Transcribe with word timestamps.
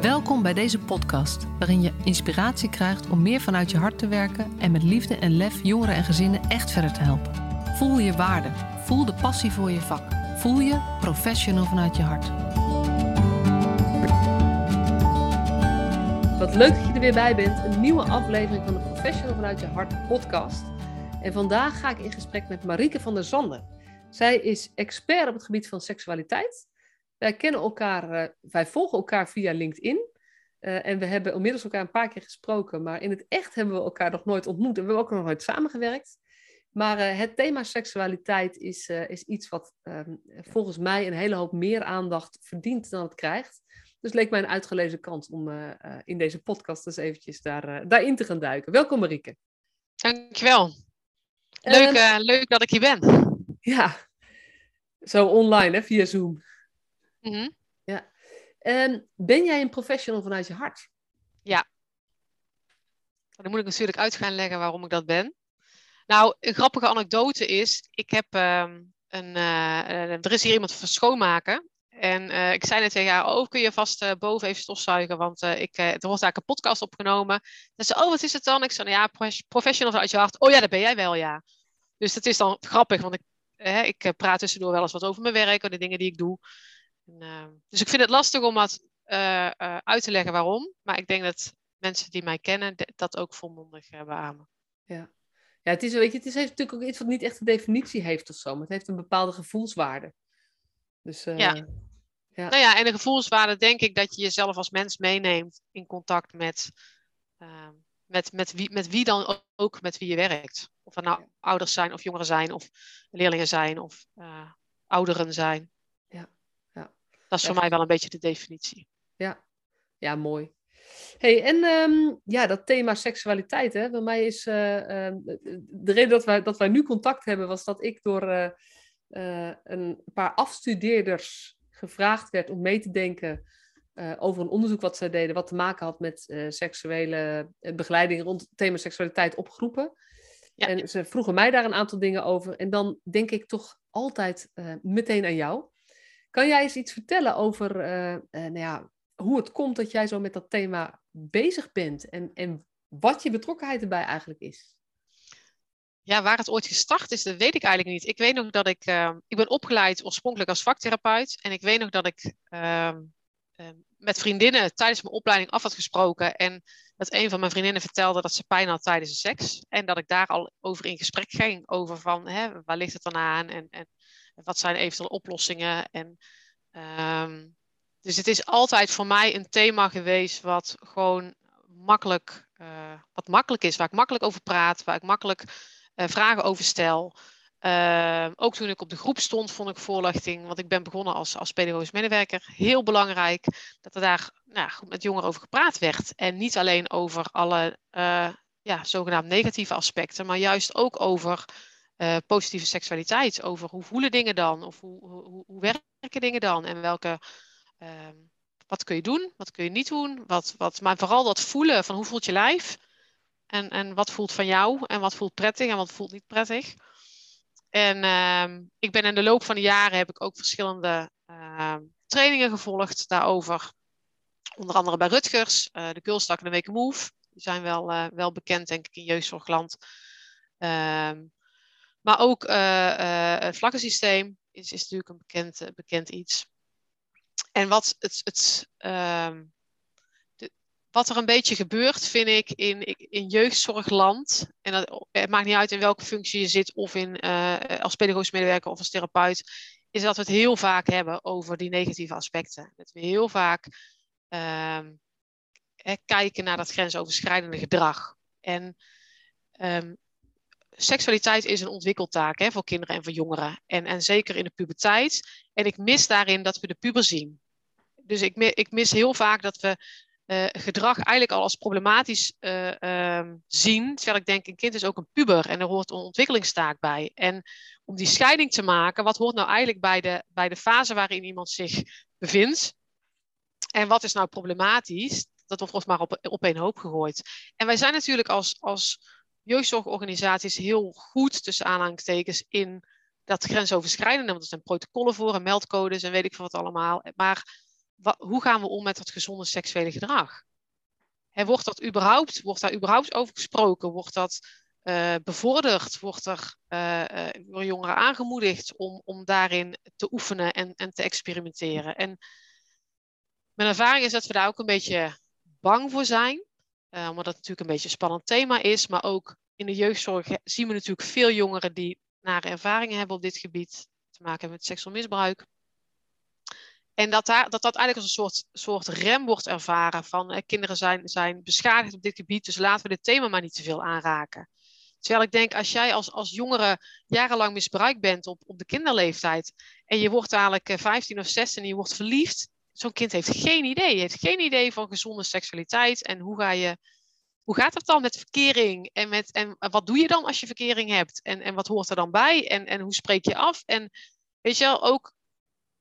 Welkom 0.00 0.42
bij 0.42 0.54
deze 0.54 0.78
podcast, 0.78 1.46
waarin 1.58 1.82
je 1.82 1.92
inspiratie 2.04 2.70
krijgt 2.70 3.08
om 3.08 3.22
meer 3.22 3.40
vanuit 3.40 3.70
je 3.70 3.76
hart 3.76 3.98
te 3.98 4.08
werken 4.08 4.58
en 4.58 4.70
met 4.70 4.82
liefde 4.82 5.16
en 5.16 5.36
lef 5.36 5.62
jongeren 5.62 5.94
en 5.94 6.04
gezinnen 6.04 6.40
echt 6.48 6.70
verder 6.70 6.92
te 6.92 7.00
helpen. 7.00 7.34
Voel 7.76 7.98
je 7.98 8.12
waarde, 8.12 8.48
voel 8.84 9.04
de 9.04 9.14
passie 9.14 9.52
voor 9.52 9.70
je 9.70 9.80
vak, 9.80 10.02
voel 10.36 10.60
je 10.60 10.96
professional 11.00 11.64
vanuit 11.64 11.96
je 11.96 12.02
hart. 12.02 12.28
Wat 16.38 16.54
leuk 16.54 16.74
dat 16.74 16.86
je 16.86 16.92
er 16.92 17.00
weer 17.00 17.14
bij 17.14 17.36
bent, 17.36 17.64
een 17.64 17.80
nieuwe 17.80 18.02
aflevering 18.02 18.64
van 18.64 18.74
de 18.74 18.80
Professional 18.80 19.34
vanuit 19.34 19.60
je 19.60 19.66
hart 19.66 20.08
podcast. 20.08 20.62
En 21.22 21.32
vandaag 21.32 21.80
ga 21.80 21.90
ik 21.90 21.98
in 21.98 22.12
gesprek 22.12 22.48
met 22.48 22.64
Marieke 22.64 23.00
van 23.00 23.14
der 23.14 23.24
Zanden. 23.24 23.68
Zij 24.10 24.36
is 24.36 24.72
expert 24.74 25.28
op 25.28 25.34
het 25.34 25.44
gebied 25.44 25.68
van 25.68 25.80
seksualiteit 25.80 26.67
wij 27.18 27.36
kennen 27.36 27.60
elkaar, 27.60 28.22
uh, 28.22 28.28
wij 28.40 28.66
volgen 28.66 28.98
elkaar 28.98 29.28
via 29.28 29.52
LinkedIn. 29.52 30.06
Uh, 30.60 30.86
en 30.86 30.98
we 30.98 31.06
hebben 31.06 31.34
inmiddels 31.34 31.64
elkaar 31.64 31.80
een 31.80 31.90
paar 31.90 32.08
keer 32.08 32.22
gesproken, 32.22 32.82
maar 32.82 33.02
in 33.02 33.10
het 33.10 33.24
echt 33.28 33.54
hebben 33.54 33.74
we 33.74 33.80
elkaar 33.80 34.10
nog 34.10 34.24
nooit 34.24 34.46
ontmoet 34.46 34.78
en 34.78 34.82
we 34.82 34.92
hebben 34.92 35.04
ook 35.04 35.10
nog 35.10 35.24
nooit 35.24 35.42
samengewerkt. 35.42 36.18
Maar 36.70 36.98
uh, 36.98 37.18
het 37.18 37.36
thema 37.36 37.62
seksualiteit 37.62 38.56
is, 38.56 38.88
is 38.88 39.22
iets 39.22 39.48
wat 39.48 39.74
ehm, 39.82 40.14
volgens 40.40 40.78
mij 40.78 41.06
een 41.06 41.12
hele 41.12 41.34
hoop 41.34 41.52
meer 41.52 41.82
aandacht 41.82 42.38
verdient 42.42 42.90
dan 42.90 43.02
het 43.02 43.14
krijgt. 43.14 43.62
Dus 44.00 44.12
leek 44.12 44.30
mij 44.30 44.38
een 44.38 44.48
uitgelezen 44.48 45.00
kans 45.00 45.28
om 45.28 45.50
in 46.04 46.18
deze 46.18 46.42
podcast 46.42 46.86
eens 46.86 46.96
eventjes 46.96 47.40
daar, 47.40 47.88
daarin 47.88 48.16
te 48.16 48.24
gaan 48.24 48.38
duiken. 48.38 48.72
Welkom 48.72 49.00
Marieke. 49.00 49.36
Dankjewel. 49.94 50.72
Leuk, 51.60 52.18
leuk 52.18 52.48
dat 52.48 52.62
ik 52.62 52.70
hier 52.70 52.80
ben. 52.80 52.98
Ja, 53.60 53.96
zo 55.00 55.26
online 55.26 55.76
hè, 55.76 55.82
via 55.82 56.04
Zoom. 56.04 56.42
Mhm. 57.20 57.48
Ja. 57.84 58.12
Um, 58.62 59.08
ben 59.14 59.44
jij 59.44 59.60
een 59.60 59.70
professional 59.70 60.22
vanuit 60.22 60.46
je 60.46 60.54
hart? 60.54 60.88
Ja. 61.42 61.68
Dan 63.30 63.50
moet 63.50 63.60
ik 63.60 63.66
natuurlijk 63.66 63.98
uit 63.98 64.16
gaan 64.16 64.34
leggen 64.34 64.58
waarom 64.58 64.84
ik 64.84 64.90
dat 64.90 65.06
ben. 65.06 65.34
Nou, 66.06 66.34
een 66.40 66.54
grappige 66.54 66.88
anekdote 66.88 67.46
is, 67.46 67.88
ik 67.90 68.10
heb 68.10 68.26
uh, 68.34 68.74
een, 69.08 69.36
uh, 69.36 70.10
er 70.10 70.32
is 70.32 70.42
hier 70.42 70.52
iemand 70.52 70.72
van 70.72 70.88
schoonmaken. 70.88 71.68
En 71.88 72.30
uh, 72.30 72.52
ik 72.52 72.64
zei 72.64 72.80
net 72.80 72.92
tegen 72.92 73.12
haar, 73.12 73.26
oh, 73.26 73.48
kun 73.48 73.60
je 73.60 73.72
vast 73.72 74.02
uh, 74.02 74.10
boven 74.18 74.48
even 74.48 74.62
stofzuigen, 74.62 75.18
want 75.18 75.42
ik, 75.42 75.76
er 75.76 75.84
wordt 75.84 76.02
eigenlijk 76.22 76.36
een 76.36 76.44
podcast 76.54 76.82
opgenomen. 76.82 77.40
En 77.76 77.84
ze 77.84 77.94
oh, 77.94 78.08
wat 78.08 78.22
is 78.22 78.32
het 78.32 78.44
dan? 78.44 78.62
Ik 78.62 78.72
zei, 78.72 78.90
nou 78.90 79.00
ja, 79.00 79.30
professional 79.48 79.92
vanuit 79.92 80.10
je 80.10 80.16
hart. 80.16 80.40
Oh 80.40 80.50
ja, 80.50 80.60
dat 80.60 80.70
ben 80.70 80.80
jij 80.80 80.96
wel, 80.96 81.14
ja. 81.14 81.42
Dus 81.96 82.14
dat 82.14 82.26
is 82.26 82.36
dan 82.36 82.56
grappig, 82.60 83.00
want 83.00 83.14
ik, 83.14 83.22
ik 83.96 84.12
praat 84.16 84.38
tussendoor 84.38 84.72
wel 84.72 84.82
eens 84.82 84.92
wat 84.92 85.04
over 85.04 85.22
mijn 85.22 85.34
werk 85.34 85.62
en 85.62 85.70
de 85.70 85.78
dingen 85.78 85.98
die 85.98 86.08
ik 86.08 86.16
doe. 86.16 86.38
En, 87.08 87.22
uh, 87.22 87.46
dus 87.68 87.80
ik 87.80 87.88
vind 87.88 88.00
het 88.00 88.10
lastig 88.10 88.42
om 88.42 88.54
dat 88.54 88.80
uh, 89.06 89.50
uh, 89.58 89.76
uit 89.76 90.02
te 90.02 90.10
leggen 90.10 90.32
waarom. 90.32 90.74
Maar 90.82 90.98
ik 90.98 91.06
denk 91.06 91.22
dat 91.22 91.54
mensen 91.78 92.10
die 92.10 92.22
mij 92.22 92.38
kennen 92.38 92.74
dat 92.96 93.16
ook 93.16 93.34
volmondig 93.34 93.88
beamen. 93.90 94.48
Ja. 94.84 95.10
ja, 95.62 95.70
het 95.70 95.82
is, 95.82 95.92
weet 95.92 96.12
je, 96.12 96.18
het 96.18 96.26
is 96.26 96.34
heeft 96.34 96.48
natuurlijk 96.48 96.82
ook 96.82 96.88
iets 96.88 96.98
wat 96.98 97.08
niet 97.08 97.22
echt 97.22 97.40
een 97.40 97.46
definitie 97.46 98.02
heeft 98.02 98.30
of 98.30 98.36
zo. 98.36 98.52
Maar 98.52 98.60
het 98.60 98.70
heeft 98.70 98.88
een 98.88 98.96
bepaalde 98.96 99.32
gevoelswaarde. 99.32 100.12
Dus, 101.02 101.24
ja. 101.24 101.34
ja. 101.34 102.48
Nou 102.48 102.56
ja, 102.56 102.78
en 102.78 102.84
de 102.84 102.92
gevoelswaarde 102.92 103.56
denk 103.56 103.80
ik 103.80 103.94
dat 103.94 104.14
je 104.14 104.22
jezelf 104.22 104.56
als 104.56 104.70
mens 104.70 104.98
meeneemt 104.98 105.60
in 105.70 105.86
contact 105.86 106.32
met, 106.32 106.70
ehm, 107.38 107.72
met, 108.06 108.32
met, 108.32 108.52
wie, 108.52 108.72
met 108.72 108.88
wie 108.88 109.04
dan 109.04 109.42
ook 109.56 109.82
met 109.82 109.98
wie 109.98 110.08
je 110.08 110.16
werkt. 110.16 110.70
Of 110.82 110.96
er 110.96 111.02
nou 111.02 111.24
ouders 111.40 111.72
zijn 111.72 111.92
of 111.92 112.02
jongeren 112.02 112.26
zijn 112.26 112.52
of 112.52 112.70
leerlingen 113.10 113.48
zijn 113.48 113.78
of 113.78 114.06
ouderen 114.86 115.32
zijn. 115.32 115.70
Dat 117.28 117.38
is 117.38 117.46
voor 117.46 117.54
mij 117.54 117.68
wel 117.68 117.80
een 117.80 117.86
beetje 117.86 118.08
de 118.08 118.18
definitie. 118.18 118.86
Ja, 119.16 119.44
ja 119.98 120.16
mooi. 120.16 120.52
Hey, 121.18 121.42
en 121.42 121.64
um, 121.64 122.20
ja, 122.24 122.46
dat 122.46 122.66
thema 122.66 122.94
seksualiteit, 122.94 123.72
hè, 123.72 123.90
bij 123.90 124.00
mij 124.00 124.26
is 124.26 124.46
uh, 124.46 124.76
uh, 124.76 125.14
de 125.68 125.92
reden 125.92 126.08
dat 126.08 126.24
wij, 126.24 126.42
dat 126.42 126.56
wij 126.56 126.68
nu 126.68 126.82
contact 126.82 127.24
hebben, 127.24 127.48
was 127.48 127.64
dat 127.64 127.84
ik 127.84 128.02
door 128.02 128.52
uh, 129.08 129.52
een 129.64 130.02
paar 130.14 130.34
afstudeerders 130.34 131.58
gevraagd 131.70 132.30
werd 132.30 132.50
om 132.50 132.60
mee 132.60 132.80
te 132.80 132.90
denken 132.90 133.44
over 134.18 134.42
een 134.42 134.48
onderzoek 134.48 134.80
wat 134.80 134.96
zij 134.96 135.10
deden, 135.10 135.34
wat 135.34 135.46
te 135.46 135.54
maken 135.54 135.86
had 135.86 136.00
met 136.00 136.44
seksuele 136.48 137.48
begeleiding 137.74 138.22
rond 138.22 138.40
het 138.40 138.50
thema 138.54 138.76
seksualiteit 138.76 139.34
op 139.34 139.48
groepen. 139.48 139.92
Ja. 140.54 140.66
En 140.66 140.88
ze 140.88 141.04
vroegen 141.04 141.34
mij 141.34 141.50
daar 141.50 141.64
een 141.64 141.74
aantal 141.74 141.98
dingen 141.98 142.24
over. 142.24 142.56
En 142.56 142.70
dan 142.70 142.98
denk 143.02 143.30
ik 143.30 143.46
toch 143.46 143.78
altijd 143.90 144.50
meteen 144.82 145.24
aan 145.24 145.34
jou. 145.34 145.64
Kan 146.30 146.48
jij 146.48 146.62
eens 146.62 146.76
iets 146.76 146.92
vertellen 146.92 147.36
over 147.36 147.76
uh, 147.76 148.12
uh, 148.12 148.20
nou 148.30 148.58
ja, 148.58 148.90
hoe 149.22 149.36
het 149.36 149.52
komt 149.52 149.76
dat 149.76 149.90
jij 149.90 150.06
zo 150.06 150.20
met 150.20 150.32
dat 150.32 150.50
thema 150.50 151.00
bezig 151.10 151.72
bent 151.72 152.08
en, 152.08 152.30
en 152.34 152.66
wat 152.88 153.22
je 153.22 153.30
betrokkenheid 153.30 153.82
erbij 153.82 154.04
eigenlijk 154.04 154.40
is? 154.40 154.76
Ja, 156.02 156.22
waar 156.22 156.36
het 156.36 156.48
ooit 156.48 156.66
gestart 156.66 157.10
is, 157.12 157.22
dat 157.22 157.36
weet 157.36 157.54
ik 157.54 157.62
eigenlijk 157.62 157.94
niet. 157.94 158.06
Ik 158.06 158.18
weet 158.18 158.34
nog 158.34 158.50
dat 158.50 158.68
ik, 158.68 158.86
uh, 158.86 159.16
ik 159.26 159.36
ben 159.36 159.50
opgeleid 159.50 160.04
oorspronkelijk 160.04 160.50
als 160.50 160.62
vaktherapeut 160.62 161.38
en 161.40 161.52
ik 161.52 161.60
weet 161.60 161.80
nog 161.80 161.90
dat 161.90 162.06
ik 162.06 162.34
ehm, 162.44 163.02
ehm, 163.54 163.74
met 163.96 164.18
vriendinnen 164.18 164.74
tijdens 164.74 165.02
mijn 165.02 165.14
opleiding 165.14 165.50
af 165.50 165.62
had 165.62 165.74
gesproken 165.74 166.34
en 166.34 166.62
dat 166.96 167.12
een 167.12 167.30
van 167.30 167.38
mijn 167.38 167.50
vriendinnen 167.50 167.82
vertelde 167.82 168.20
dat 168.20 168.32
ze 168.32 168.44
pijn 168.44 168.68
had 168.68 168.82
tijdens 168.82 169.10
de 169.10 169.16
seks 169.16 169.64
en 169.68 169.86
dat 169.86 169.98
ik 169.98 170.08
daar 170.08 170.26
al 170.26 170.52
over 170.60 170.86
in 170.86 170.98
gesprek 170.98 171.30
ging 171.30 171.68
over 171.68 171.98
van, 171.98 172.28
hè, 172.28 172.62
waar 172.62 172.76
ligt 172.76 172.92
het 172.92 173.02
dan 173.02 173.16
aan 173.16 173.48
en, 173.48 173.66
en 173.70 173.86
wat 174.44 174.58
zijn 174.58 174.76
eventuele 174.76 175.12
oplossingen? 175.12 175.88
En, 175.90 176.18
um, 177.22 177.56
dus 178.00 178.16
het 178.16 178.26
is 178.26 178.46
altijd 178.46 178.90
voor 178.90 179.06
mij 179.06 179.34
een 179.34 179.48
thema 179.48 179.88
geweest 179.88 180.40
wat 180.40 180.74
gewoon 180.78 181.34
makkelijk, 181.68 182.48
uh, 182.56 182.92
wat 183.12 183.28
makkelijk 183.28 183.64
is, 183.64 183.76
waar 183.76 183.86
ik 183.86 183.92
makkelijk 183.92 184.24
over 184.24 184.40
praat, 184.40 184.84
waar 184.84 184.96
ik 184.96 185.02
makkelijk 185.02 185.42
uh, 185.94 186.06
vragen 186.08 186.42
over 186.42 186.64
stel. 186.64 187.16
Uh, 187.60 188.28
ook 188.34 188.54
toen 188.54 188.68
ik 188.68 188.80
op 188.80 188.90
de 188.90 188.96
groep 188.96 189.18
stond, 189.18 189.50
vond 189.50 189.68
ik 189.68 189.76
voorlichting, 189.76 190.46
want 190.46 190.58
ik 190.58 190.68
ben 190.68 190.82
begonnen 190.82 191.14
als, 191.14 191.36
als 191.36 191.52
pedagogisch 191.52 191.90
medewerker, 191.90 192.42
heel 192.56 192.82
belangrijk 192.82 193.44
dat 193.80 193.94
er 193.94 194.00
daar 194.00 194.30
nou, 194.44 194.70
goed 194.70 194.88
met 194.88 195.02
jongeren 195.02 195.28
over 195.28 195.40
gepraat 195.40 195.78
werd. 195.78 196.14
En 196.14 196.36
niet 196.36 196.56
alleen 196.56 196.90
over 196.90 197.24
alle 197.30 197.78
ja, 198.62 198.84
zogenaamd 198.84 199.26
negatieve 199.26 199.74
aspecten, 199.74 200.26
maar 200.26 200.36
juist 200.36 200.74
ook 200.74 201.00
over 201.00 201.44
uh, 201.98 202.16
positieve 202.26 202.66
seksualiteit. 202.66 203.42
Over 203.42 203.68
hoe 203.68 203.82
voelen 203.82 204.10
dingen 204.10 204.34
dan? 204.34 204.62
Of 204.62 204.80
hoe, 204.80 205.00
hoe, 205.00 205.44
hoe 205.46 205.60
werken 205.60 206.20
dingen 206.20 206.40
dan? 206.40 206.64
En 206.64 206.80
welke, 206.80 207.18
uh, 207.78 207.88
wat 208.66 208.84
kun 208.84 208.96
je 208.96 209.02
doen? 209.02 209.32
Wat 209.36 209.50
kun 209.50 209.64
je 209.64 209.70
niet 209.70 209.88
doen? 209.88 210.24
Wat, 210.26 210.54
wat, 210.56 210.80
maar 210.80 210.96
vooral 210.96 211.24
dat 211.24 211.40
voelen 211.40 211.84
van 211.84 211.94
hoe 211.94 212.04
voelt 212.04 212.24
je 212.24 212.32
lijf? 212.32 212.78
En, 213.46 213.68
en 213.68 213.94
wat 213.94 214.10
voelt 214.10 214.32
van 214.32 214.46
jou? 214.46 214.78
En 214.86 215.00
wat 215.00 215.14
voelt 215.14 215.34
prettig 215.34 215.68
en 215.68 215.76
wat 215.76 215.92
voelt 215.92 216.12
niet 216.12 216.26
prettig? 216.26 216.74
En 217.70 218.04
uh, 218.04 218.66
ik 218.78 218.90
ben 218.90 219.02
in 219.02 219.14
de 219.14 219.22
loop 219.22 219.44
van 219.44 219.54
de 219.54 219.60
jaren 219.60 219.98
heb 219.98 220.08
ik 220.08 220.22
ook 220.22 220.36
verschillende 220.36 221.10
ehm, 221.26 221.82
trainingen 222.06 222.50
gevolgd 222.50 223.08
daarover. 223.08 223.72
Onder 224.56 224.76
andere 224.76 224.96
bij 224.96 225.08
Rutgers, 225.08 225.68
uh, 225.72 225.90
de 225.92 226.00
Girlstak 226.02 226.38
en 226.38 226.44
de 226.44 226.50
Make 226.50 226.72
Move. 226.72 227.10
Die 227.30 227.42
zijn 227.42 227.62
wel, 227.62 227.90
uh, 227.90 228.06
wel 228.14 228.32
bekend, 228.32 228.68
denk 228.68 228.86
ik, 228.86 228.96
in 228.96 229.04
jeugdzorgland. 229.04 229.76
Maar 232.08 232.18
ook 232.18 232.44
uh, 232.44 232.54
uh, 233.00 233.38
het 233.38 233.58
vlaggensysteem 233.58 234.38
is, 234.50 234.72
is 234.72 234.80
natuurlijk 234.80 235.08
een 235.08 235.18
bekend, 235.18 235.60
uh, 235.60 235.68
bekend 235.74 236.08
iets. 236.08 236.46
En 237.52 237.68
wat, 237.68 237.96
het, 237.98 238.20
het, 238.24 238.68
de, 240.36 240.50
wat 240.90 241.08
er 241.08 241.16
een 241.16 241.24
beetje 241.24 241.54
gebeurt, 241.54 242.06
vind 242.06 242.28
ik, 242.28 242.50
in, 242.50 242.82
in 242.96 243.26
jeugdzorgland. 243.26 244.48
En 244.60 244.74
het 245.10 245.30
maakt 245.30 245.46
niet 245.46 245.54
uit 245.54 245.72
in 245.72 245.78
welke 245.78 246.04
functie 246.04 246.40
je 246.40 246.48
zit, 246.48 246.74
of 246.74 246.94
in, 246.94 247.20
als 247.80 247.94
pedagogisch 247.94 248.30
medewerker 248.30 248.70
of 248.70 248.78
als 248.78 248.90
therapeut, 248.90 249.50
is 249.90 250.02
dat 250.02 250.16
we 250.16 250.22
het 250.22 250.30
heel 250.30 250.56
vaak 250.56 250.86
hebben 250.86 251.24
over 251.24 251.56
die 251.56 251.70
negatieve 251.70 252.14
aspecten. 252.14 252.72
Dat 252.76 252.90
we 252.92 253.00
heel 253.00 253.28
vaak 253.28 253.66
ehm, 254.28 254.92
kijken 256.04 256.44
naar 256.44 256.56
dat 256.56 256.70
grensoverschrijdende 256.70 257.58
gedrag. 257.58 258.16
En 258.40 258.76
um, 259.60 259.96
seksualiteit 260.80 261.44
is 261.44 261.60
een 261.60 261.68
ontwikkeltaak 261.68 262.38
hè, 262.38 262.50
voor 262.50 262.64
kinderen 262.64 262.96
en 262.96 263.04
voor 263.04 263.12
jongeren. 263.12 263.62
En, 263.66 263.86
en 263.86 264.02
zeker 264.02 264.36
in 264.36 264.44
de 264.44 264.52
puberteit. 264.54 265.46
En 265.54 265.66
ik 265.66 265.78
mis 265.78 266.06
daarin 266.06 266.42
dat 266.42 266.60
we 266.60 266.66
de 266.66 266.74
puber 266.74 267.04
zien. 267.04 267.40
Dus 268.02 268.22
ik, 268.22 268.36
ik 268.36 268.70
mis 268.70 268.90
heel 268.90 269.14
vaak 269.14 269.42
dat 269.42 269.60
we 269.60 269.76
uh, 270.26 270.46
gedrag 270.62 270.96
eigenlijk 270.96 271.32
al 271.32 271.42
als 271.42 271.54
problematisch 271.54 272.32
uh, 272.40 272.72
uh, 272.80 273.30
zien. 273.46 273.94
Terwijl 273.94 274.16
ik 274.16 274.26
denk, 274.26 274.46
een 274.46 274.56
kind 274.56 274.74
is 274.74 274.84
ook 274.84 274.96
een 274.96 275.08
puber 275.12 275.48
en 275.48 275.60
er 275.60 275.66
hoort 275.66 275.90
een 275.90 275.96
ontwikkelingstaak 275.96 276.80
bij. 276.80 277.10
En 277.14 277.42
om 277.84 277.96
die 277.96 278.06
scheiding 278.06 278.50
te 278.50 278.62
maken, 278.62 279.04
wat 279.04 279.16
hoort 279.16 279.34
nou 279.34 279.48
eigenlijk 279.48 279.80
bij 279.80 280.00
de, 280.00 280.22
bij 280.28 280.48
de 280.48 280.56
fase 280.56 280.94
waarin 280.94 281.24
iemand 281.24 281.48
zich 281.48 281.82
bevindt? 282.18 282.74
En 283.72 283.88
wat 283.88 284.02
is 284.02 284.12
nou 284.12 284.26
problematisch? 284.26 285.26
Dat 285.46 285.70
wordt 285.70 285.86
maar 285.86 286.00
op, 286.00 286.18
op 286.22 286.42
één 286.42 286.56
hoop 286.56 286.78
gegooid. 286.78 287.22
En 287.56 287.66
wij 287.66 287.76
zijn 287.76 287.92
natuurlijk 287.92 288.28
als, 288.28 288.56
als 288.60 288.98
jeugdzorgorganisaties 289.48 290.56
heel 290.56 290.92
goed, 290.92 291.42
tussen 291.42 291.66
aanhalingstekens, 291.66 292.44
in 292.48 292.84
dat 293.24 293.44
grensoverschrijdende. 293.44 294.30
Want 294.30 294.42
er 294.42 294.48
zijn 294.48 294.62
protocollen 294.62 295.14
voor 295.14 295.34
en 295.34 295.42
meldcodes 295.42 296.02
en 296.02 296.12
weet 296.12 296.24
ik 296.24 296.34
veel 296.34 296.48
wat 296.50 296.60
allemaal. 296.60 297.02
Maar 297.14 297.66
hoe 298.18 298.42
gaan 298.42 298.60
we 298.60 298.68
om 298.68 298.82
met 298.82 298.96
dat 298.96 299.10
gezonde 299.10 299.44
seksuele 299.44 299.92
gedrag? 299.92 300.42
Wordt, 301.32 301.64
dat 301.64 301.82
überhaupt, 301.82 302.42
wordt 302.42 302.60
daar 302.60 302.74
überhaupt 302.74 303.14
over 303.14 303.34
gesproken? 303.34 303.90
Wordt 303.90 304.14
dat 304.14 304.38
uh, 304.82 305.14
bevorderd? 305.24 306.00
Wordt 306.00 306.26
er 306.26 306.56
uh, 306.68 307.64
jongeren 307.64 307.96
aangemoedigd 307.96 308.76
om, 308.76 309.02
om 309.04 309.24
daarin 309.24 309.78
te 309.96 310.12
oefenen 310.12 310.52
en, 310.52 310.74
en 310.74 310.90
te 310.92 311.02
experimenteren? 311.02 311.96
En 311.96 312.18
mijn 313.54 313.68
ervaring 313.68 314.04
is 314.04 314.12
dat 314.12 314.26
we 314.26 314.32
daar 314.32 314.46
ook 314.46 314.58
een 314.58 314.66
beetje 314.66 315.16
bang 315.60 315.90
voor 315.90 316.04
zijn. 316.04 316.47
Uh, 316.90 317.08
omdat 317.08 317.26
het 317.26 317.34
natuurlijk 317.34 317.60
een 317.60 317.66
beetje 317.66 317.84
een 317.84 317.90
spannend 317.90 318.26
thema 318.26 318.62
is. 318.62 318.86
Maar 318.86 319.04
ook 319.04 319.36
in 319.56 319.66
de 319.66 319.74
jeugdzorg 319.74 320.26
zien 320.44 320.66
we 320.68 320.72
natuurlijk 320.72 321.08
veel 321.08 321.30
jongeren 321.30 321.74
die 321.74 321.98
nare 322.20 322.48
ervaringen 322.48 322.98
hebben 322.98 323.16
op 323.16 323.22
dit 323.22 323.38
gebied. 323.38 323.88
Te 324.10 324.22
maken 324.22 324.40
hebben 324.40 324.50
met 324.50 324.64
seksueel 324.64 324.94
misbruik. 324.94 325.46
En 326.94 327.10
dat, 327.10 327.26
daar, 327.26 327.50
dat 327.50 327.62
dat 327.62 327.76
eigenlijk 327.76 327.96
als 327.96 328.16
een 328.16 328.24
soort, 328.24 328.44
soort 328.52 328.88
rem 328.88 329.26
wordt 329.26 329.46
ervaren 329.46 330.04
van 330.04 330.32
eh, 330.32 330.42
kinderen 330.46 330.76
zijn, 330.76 331.08
zijn 331.08 331.42
beschadigd 331.42 331.94
op 331.94 332.02
dit 332.02 332.16
gebied, 332.16 332.44
dus 332.44 332.56
laten 332.56 332.82
we 332.82 332.88
dit 332.88 333.04
thema 333.04 333.28
maar 333.28 333.40
niet 333.40 333.54
te 333.54 333.62
veel 333.62 333.84
aanraken. 333.84 334.48
Terwijl 335.00 335.24
ik 335.24 335.30
denk, 335.30 335.54
als 335.54 335.72
jij 335.72 335.94
als, 335.94 336.12
als 336.12 336.30
jongere 336.30 336.78
jarenlang 337.06 337.52
misbruikt 337.52 338.00
bent 338.00 338.26
op, 338.26 338.42
op 338.46 338.58
de 338.58 338.64
kinderleeftijd 338.64 339.52
en 339.84 339.98
je 339.98 340.10
wordt 340.10 340.30
dadelijk 340.30 340.74
15 340.76 341.16
eh, 341.16 341.22
of 341.22 341.28
16 341.28 341.62
en 341.62 341.68
je 341.68 341.74
wordt 341.74 341.94
verliefd, 341.94 342.48
zo'n 342.80 342.92
kind 342.92 343.12
heeft 343.12 343.36
geen 343.36 343.64
idee. 343.64 343.98
heeft 343.98 344.18
geen 344.18 344.40
idee 344.40 344.72
van 344.72 344.88
gezonde 344.88 345.22
seksualiteit 345.22 346.02
en 346.02 346.18
hoe, 346.18 346.38
ga 346.38 346.50
je, 346.50 346.76
hoe 347.42 347.54
gaat 347.54 347.74
het 347.74 347.86
dan 347.86 348.02
met 348.02 348.16
verkering 348.16 348.90
en, 348.92 349.08
met, 349.08 349.32
en 349.32 349.56
wat 349.58 349.86
doe 349.86 349.98
je 349.98 350.08
dan 350.08 350.24
als 350.24 350.40
je 350.40 350.46
verkering 350.46 350.90
hebt 350.90 351.22
en, 351.22 351.40
en 351.40 351.54
wat 351.54 351.66
hoort 351.66 351.90
er 351.90 351.96
dan 351.96 352.10
bij 352.10 352.48
en, 352.48 352.66
en 352.66 352.80
hoe 352.80 352.94
spreek 352.94 353.24
je 353.24 353.36
af? 353.36 353.62
En 353.66 353.90
weet 354.40 354.58
je 354.58 354.64
wel, 354.64 354.82
ook 354.82 355.12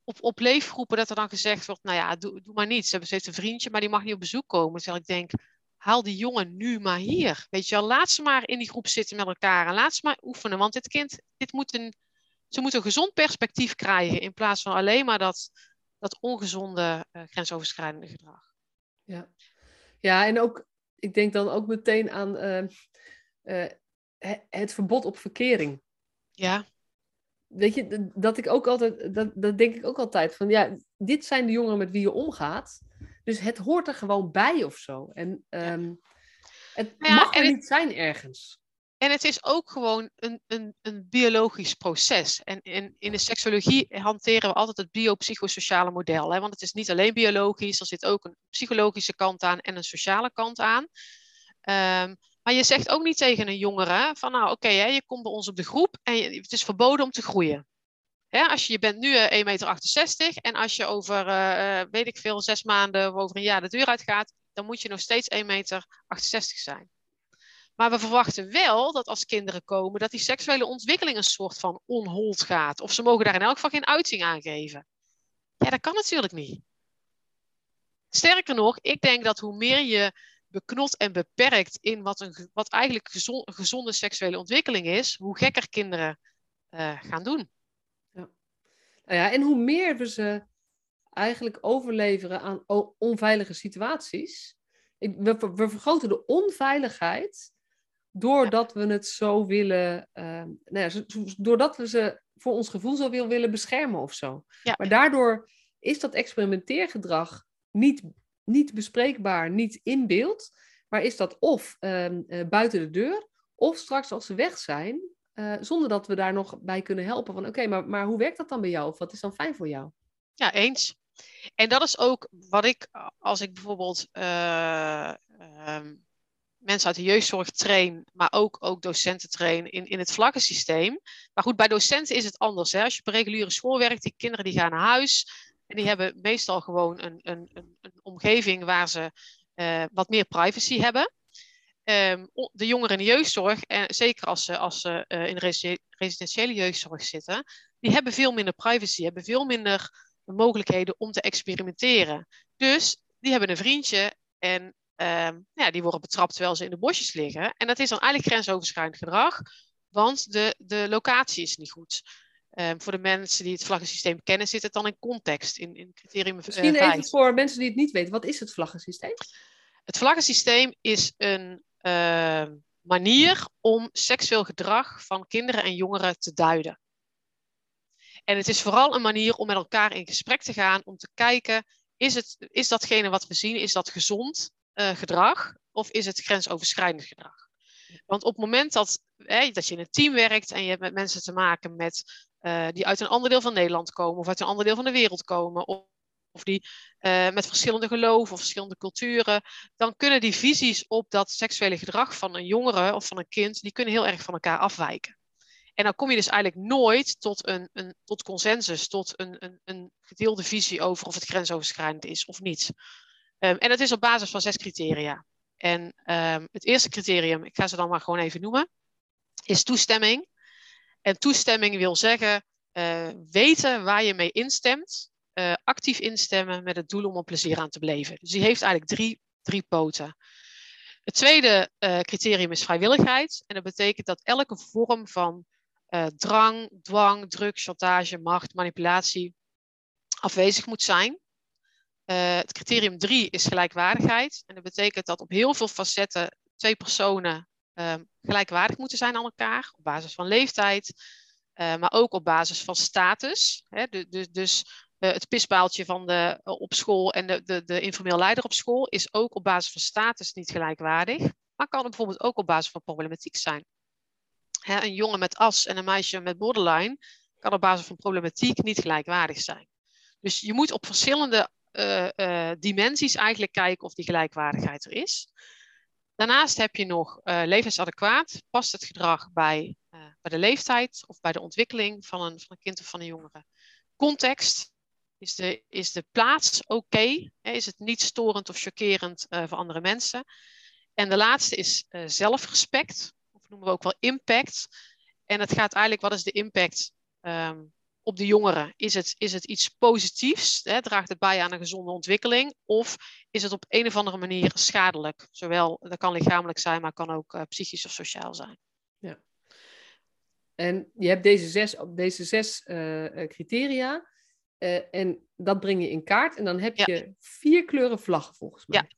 op, 0.03 0.17
op 0.19 0.39
leefgroepen 0.39 0.97
dat 0.97 1.09
er 1.09 1.15
dan 1.15 1.29
gezegd 1.29 1.65
wordt, 1.65 1.83
nou 1.83 1.97
ja, 1.97 2.15
doe, 2.15 2.41
doe 2.41 2.53
maar 2.53 2.67
niets. 2.67 2.89
Ze 2.89 2.99
heeft 3.07 3.27
een 3.27 3.33
vriendje, 3.33 3.69
maar 3.69 3.81
die 3.81 3.89
mag 3.89 4.03
niet 4.03 4.13
op 4.13 4.19
bezoek 4.19 4.47
komen. 4.47 4.81
Terwijl 4.81 5.01
ik 5.01 5.07
denk, 5.07 5.31
haal 5.77 6.03
die 6.03 6.15
jongen 6.15 6.57
nu 6.57 6.79
maar 6.79 6.97
hier. 6.97 7.47
Weet 7.49 7.67
je 7.67 7.75
wel, 7.75 7.88
laat 7.88 8.09
ze 8.09 8.21
maar 8.21 8.47
in 8.47 8.57
die 8.57 8.69
groep 8.69 8.88
zitten 8.88 9.17
met 9.17 9.27
elkaar 9.27 9.67
en 9.67 9.73
laat 9.73 9.94
ze 9.94 9.99
maar 10.03 10.17
oefenen. 10.21 10.57
Want 10.57 10.73
dit 10.73 10.88
kind, 10.88 11.19
dit 11.38 11.51
moet 11.51 11.73
een, 11.73 11.94
ze 12.47 12.61
moet 12.61 12.73
een 12.73 12.81
gezond 12.81 13.13
perspectief 13.13 13.75
krijgen 13.75 14.19
in 14.19 14.33
plaats 14.33 14.61
van 14.61 14.73
alleen 14.73 15.05
maar 15.05 15.19
dat, 15.19 15.49
dat 15.99 16.17
ongezonde 16.19 17.05
uh, 17.11 17.23
grensoverschrijdende 17.25 18.07
gedrag. 18.07 18.55
Ja. 19.03 19.29
ja, 19.99 20.25
en 20.25 20.39
ook, 20.39 20.67
ik 20.95 21.13
denk 21.13 21.33
dan 21.33 21.49
ook 21.49 21.67
meteen 21.67 22.11
aan 22.11 22.35
uh, 22.35 22.63
uh, 23.44 23.71
het 24.49 24.73
verbod 24.73 25.05
op 25.05 25.17
verkering. 25.17 25.81
Ja 26.31 26.65
weet 27.47 27.73
je, 27.73 28.09
dat 28.13 28.38
ik 28.38 28.47
ook 28.47 28.67
altijd, 28.67 29.13
dat, 29.13 29.31
dat 29.35 29.57
denk 29.57 29.75
ik 29.75 29.85
ook 29.85 29.97
altijd 29.97 30.35
van, 30.35 30.49
ja, 30.49 30.77
dit 30.97 31.25
zijn 31.25 31.45
de 31.45 31.51
jongeren 31.51 31.77
met 31.77 31.91
wie 31.91 32.01
je 32.01 32.11
omgaat. 32.11 32.81
Dus 33.23 33.39
het 33.39 33.57
hoort 33.57 33.88
er 33.88 33.94
gewoon 33.94 34.31
bij 34.31 34.63
of 34.63 34.75
zo. 34.75 35.09
En 35.13 35.45
um, 35.49 35.99
het 36.73 36.95
ja, 36.97 37.15
mag 37.15 37.35
er 37.35 37.51
niet 37.51 37.65
zijn 37.65 37.95
ergens. 37.95 38.61
En 38.97 39.11
het 39.11 39.23
is 39.23 39.44
ook 39.44 39.71
gewoon 39.71 40.09
een, 40.15 40.41
een, 40.47 40.75
een 40.81 41.07
biologisch 41.09 41.73
proces. 41.73 42.44
En 42.44 42.61
in, 42.61 42.95
in 42.99 43.11
de 43.11 43.17
seksologie 43.17 43.88
hanteren 43.89 44.49
we 44.49 44.55
altijd 44.55 44.77
het 44.77 44.91
biopsychosociale 44.91 45.91
model. 45.91 46.33
Hè? 46.33 46.39
Want 46.39 46.53
het 46.53 46.61
is 46.61 46.71
niet 46.71 46.91
alleen 46.91 47.13
biologisch, 47.13 47.79
er 47.79 47.85
zit 47.85 48.05
ook 48.05 48.25
een 48.25 48.35
psychologische 48.49 49.15
kant 49.15 49.44
aan 49.44 49.59
en 49.59 49.75
een 49.75 49.83
sociale 49.83 50.31
kant 50.31 50.59
aan. 50.59 50.83
Um, 52.03 52.17
maar 52.41 52.53
je 52.53 52.63
zegt 52.63 52.89
ook 52.89 53.03
niet 53.03 53.17
tegen 53.17 53.47
een 53.47 53.57
jongere 53.57 54.15
van 54.17 54.31
nou 54.31 54.51
oké, 54.51 54.67
je 54.69 55.05
komt 55.05 55.23
bij 55.23 55.31
ons 55.31 55.47
op 55.47 55.55
de 55.55 55.63
groep 55.63 55.97
en 56.03 56.33
het 56.33 56.51
is 56.51 56.63
verboden 56.63 57.05
om 57.05 57.11
te 57.11 57.21
groeien. 57.21 57.67
Als 58.29 58.67
je, 58.67 58.73
je 58.73 58.79
bent 58.79 58.97
nu 58.97 59.07
uh, 59.07 59.39
eh, 59.39 59.45
1,68 59.45 59.45
meter 59.45 60.38
en 60.41 60.53
als 60.53 60.75
je 60.75 60.85
over, 60.85 61.27
uh, 61.27 61.81
weet 61.91 62.07
ik 62.07 62.17
veel, 62.17 62.41
zes 62.41 62.63
maanden 62.63 63.13
of 63.13 63.21
over 63.21 63.35
een 63.35 63.41
jaar 63.41 63.61
de 63.61 63.67
deur 63.67 63.85
uitgaat, 63.85 64.33
dan 64.53 64.65
moet 64.65 64.81
je 64.81 64.89
nog 64.89 64.99
steeds 64.99 65.29
1,68 65.35 65.45
meter 65.45 65.85
zijn. 66.55 66.89
Maar 67.77 67.89
we 67.89 68.00
verwachten 68.00 68.51
wel 68.51 68.91
dat 68.91 69.07
als 69.07 69.25
kinderen 69.25 69.63
komen, 69.63 70.00
dat 70.00 70.12
die 70.12 70.19
seksuele 70.19 70.65
ontwikkeling 70.65 71.18
een 71.18 71.24
soort 71.24 71.59
van 71.59 71.81
onhold 71.85 72.41
gaat. 72.41 72.81
Of 72.81 72.94
ze 72.94 73.01
mogen 73.01 73.25
daar 73.25 73.35
in 73.35 73.41
elk 73.41 73.56
geval 73.56 73.69
geen 73.69 73.88
uiting 73.88 74.24
aan 74.24 74.41
geven. 74.41 74.88
Ja, 75.57 75.69
dat 75.69 75.79
kan 75.79 75.94
natuurlijk 75.94 76.33
niet. 76.33 76.62
Sterker 78.09 78.56
nog, 78.56 78.79
ik 78.81 79.01
denk 79.01 79.24
dat 79.24 79.39
hoe 79.39 79.56
meer 79.56 79.79
je 79.79 80.12
beknot 80.47 80.97
en 80.97 81.12
beperkt 81.12 81.77
in 81.81 82.01
wat, 82.01 82.19
een, 82.19 82.50
wat 82.53 82.69
eigenlijk 82.69 83.09
gezond, 83.09 83.56
gezonde 83.56 83.91
seksuele 83.91 84.38
ontwikkeling 84.38 84.85
is, 84.85 85.15
hoe 85.15 85.38
gekker 85.38 85.69
kinderen 85.69 86.19
uh, 86.69 87.01
gaan 87.01 87.23
doen. 87.23 87.50
Ja. 88.12 88.30
Nou 89.06 89.19
ja, 89.19 89.31
en 89.31 89.41
hoe 89.41 89.57
meer 89.57 89.97
we 89.97 90.09
ze 90.09 90.44
eigenlijk 91.13 91.57
overleveren 91.62 92.41
aan 92.41 92.63
onveilige 92.97 93.53
situaties. 93.53 94.56
We 94.97 95.35
vergroten 95.69 96.09
de 96.09 96.25
onveiligheid 96.25 97.56
doordat 98.19 98.74
we 98.74 98.86
het 98.86 99.06
zo 99.08 99.46
willen, 99.46 100.10
uh, 100.14 100.24
nou 100.66 100.90
ja, 100.90 100.90
doordat 101.38 101.78
we 101.78 101.88
ze 101.88 102.22
voor 102.36 102.54
ons 102.54 102.69
gevoel 102.69 102.96
zo 102.96 103.10
willen 103.10 103.52
beschermen 103.52 104.02
of 104.02 104.14
zo. 104.14 104.44
Ja. 104.64 104.74
Maar 104.78 104.90
daardoor 104.90 105.50
is 105.80 106.00
dat 106.00 106.14
experimenteergedrag 106.14 107.46
niet 107.72 108.02
niet 108.48 108.74
bespreekbaar, 108.74 109.50
niet 109.50 109.80
in 109.84 110.08
beeld. 110.08 110.52
Maar 110.88 111.02
is 111.02 111.18
dat 111.18 111.40
of 111.40 111.75
ehm, 111.80 112.22
eh, 112.28 112.48
buiten 112.48 112.80
de 112.80 112.90
deur, 112.90 113.28
of 113.56 113.78
straks 113.78 114.12
als 114.12 114.25
ze 114.25 114.36
weg 114.36 114.58
zijn, 114.58 115.02
uh, 115.34 115.56
zonder 115.60 115.90
dat 115.90 116.08
we 116.08 116.16
daar 116.16 116.34
nog 116.34 116.60
bij 116.62 116.81
kunnen 116.81 117.06
helpen. 117.06 117.34
Van 117.34 117.46
oké, 117.46 117.68
maar, 117.68 117.90
maar 117.90 118.06
hoe 118.06 118.18
werkt 118.18 118.38
dat 118.38 118.50
dan 118.50 118.62
bij 118.62 118.69
jou? 118.69 118.90
Of 118.90 118.98
wat 118.98 119.14
is 119.14 119.19
dan 119.19 119.34
fijn 119.34 119.56
voor 119.56 119.68
jou? 119.68 119.90
Ja, 120.34 120.54
eens. 120.54 120.96
En 121.56 121.69
dat 121.69 121.81
is 121.81 121.98
ook 121.98 122.28
wat 122.30 122.66
ik, 122.66 122.88
als 123.19 123.42
ik 123.42 123.54
bijvoorbeeld 123.54 124.08
uh, 124.14 125.14
mensen 126.68 126.88
uit 126.88 126.96
de 126.96 127.04
jeugdzorg 127.04 127.50
train, 127.50 128.06
maar 128.14 128.31
ook, 128.31 128.58
ook 128.60 128.81
docenten 128.81 129.30
train 129.30 129.72
in, 129.72 129.86
in 129.86 130.00
het 130.00 130.12
vlaggensysteem. 130.12 131.00
Maar 131.34 131.44
goed, 131.44 131.56
bij 131.56 131.68
docenten 131.68 132.16
is 132.16 132.24
het 132.24 132.38
anders. 132.38 132.72
Hè? 132.72 132.84
Als 132.84 132.96
je 132.96 133.02
op 133.06 133.14
reguliere 133.14 133.50
school 133.50 133.80
werkt, 133.80 134.04
die 134.04 134.14
kinderen 134.18 134.46
die 134.46 134.54
gaan 134.54 134.72
naar 134.72 134.80
huis. 134.80 135.28
En 135.68 135.75
die 135.75 135.88
hebben 135.88 136.19
meestal 136.22 136.62
gewoon 136.62 137.04
een, 137.04 137.19
een, 137.22 137.50
een, 137.54 137.78
een 137.81 138.00
omgeving 138.02 138.64
waar 138.64 138.90
ze 138.90 139.12
uh, 139.56 139.84
wat 139.92 140.10
meer 140.10 140.25
privacy 140.25 140.80
hebben. 140.80 141.12
Um, 141.84 142.30
de 142.52 142.68
jongeren 142.68 142.98
in 142.98 143.06
de 143.06 143.12
jeugdzorg, 143.12 143.62
en 143.62 143.96
zeker 143.96 144.28
als 144.28 144.46
ze, 144.46 144.58
als 144.58 144.81
ze 144.81 145.06
uh, 145.08 145.28
in 145.28 145.36
de 145.36 145.80
residentiële 145.90 146.54
jeugdzorg 146.54 147.04
zitten, 147.04 147.44
die 147.80 147.92
hebben 147.92 148.14
veel 148.14 148.31
minder 148.31 148.54
privacy, 148.54 149.04
hebben 149.04 149.24
veel 149.24 149.46
minder 149.46 149.90
mogelijkheden 150.24 150.96
om 150.98 151.12
te 151.12 151.22
experimenteren. 151.22 152.28
Dus 152.56 153.02
die 153.19 153.31
hebben 153.31 153.50
een 153.50 153.57
vriendje 153.57 154.14
en 154.40 154.74
um, 155.01 155.47
ja, 155.54 155.71
die 155.71 155.81
worden 155.81 156.01
betrapt 156.01 156.33
terwijl 156.33 156.56
ze 156.56 156.63
in 156.63 156.69
de 156.69 156.77
bosjes 156.77 157.13
liggen. 157.13 157.54
En 157.57 157.68
dat 157.68 157.80
is 157.80 157.89
dan 157.89 157.99
eigenlijk 157.99 158.31
grensoverschrijdend 158.31 158.97
gedrag, 158.97 159.42
want 159.89 160.31
de, 160.31 160.56
de 160.57 160.85
locatie 160.89 161.44
is 161.44 161.57
niet 161.57 161.71
goed. 161.71 162.01
Um, 162.51 162.81
voor 162.81 162.92
de 162.92 162.97
mensen 162.97 163.44
die 163.44 163.54
het 163.54 163.63
vlaggensysteem 163.63 164.23
kennen, 164.23 164.47
zit 164.47 164.61
het 164.61 164.73
dan 164.73 164.87
in 164.87 164.97
context, 164.99 165.57
in, 165.57 165.75
in 165.75 165.94
criterium 165.94 166.35
Misschien 166.35 166.75
uh, 166.75 166.81
even 166.81 167.07
voor 167.07 167.33
mensen 167.33 167.59
die 167.59 167.68
het 167.68 167.77
niet 167.77 167.92
weten, 167.92 168.11
wat 168.11 168.25
is 168.25 168.39
het 168.39 168.54
vlaggensysteem? 168.54 169.13
Het 169.85 169.97
vlaggensysteem 169.97 170.75
is 170.81 171.13
een 171.18 171.63
uh, 171.81 172.45
manier 172.81 173.47
om 173.61 173.89
seksueel 173.92 174.44
gedrag 174.44 175.06
van 175.06 175.27
kinderen 175.27 175.63
en 175.63 175.75
jongeren 175.75 176.19
te 176.19 176.33
duiden. 176.33 176.80
En 178.23 178.37
het 178.37 178.47
is 178.47 178.61
vooral 178.61 178.95
een 178.95 179.01
manier 179.01 179.33
om 179.33 179.47
met 179.47 179.56
elkaar 179.56 179.95
in 179.95 180.07
gesprek 180.07 180.42
te 180.42 180.54
gaan, 180.54 180.81
om 180.83 180.97
te 180.97 181.09
kijken, 181.13 181.66
is, 181.97 182.13
het, 182.13 182.35
is 182.39 182.68
datgene 182.68 183.09
wat 183.09 183.27
we 183.27 183.33
zien, 183.33 183.56
is 183.56 183.73
dat 183.73 183.89
gezond 183.89 184.51
uh, 184.80 184.90
gedrag 184.90 185.54
of 185.72 185.90
is 185.90 186.06
het 186.06 186.19
grensoverschrijdend 186.19 187.06
gedrag? 187.06 187.48
Want 188.06 188.24
op 188.24 188.36
het 188.36 188.46
moment 188.46 188.74
dat, 188.74 189.00
hè, 189.18 189.50
dat 189.50 189.68
je 189.68 189.74
in 189.74 189.80
een 189.80 189.90
team 189.90 190.14
werkt 190.14 190.52
en 190.52 190.64
je 190.64 190.69
hebt 190.69 190.81
met 190.81 190.94
mensen 190.94 191.22
te 191.22 191.31
maken 191.31 191.76
met 191.76 192.04
uh, 192.42 192.68
die 192.72 192.88
uit 192.88 193.00
een 193.00 193.07
ander 193.07 193.30
deel 193.30 193.42
van 193.42 193.54
Nederland 193.54 193.92
komen 193.92 194.19
of 194.19 194.28
uit 194.28 194.40
een 194.40 194.48
ander 194.48 194.66
deel 194.66 194.76
van 194.76 194.86
de 194.86 194.92
wereld 194.92 195.24
komen. 195.24 195.68
Of, 195.68 195.86
die 196.44 196.68
uh, 197.02 197.30
met 197.30 197.48
verschillende 197.48 197.88
geloven 197.88 198.34
of 198.34 198.40
verschillende 198.40 198.78
culturen. 198.78 199.42
Dan 199.76 199.96
kunnen 199.96 200.22
die 200.22 200.36
visies 200.36 200.88
op 200.88 201.06
dat 201.10 201.31
seksuele 201.31 201.78
gedrag 201.78 202.18
van 202.18 202.36
een 202.36 202.46
jongere 202.46 202.96
of 202.96 203.06
van 203.06 203.18
een 203.18 203.28
kind, 203.30 203.62
die 203.62 203.72
kunnen 203.72 203.94
heel 203.94 204.07
erg 204.07 204.22
van 204.22 204.34
elkaar 204.34 204.57
afwijken. 204.57 205.18
En 205.74 205.84
dan 205.84 205.96
kom 205.96 206.10
je 206.10 206.16
dus 206.16 206.28
eigenlijk 206.28 206.68
nooit 206.68 207.19
tot 207.19 207.48
een, 207.48 207.69
een 207.74 207.96
tot 208.04 208.24
consensus, 208.24 208.88
tot 208.88 209.19
een, 209.19 209.36
een, 209.40 209.62
een 209.66 209.92
gedeelde 210.02 210.44
visie 210.44 210.81
over 210.81 211.07
of 211.07 211.14
het 211.16 211.26
grensoverschrijdend 211.26 212.06
is 212.06 212.26
of 212.26 212.40
niet. 212.40 212.72
Um, 213.39 213.57
en 213.57 213.69
dat 213.69 213.79
is 213.79 213.91
op 213.91 214.01
basis 214.01 214.29
van 214.29 214.41
zes 214.41 214.57
criteria. 214.57 215.25
En 215.57 215.81
um, 215.81 216.47
het 216.51 216.65
eerste 216.65 216.89
criterium, 216.89 217.44
ik 217.44 217.56
ga 217.56 217.67
ze 217.67 217.75
dan 217.75 217.89
maar 217.89 218.01
gewoon 218.01 218.19
even 218.19 218.41
noemen, 218.41 218.69
is 219.44 219.63
toestemming. 219.63 220.27
En 221.01 221.19
toestemming 221.19 221.77
wil 221.77 221.95
zeggen 221.95 222.44
uh, 222.73 223.09
weten 223.31 223.83
waar 223.83 224.03
je 224.03 224.13
mee 224.13 224.31
instemt, 224.31 225.09
uh, 225.33 225.53
actief 225.63 225.99
instemmen 225.99 226.63
met 226.63 226.75
het 226.75 226.89
doel 226.89 227.06
om 227.06 227.17
er 227.17 227.23
plezier 227.23 227.59
aan 227.59 227.69
te 227.69 227.79
beleven. 227.79 228.17
Dus 228.19 228.31
die 228.31 228.41
heeft 228.41 228.61
eigenlijk 228.61 228.91
drie, 228.91 229.21
drie 229.41 229.63
poten. 229.67 230.17
Het 231.03 231.13
tweede 231.13 231.69
uh, 231.79 231.99
criterium 231.99 232.51
is 232.51 232.63
vrijwilligheid. 232.63 233.44
En 233.47 233.56
dat 233.56 233.63
betekent 233.63 234.06
dat 234.06 234.21
elke 234.23 234.57
vorm 234.57 235.07
van 235.07 235.45
drang, 236.15 236.69
dwang, 236.81 237.29
druk, 237.29 237.59
chantage, 237.59 238.17
macht, 238.17 238.53
manipulatie 238.53 239.33
afwezig 240.19 240.65
moet 240.65 240.81
zijn. 240.81 241.19
Het 242.14 242.52
criterium 242.52 242.97
3 242.97 243.30
is 243.30 243.45
gelijkwaardigheid. 243.45 244.44
En 244.45 244.56
dat 244.56 244.64
betekent 244.64 245.06
dat 245.06 245.19
op 245.19 245.30
heel 245.30 245.54
veel 245.54 245.68
facetten 245.68 246.37
twee 246.56 246.76
personen 246.76 247.47
ehm, 247.73 248.04
gelijkwaardig 248.21 248.78
moeten 248.78 248.97
zijn 248.97 249.16
aan 249.16 249.23
elkaar. 249.23 249.73
Op 249.78 249.83
basis 249.83 250.14
van 250.14 250.28
leeftijd, 250.28 250.94
maar 251.54 251.92
ook 251.94 252.14
op 252.14 252.23
basis 252.23 252.64
van 252.64 252.76
status. 252.76 253.64
Hè? 253.69 253.85
Dus, 254.09 254.28
dus 254.31 254.64
het 254.99 255.28
pisbaaltje 255.28 255.85
van 255.85 256.06
de, 256.06 256.40
op 256.44 256.73
school 256.73 257.14
en 257.14 257.28
de, 257.28 257.42
de, 257.44 257.64
de 257.64 257.81
informeel 257.81 258.18
leider 258.18 258.44
op 258.44 258.54
school 258.54 258.87
is 258.87 259.14
ook 259.14 259.35
op 259.35 259.44
basis 259.44 259.71
van 259.71 259.81
status 259.81 260.33
niet 260.33 260.52
gelijkwaardig. 260.52 261.31
Maar 261.56 261.68
kan 261.68 261.81
bijvoorbeeld 261.81 262.19
ook 262.19 262.37
op 262.37 262.45
basis 262.45 262.71
van 262.71 262.81
problematiek 262.81 263.35
zijn. 263.35 263.66
Hè, 264.59 264.83
een 264.83 264.94
jongen 264.94 265.19
met 265.19 265.35
as 265.35 265.66
en 265.66 265.78
een 265.78 265.85
meisje 265.85 266.19
met 266.19 266.37
borderline 266.37 266.97
kan 267.40 267.54
op 267.54 267.61
basis 267.61 267.85
van 267.85 267.95
problematiek 267.95 268.64
niet 268.64 268.80
gelijkwaardig 268.80 269.42
zijn. 269.42 269.68
Dus 270.19 270.40
je 270.40 270.54
moet 270.54 270.71
op 270.71 270.85
verschillende 270.85 271.49
uh, 271.71 272.09
uh, 272.16 272.52
dimensies 272.59 273.16
eigenlijk 273.16 273.52
kijken 273.52 273.86
of 273.86 273.94
die 273.94 274.06
gelijkwaardigheid 274.06 274.86
er 274.86 274.92
is. 274.92 275.28
Daarnaast 276.16 276.57
heb 276.57 276.76
je 276.76 276.86
nog 276.86 277.19
uh, 277.24 277.42
levensadequaat. 277.45 278.44
Past 278.50 278.71
het 278.71 278.86
gedrag 278.86 279.31
bij, 279.33 279.76
bij 279.90 280.31
de 280.31 280.38
leeftijd 280.38 281.04
of 281.07 281.19
bij 281.19 281.31
de 281.31 281.42
ontwikkeling 281.42 282.06
van 282.06 282.21
een, 282.21 282.40
van 282.40 282.47
een 282.50 282.64
kind 282.64 282.80
of 282.80 282.86
van 282.86 283.00
een 283.00 283.06
jongere? 283.06 283.45
Context. 283.95 284.71
Is 285.18 285.36
de, 285.36 285.64
is 285.69 285.92
de 285.92 286.06
plaats 286.12 286.66
oké? 286.66 287.30
Is 287.42 287.66
het 287.66 287.80
niet 287.80 288.02
storend 288.02 288.50
of 288.50 288.59
chockerend 288.59 289.26
voor 289.30 289.57
andere 289.57 289.81
mensen? 289.81 290.24
En 290.94 291.09
de 291.09 291.18
laatste 291.18 291.56
is 291.56 291.86
zelfrespect 292.06 293.16
noemen 293.50 293.68
we 293.68 293.74
ook 293.74 293.83
wel 293.83 293.95
impact. 294.00 294.68
En 295.26 295.40
het 295.40 295.54
gaat 295.54 295.74
eigenlijk, 295.74 296.02
wat 296.02 296.14
is 296.14 296.24
de 296.24 296.31
impact 296.31 296.92
um, 297.21 297.74
op 298.07 298.18
de 298.18 298.26
jongeren? 298.26 298.73
Is 298.76 298.94
het, 298.94 299.16
is 299.18 299.33
het 299.33 299.45
iets 299.45 299.69
positiefs? 299.69 300.64
Hè? 300.64 300.81
Draagt 300.81 301.09
het 301.09 301.19
bij 301.19 301.42
aan 301.42 301.52
een 301.52 301.59
gezonde 301.59 301.92
ontwikkeling? 301.92 302.54
Of 302.66 302.95
is 303.31 303.44
het 303.44 303.52
op 303.52 303.66
een 303.68 303.85
of 303.85 303.95
andere 303.95 304.18
manier 304.18 304.52
schadelijk? 304.54 305.28
Zowel, 305.31 305.78
dat 305.81 305.97
kan 305.97 306.11
lichamelijk 306.11 306.59
zijn, 306.59 306.81
maar 306.81 306.94
kan 306.94 307.09
ook 307.09 307.33
uh, 307.33 307.42
psychisch 307.49 307.85
of 307.85 307.92
sociaal 307.92 308.33
zijn. 308.35 308.57
Ja. 308.99 309.19
En 310.56 310.92
je 310.97 311.07
hebt 311.07 311.23
deze 311.23 311.47
zes, 311.47 311.76
deze 311.87 312.23
zes 312.23 312.64
uh, 312.66 313.28
criteria. 313.28 314.07
Uh, 314.59 314.94
en 314.95 315.28
dat 315.35 315.59
breng 315.59 315.81
je 315.81 315.90
in 315.90 316.04
kaart. 316.04 316.35
En 316.35 316.45
dan 316.45 316.59
heb 316.59 316.78
je 316.78 316.92
ja. 316.92 317.14
vier 317.19 317.66
kleuren 317.66 317.99
vlaggen 317.99 318.35
volgens 318.35 318.66
mij. 318.66 318.80
Ja, 318.80 318.95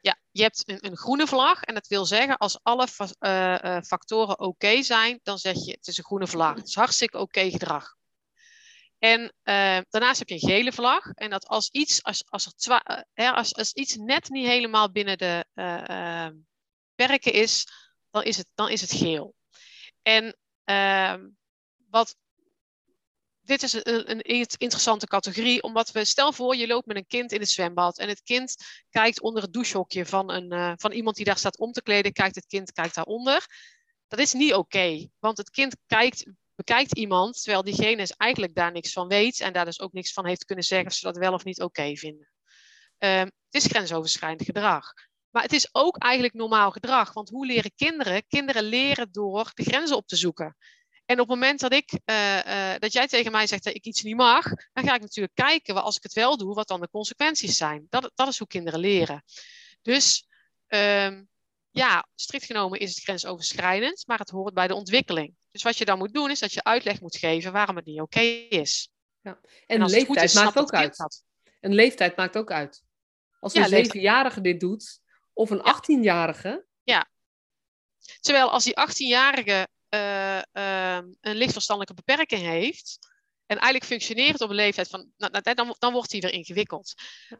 ja, 0.00 0.18
je 0.30 0.42
hebt 0.42 0.62
een, 0.68 0.86
een, 0.86 0.96
groene 0.96 1.26
vlag 1.26 1.62
en 1.62 1.74
dat 1.74 1.86
wil 1.86 2.04
zeggen 2.04 2.36
als 2.36 2.58
alle 2.62 2.86
uh, 3.20 3.80
factoren 3.80 4.38
oké 4.38 4.82
zijn, 4.82 5.20
dan 5.22 5.38
zeg 5.38 5.54
je 5.64 5.70
het 5.70 5.86
is 5.86 5.98
een 5.98 6.04
groene 6.04 6.26
vlag. 6.26 6.56
Het 6.56 6.68
is 6.68 6.74
hartstikke 6.74 7.18
oké 7.18 7.50
gedrag. 7.50 7.94
En 9.04 9.20
uh, 9.20 9.78
daarnaast 9.88 10.18
heb 10.18 10.28
je 10.28 10.34
een 10.34 10.48
gele 10.48 10.72
vlag 10.72 11.10
en 11.10 11.30
dat 11.30 11.46
als 11.46 11.68
iets, 11.70 12.02
als, 12.02 12.24
als, 12.28 12.46
er 12.46 12.52
twa, 12.54 13.04
als, 13.14 13.54
als 13.54 13.72
iets 13.72 13.96
net 13.96 14.28
niet 14.28 14.46
helemaal 14.46 14.90
binnen 14.90 15.18
de 15.18 15.46
perken 16.94 17.32
is, 17.32 17.66
dan 18.10 18.22
is 18.22 18.36
het, 18.36 18.46
dan 18.54 18.68
is 18.68 18.80
het 18.80 18.92
geel. 18.92 19.34
En 20.02 20.36
ehm, 20.64 21.28
wat 21.90 22.16
dit 23.40 23.62
is 23.62 23.72
een, 23.72 24.10
een, 24.10 24.20
interessante 24.58 25.06
categorie, 25.06 25.62
omdat 25.62 25.90
we, 25.90 26.04
stel 26.04 26.32
voor, 26.32 26.56
je 26.56 26.66
loopt 26.66 26.86
met 26.86 26.96
een 26.96 27.06
kind 27.06 27.32
in 27.32 27.40
het 27.40 27.50
zwembad 27.50 27.98
en 27.98 28.08
het 28.08 28.22
kind 28.22 28.56
kijkt 28.90 29.20
onder 29.20 29.42
het 29.42 29.52
douchehokje 29.52 30.06
van, 30.06 30.30
een, 30.30 30.52
uh, 30.52 30.72
van 30.76 30.92
iemand 30.92 31.16
die 31.16 31.24
daar 31.24 31.38
staat 31.38 31.58
om 31.58 31.72
te 31.72 31.82
kleden, 31.82 32.12
kijkt 32.12 32.34
het 32.34 32.46
kind 32.46 32.72
kijkt 32.72 32.94
daaronder. 32.94 33.46
Dat 34.08 34.18
is 34.18 34.32
niet 34.32 34.54
oké, 34.54 35.08
want 35.18 35.38
het 35.38 35.50
kind 35.50 35.76
kijkt, 35.86 36.24
bekijkt 36.54 36.98
iemand, 36.98 37.42
terwijl 37.42 37.62
diegene 37.64 38.02
is 38.02 38.10
eigenlijk 38.10 38.54
daar 38.54 38.72
niks 38.72 38.92
van 38.92 39.08
weet 39.08 39.40
en 39.40 39.52
daar 39.52 39.64
dus 39.64 39.80
ook 39.80 39.92
niks 39.92 40.12
van 40.12 40.26
heeft 40.26 40.44
kunnen 40.44 40.64
zeggen 40.64 40.86
of 40.86 40.94
ze 40.94 41.06
dat 41.06 41.16
wel 41.16 41.32
of 41.32 41.44
niet 41.44 41.62
oké 41.62 41.96
vinden. 41.96 42.28
Uh, 42.98 43.18
het 43.20 43.32
is 43.50 43.66
grensoverschrijdend 43.66 44.44
gedrag. 44.44 44.92
Maar 45.30 45.42
het 45.42 45.52
is 45.52 45.68
ook 45.72 45.98
eigenlijk 45.98 46.34
normaal 46.34 46.70
gedrag, 46.70 47.12
want 47.12 47.28
hoe 47.28 47.46
leren 47.46 47.74
kinderen? 47.76 48.26
Kinderen 48.26 48.62
leren 48.62 49.12
door 49.12 49.50
de 49.54 49.64
grenzen 49.64 49.96
op 49.96 50.06
te 50.06 50.16
zoeken. 50.16 50.56
En 51.06 51.20
op 51.20 51.28
het 51.28 51.38
moment 51.38 51.60
dat, 51.60 51.72
ik, 51.72 51.98
uh, 52.04 52.38
uh, 52.46 52.74
dat 52.78 52.92
jij 52.92 53.06
tegen 53.06 53.32
mij 53.32 53.46
zegt 53.46 53.64
dat 53.64 53.74
ik 53.74 53.84
iets 53.84 54.02
niet 54.02 54.16
mag, 54.16 54.44
dan 54.72 54.84
ga 54.84 54.94
ik 54.94 55.00
natuurlijk 55.00 55.34
kijken, 55.34 55.82
als 55.82 55.96
ik 55.96 56.02
het 56.02 56.12
wel 56.12 56.36
doe, 56.36 56.54
wat 56.54 56.68
dan 56.68 56.80
de 56.80 56.88
consequenties 56.88 57.56
zijn. 57.56 57.86
Dat, 57.88 58.10
dat 58.14 58.28
is 58.28 58.38
hoe 58.38 58.46
kinderen 58.46 58.80
leren. 58.80 59.24
Dus 59.82 60.26
um, 60.68 61.28
ja, 61.74 62.08
strikt 62.14 62.44
genomen 62.44 62.78
is 62.78 62.94
het 62.94 63.04
grensoverschrijdend, 63.04 64.06
maar 64.06 64.18
het 64.18 64.30
hoort 64.30 64.54
bij 64.54 64.66
de 64.66 64.74
ontwikkeling. 64.74 65.34
Dus 65.50 65.62
wat 65.62 65.78
je 65.78 65.84
dan 65.84 65.98
moet 65.98 66.14
doen, 66.14 66.30
is 66.30 66.38
dat 66.38 66.52
je 66.52 66.64
uitleg 66.64 67.00
moet 67.00 67.16
geven 67.16 67.52
waarom 67.52 67.76
het 67.76 67.84
niet 67.84 68.00
oké 68.00 68.18
okay 68.18 68.46
is. 68.48 68.90
Ja. 69.20 69.40
En, 69.66 69.80
en 69.80 69.90
leeftijd 69.90 70.22
is, 70.22 70.34
maakt 70.34 70.58
ook 70.58 70.72
uit. 70.72 71.24
Een 71.60 71.74
leeftijd 71.74 72.16
maakt 72.16 72.36
ook 72.36 72.50
uit. 72.50 72.82
Als 73.40 73.54
een 73.54 73.60
ja, 73.60 73.68
zevenjarige 73.68 74.40
dit 74.40 74.60
doet, 74.60 75.00
of 75.32 75.50
een 75.50 75.62
achttienjarige. 75.62 76.66
Ja. 76.82 77.10
Terwijl 78.20 78.50
als 78.50 78.64
die 78.64 78.76
achttienjarige 78.76 79.68
uh, 79.94 80.42
uh, 80.52 81.00
een 81.20 81.36
lichtverstandelijke 81.36 82.02
beperking 82.04 82.42
heeft, 82.42 82.98
en 83.46 83.56
eigenlijk 83.58 83.84
functioneert 83.84 84.40
op 84.40 84.50
een 84.50 84.54
leeftijd 84.54 84.88
van, 84.88 85.12
nou, 85.16 85.32
nou 85.32 85.54
dan, 85.54 85.76
dan 85.78 85.92
wordt 85.92 86.12
hij 86.12 86.20
weer 86.20 86.32
ingewikkeld. 86.32 86.94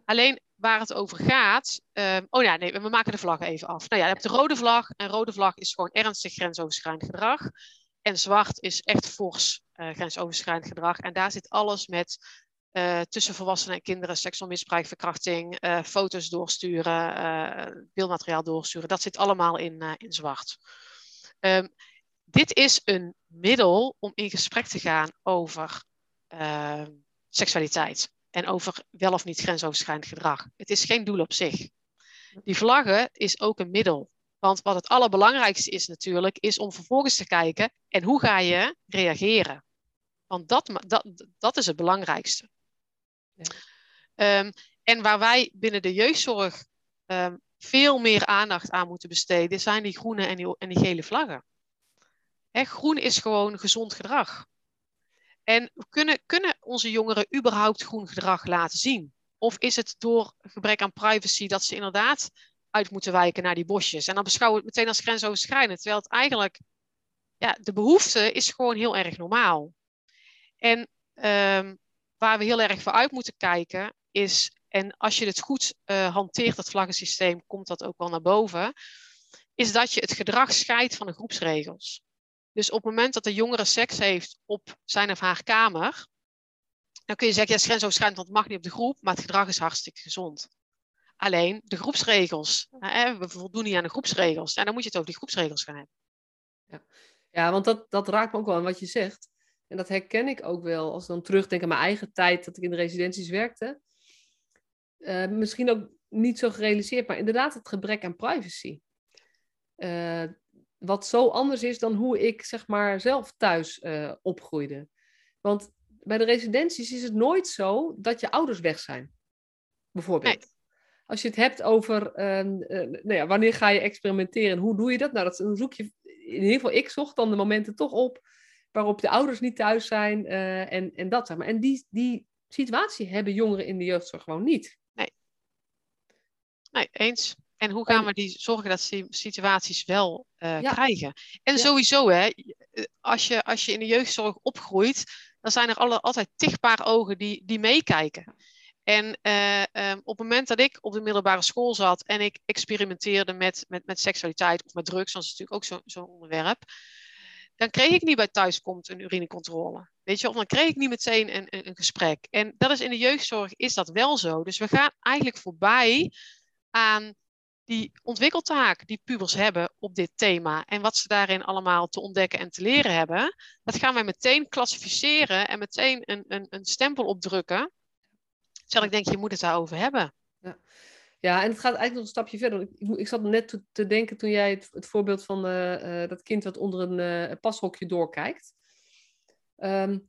Alleen 0.05 0.41
waar 0.55 0.81
het 0.81 0.93
over 0.93 1.19
gaat, 1.19 1.81
uh, 1.93 2.19
oh 2.31 2.43
ja, 2.43 2.57
nee, 2.57 2.73
we 2.73 2.89
maken 2.89 3.13
de 3.13 3.19
vlag 3.19 3.41
even 3.41 3.69
af. 3.69 3.89
Nou 3.89 4.03
ja, 4.03 4.09
je 4.09 4.13
hebt 4.13 4.23
de 4.23 4.37
rode 4.37 4.57
vlag, 4.57 4.91
en 4.91 5.09
rode 5.09 5.33
vlag 5.33 5.57
is 5.57 5.75
gewoon 5.75 5.91
ernstig 5.91 6.33
grensoverschrijdend 6.33 7.05
gedrag. 7.05 7.41
En 8.03 8.19
zwart 8.19 8.63
is 8.63 8.81
echt 8.81 9.07
fors 9.07 9.61
uh, 9.75 9.91
grensoverschrijdend 9.91 10.67
gedrag. 10.67 10.99
En 10.99 11.13
daar 11.13 11.31
zit 11.31 11.49
alles 11.49 11.87
met 11.87 12.19
uh, 12.73 13.01
tussen 13.01 13.35
volwassenen 13.35 13.77
en 13.77 13.83
kinderen, 13.83 14.17
seksueel 14.17 14.51
misbruik, 14.51 14.87
verkrachting, 14.87 15.59
foto's 15.85 16.29
doorsturen, 16.29 17.91
beeldmateriaal 17.95 18.43
doorsturen. 18.43 18.89
Dat 18.89 19.03
zit 19.03 19.17
allemaal 19.17 19.59
in, 19.59 19.97
in 19.97 20.13
zwart. 20.13 20.57
Um, 21.41 21.75
dit 22.25 22.57
is 22.57 22.81
een 22.85 23.15
middel 23.27 23.97
om 23.99 24.13
in 24.15 24.31
gesprek 24.31 24.67
te 24.67 24.79
gaan 24.79 25.11
over 25.23 25.83
uh, 26.41 26.87
seksualiteit 27.29 28.11
en 28.31 28.47
over 28.47 28.85
wel 28.91 29.13
of 29.13 29.25
niet 29.25 29.41
grensoverschrijdend 29.41 30.07
gedrag. 30.09 30.47
Het 30.57 30.71
is 30.71 30.85
geen 30.85 31.05
doel 31.05 31.21
op 31.21 31.33
zich. 31.33 31.69
Die 32.45 32.57
vlaggen 32.57 33.09
is 33.13 33.41
ook 33.41 33.61
een 33.61 33.71
middel. 33.71 34.11
Want 34.39 34.63
wat 34.63 34.75
het 34.75 34.89
allerbelangrijkste 34.89 35.71
is 35.71 35.87
natuurlijk, 35.87 36.39
is 36.39 36.59
om 36.59 36.73
vervolgens 36.73 37.17
te 37.17 37.27
kijken 37.27 37.73
en 37.89 38.03
hoe 38.03 38.21
ga 38.21 38.39
je 38.39 38.77
reageren. 38.87 39.65
Want 40.27 40.49
dat, 40.49 40.71
dat, 40.87 41.05
dat 41.39 41.57
is 41.57 41.67
het 41.67 41.77
belangrijkste. 41.77 42.49
Ja. 43.35 44.39
Um, 44.41 44.53
en 44.83 45.03
waar 45.03 45.19
wij 45.19 45.51
binnen 45.53 45.83
de 45.83 45.93
jeugdzorg 45.93 46.65
um, 47.07 47.41
veel 47.59 47.99
meer 47.99 48.27
aandacht 48.27 48.71
aan 48.71 48.89
moeten 48.89 49.09
besteden, 49.09 49.61
zijn 49.61 49.83
die 49.83 49.99
groene 49.99 50.27
en 50.27 50.37
die, 50.37 50.57
en 50.59 50.69
die 50.69 50.79
gele 50.79 51.03
vlaggen 51.03 51.45
groen 52.63 52.97
is 52.97 53.19
gewoon 53.19 53.59
gezond 53.59 53.95
gedrag. 53.95 54.47
En 55.45 55.71
kunnen, 55.89 56.23
kunnen 56.27 56.57
onze 56.61 56.91
jongeren 56.91 57.27
überhaupt 57.37 57.83
groen 57.83 58.09
gedrag 58.09 58.47
laten 58.47 58.79
zien? 58.79 59.15
Of 59.39 59.59
is 59.59 59.77
het 59.77 59.95
door 59.99 60.33
gebrek 60.39 60.83
aan 60.83 60.93
privacy 60.93 61.47
dat 61.47 61.65
ze 61.65 61.75
inderdaad 61.75 62.31
uit 62.71 62.91
moeten 62.91 63.13
wijken 63.13 63.43
naar 63.43 63.55
die 63.55 63.65
bosjes? 63.65 64.07
En 64.07 64.15
dan 64.15 64.25
beschouwen 64.25 64.61
we 64.61 64.67
het 64.67 64.77
meteen 64.77 64.91
als 64.91 65.01
grensoverschrijdend. 65.01 65.81
Terwijl 65.81 66.03
het 66.03 66.13
eigenlijk, 66.13 66.61
ja, 67.37 67.59
de 67.61 67.73
behoefte 67.73 68.33
is 68.33 68.51
gewoon 68.51 68.77
heel 68.77 68.97
erg 68.97 69.17
normaal. 69.17 69.73
En 70.57 70.79
um, 71.59 71.79
waar 72.17 72.39
we 72.39 72.45
heel 72.45 72.61
erg 72.61 72.83
voor 72.83 72.93
uit 72.93 73.11
moeten 73.11 73.37
kijken 73.37 73.95
is, 74.11 74.53
en 74.69 74.97
als 74.97 75.19
je 75.19 75.27
het 75.27 75.41
goed 75.41 75.75
uh, 75.87 76.15
hanteert, 76.15 76.57
dat 76.57 76.71
vlaggensysteem, 76.71 77.47
komt 77.47 77.67
dat 77.67 77.85
ook 77.85 77.99
wel 77.99 78.09
naar 78.09 78.21
boven, 78.21 78.73
is 79.55 79.73
dat 79.73 79.93
je 79.93 80.01
het 80.01 80.13
gedrag 80.13 80.53
scheidt 80.53 80.97
van 80.97 81.07
de 81.07 81.13
groepsregels. 81.13 82.03
Dus 82.55 82.71
op 82.71 82.85
het 82.85 82.95
moment 82.95 83.15
dat 83.15 83.25
de 83.25 83.35
jongere 83.35 83.65
seks 83.65 83.99
heeft 83.99 84.39
op 84.45 84.77
zijn 84.85 85.11
of 85.11 85.21
haar 85.21 85.43
kamer, 85.43 86.07
dan 87.05 87.17
kun 87.17 87.27
je 87.27 87.33
zeggen, 87.33 87.53
ja, 87.53 87.59
is 87.59 87.65
grensoverschrijdend, 87.65 88.17
want 88.17 88.29
het 88.29 88.39
mag 88.39 88.49
niet 88.49 88.57
op 88.57 88.65
de 88.65 88.71
groep, 88.71 88.97
maar 89.01 89.15
het 89.15 89.23
gedrag 89.23 89.49
is 89.49 89.59
hartstikke 89.59 90.01
gezond. 90.01 90.49
Alleen 91.17 91.61
de 91.65 91.77
groepsregels, 91.77 92.67
hè, 92.79 93.19
we 93.19 93.29
voldoen 93.29 93.65
niet 93.65 93.75
aan 93.75 93.83
de 93.83 93.89
groepsregels. 93.89 94.55
En 94.55 94.65
dan 94.65 94.75
moet 94.75 94.83
je 94.83 94.89
het 94.89 94.99
over 94.99 95.09
die 95.09 95.19
groepsregels 95.19 95.65
gaan 95.65 95.75
hebben. 95.75 95.95
Ja, 96.65 96.83
ja 97.31 97.51
want 97.51 97.65
dat, 97.65 97.91
dat 97.91 98.09
raakt 98.09 98.33
me 98.33 98.39
ook 98.39 98.47
wel 98.47 98.55
aan 98.55 98.63
wat 98.63 98.79
je 98.79 98.87
zegt. 98.87 99.29
En 99.67 99.77
dat 99.77 99.89
herken 99.89 100.29
ik 100.29 100.45
ook 100.45 100.63
wel 100.63 100.93
als 100.93 101.03
ik 101.03 101.09
dan 101.09 101.23
terugdenk 101.23 101.63
aan 101.63 101.69
mijn 101.69 101.81
eigen 101.81 102.13
tijd 102.13 102.45
dat 102.45 102.57
ik 102.57 102.63
in 102.63 102.71
de 102.71 102.77
residenties 102.77 103.29
werkte. 103.29 103.81
Uh, 104.99 105.27
misschien 105.27 105.71
ook 105.71 105.89
niet 106.09 106.39
zo 106.39 106.51
gerealiseerd, 106.51 107.09
maar 107.09 107.19
inderdaad 107.19 107.55
het 107.55 107.69
gebrek 107.69 108.05
aan 108.05 108.17
privacy. 108.17 108.81
Uh, 109.77 110.25
wat 110.85 111.07
zo 111.07 111.29
anders 111.29 111.63
is 111.63 111.79
dan 111.79 111.95
hoe 111.95 112.27
ik 112.27 112.43
zeg 112.43 112.67
maar 112.67 113.01
zelf 113.01 113.35
thuis 113.37 113.83
uh, 113.83 114.13
opgroeide. 114.23 114.89
Want 115.41 115.71
bij 115.87 116.19
de 116.19 116.25
residenties 116.25 116.93
is 116.93 117.03
het 117.03 117.15
nooit 117.15 117.49
zo 117.49 117.95
dat 117.99 118.21
je 118.21 118.31
ouders 118.31 118.61
weg 118.61 118.79
zijn. 118.79 119.13
Bijvoorbeeld. 119.91 120.53
Als 121.07 121.23
je 121.23 121.29
het 121.29 121.37
hebt 121.37 121.63
over 121.63 122.19
uh, 122.19 122.43
nou 123.03 123.15
ja, 123.15 123.27
wanneer 123.27 123.55
ga 123.55 123.69
je 123.69 123.81
experimenteren, 123.81 124.59
hoe 124.59 124.77
doe 124.77 124.93
je 124.93 124.99
dat? 124.99 125.13
Nou, 125.13 125.25
dat 125.25 125.37
dan 125.37 125.57
zoek 125.57 125.73
je, 125.73 125.93
in 126.03 126.43
ieder 126.43 126.53
geval 126.53 126.73
ik 126.73 126.89
zocht 126.89 127.17
dan 127.17 127.31
de 127.31 127.37
momenten 127.37 127.75
toch 127.75 127.93
op 127.93 128.23
waarop 128.71 129.01
de 129.01 129.09
ouders 129.09 129.41
niet 129.41 129.57
thuis 129.57 129.87
zijn 129.87 130.27
uh, 130.27 130.73
en, 130.73 130.95
en 130.95 131.09
dat 131.09 131.27
zeg 131.27 131.37
maar. 131.37 131.47
En 131.47 131.61
die, 131.61 131.87
die 131.91 132.27
situatie 132.49 133.09
hebben 133.09 133.33
jongeren 133.33 133.67
in 133.67 133.79
de 133.79 133.85
jeugdzorg 133.85 134.23
gewoon 134.23 134.43
niet. 134.43 134.79
Nee. 134.93 135.13
Nee, 136.71 136.89
eens. 136.93 137.35
En 137.65 137.71
hoe 137.71 137.87
gaan 137.87 138.05
we 138.05 138.13
die 138.13 138.35
zorgen 138.39 138.71
dat 138.71 138.81
ze 138.81 138.97
die 138.97 139.07
situaties 139.09 139.85
wel 139.85 140.27
uh, 140.39 140.59
krijgen? 140.59 141.13
En 141.43 141.59
sowieso, 141.59 142.09
hè, 142.09 142.31
als 143.01 143.27
je, 143.27 143.43
als 143.43 143.65
je 143.65 143.73
in 143.73 143.79
de 143.79 143.87
jeugdzorg 143.87 144.37
opgroeit, 144.43 145.05
dan 145.41 145.53
zijn 145.53 145.69
er 145.69 145.75
alle, 145.75 146.01
altijd 146.01 146.29
tig 146.37 146.61
paar 146.61 146.87
ogen 146.87 147.19
die, 147.19 147.43
die 147.45 147.59
meekijken. 147.59 148.35
En 148.83 149.19
uh, 149.23 149.63
um, 149.63 150.01
op 150.05 150.19
het 150.19 150.29
moment 150.29 150.49
dat 150.49 150.61
ik 150.61 150.79
op 150.81 150.93
de 150.93 151.01
middelbare 151.01 151.43
school 151.43 151.75
zat 151.75 152.03
en 152.03 152.21
ik 152.21 152.39
experimenteerde 152.45 153.33
met, 153.33 153.65
met, 153.69 153.87
met 153.87 154.01
seksualiteit 154.01 154.65
of 154.65 154.75
met 154.75 154.85
drugs, 154.85 155.13
dat 155.13 155.23
is 155.23 155.29
natuurlijk 155.29 155.57
ook 155.57 155.65
zo'n 155.65 155.83
zo 155.85 156.03
onderwerp, 156.03 156.63
dan 157.57 157.71
kreeg 157.71 157.91
ik 157.91 158.03
niet 158.03 158.17
bij 158.17 158.29
thuiskomt 158.29 158.89
een 158.89 159.01
urinecontrole. 159.01 159.89
Weet 160.03 160.21
je, 160.21 160.29
of 160.29 160.35
dan 160.35 160.47
kreeg 160.47 160.69
ik 160.69 160.77
niet 160.77 160.89
meteen 160.89 161.37
een, 161.37 161.47
een, 161.49 161.69
een, 161.69 161.77
gesprek. 161.77 162.27
En 162.31 162.55
dat 162.59 162.71
is 162.71 162.81
in 162.81 162.91
de 162.91 162.99
jeugdzorg 162.99 163.55
is 163.55 163.75
dat 163.75 163.89
wel 163.89 164.19
zo. 164.19 164.43
Dus 164.43 164.59
we 164.59 164.69
gaan 164.69 164.91
eigenlijk 165.01 165.39
voorbij 165.39 166.13
aan 166.71 167.15
die 167.65 167.93
ontwikkeltaak 168.03 168.87
die 168.87 169.01
pubers 169.05 169.35
hebben 169.35 169.73
op 169.79 169.95
dit 169.95 170.11
thema 170.15 170.65
en 170.65 170.83
wat 170.83 170.97
ze 170.97 171.09
daarin 171.09 171.45
allemaal 171.45 171.87
te 171.89 172.01
ontdekken 172.01 172.39
en 172.39 172.51
te 172.51 172.63
leren 172.63 172.95
hebben, 172.95 173.35
dat 173.63 173.77
gaan 173.77 173.95
wij 173.95 174.05
meteen 174.05 174.49
klassificeren 174.49 175.49
en 175.49 175.59
meteen 175.59 176.03
een, 176.05 176.25
een, 176.29 176.47
een 176.49 176.65
stempel 176.65 177.05
opdrukken. 177.05 177.73
Terwijl 178.67 178.85
ik 178.85 178.93
denk, 178.93 179.09
je 179.09 179.21
moet 179.21 179.31
het 179.31 179.41
daarover 179.41 179.77
hebben. 179.77 180.15
Ja. 180.41 180.59
Ja, 181.21 181.43
en 181.43 181.49
het 181.49 181.59
gaat 181.59 181.75
eigenlijk 181.75 181.93
nog 181.95 182.03
een 182.03 182.09
stapje 182.09 182.39
verder. 182.39 182.61
Ik, 182.61 182.99
ik 182.99 183.09
zat 183.09 183.23
net 183.23 183.61
te, 183.73 183.87
denken 183.87 184.17
toen 184.17 184.31
jij 184.31 184.51
het, 184.51 184.69
het 184.71 184.87
voorbeeld 184.87 185.25
van 185.25 185.47
uh, 185.47 186.03
uh, 186.03 186.09
dat 186.09 186.23
kind 186.23 186.45
wat 186.45 186.57
onder 186.57 186.81
een 186.81 187.31
uh, 187.31 187.37
pashokje 187.41 187.87
doorkijkt. 187.87 188.55
Um, 189.57 190.09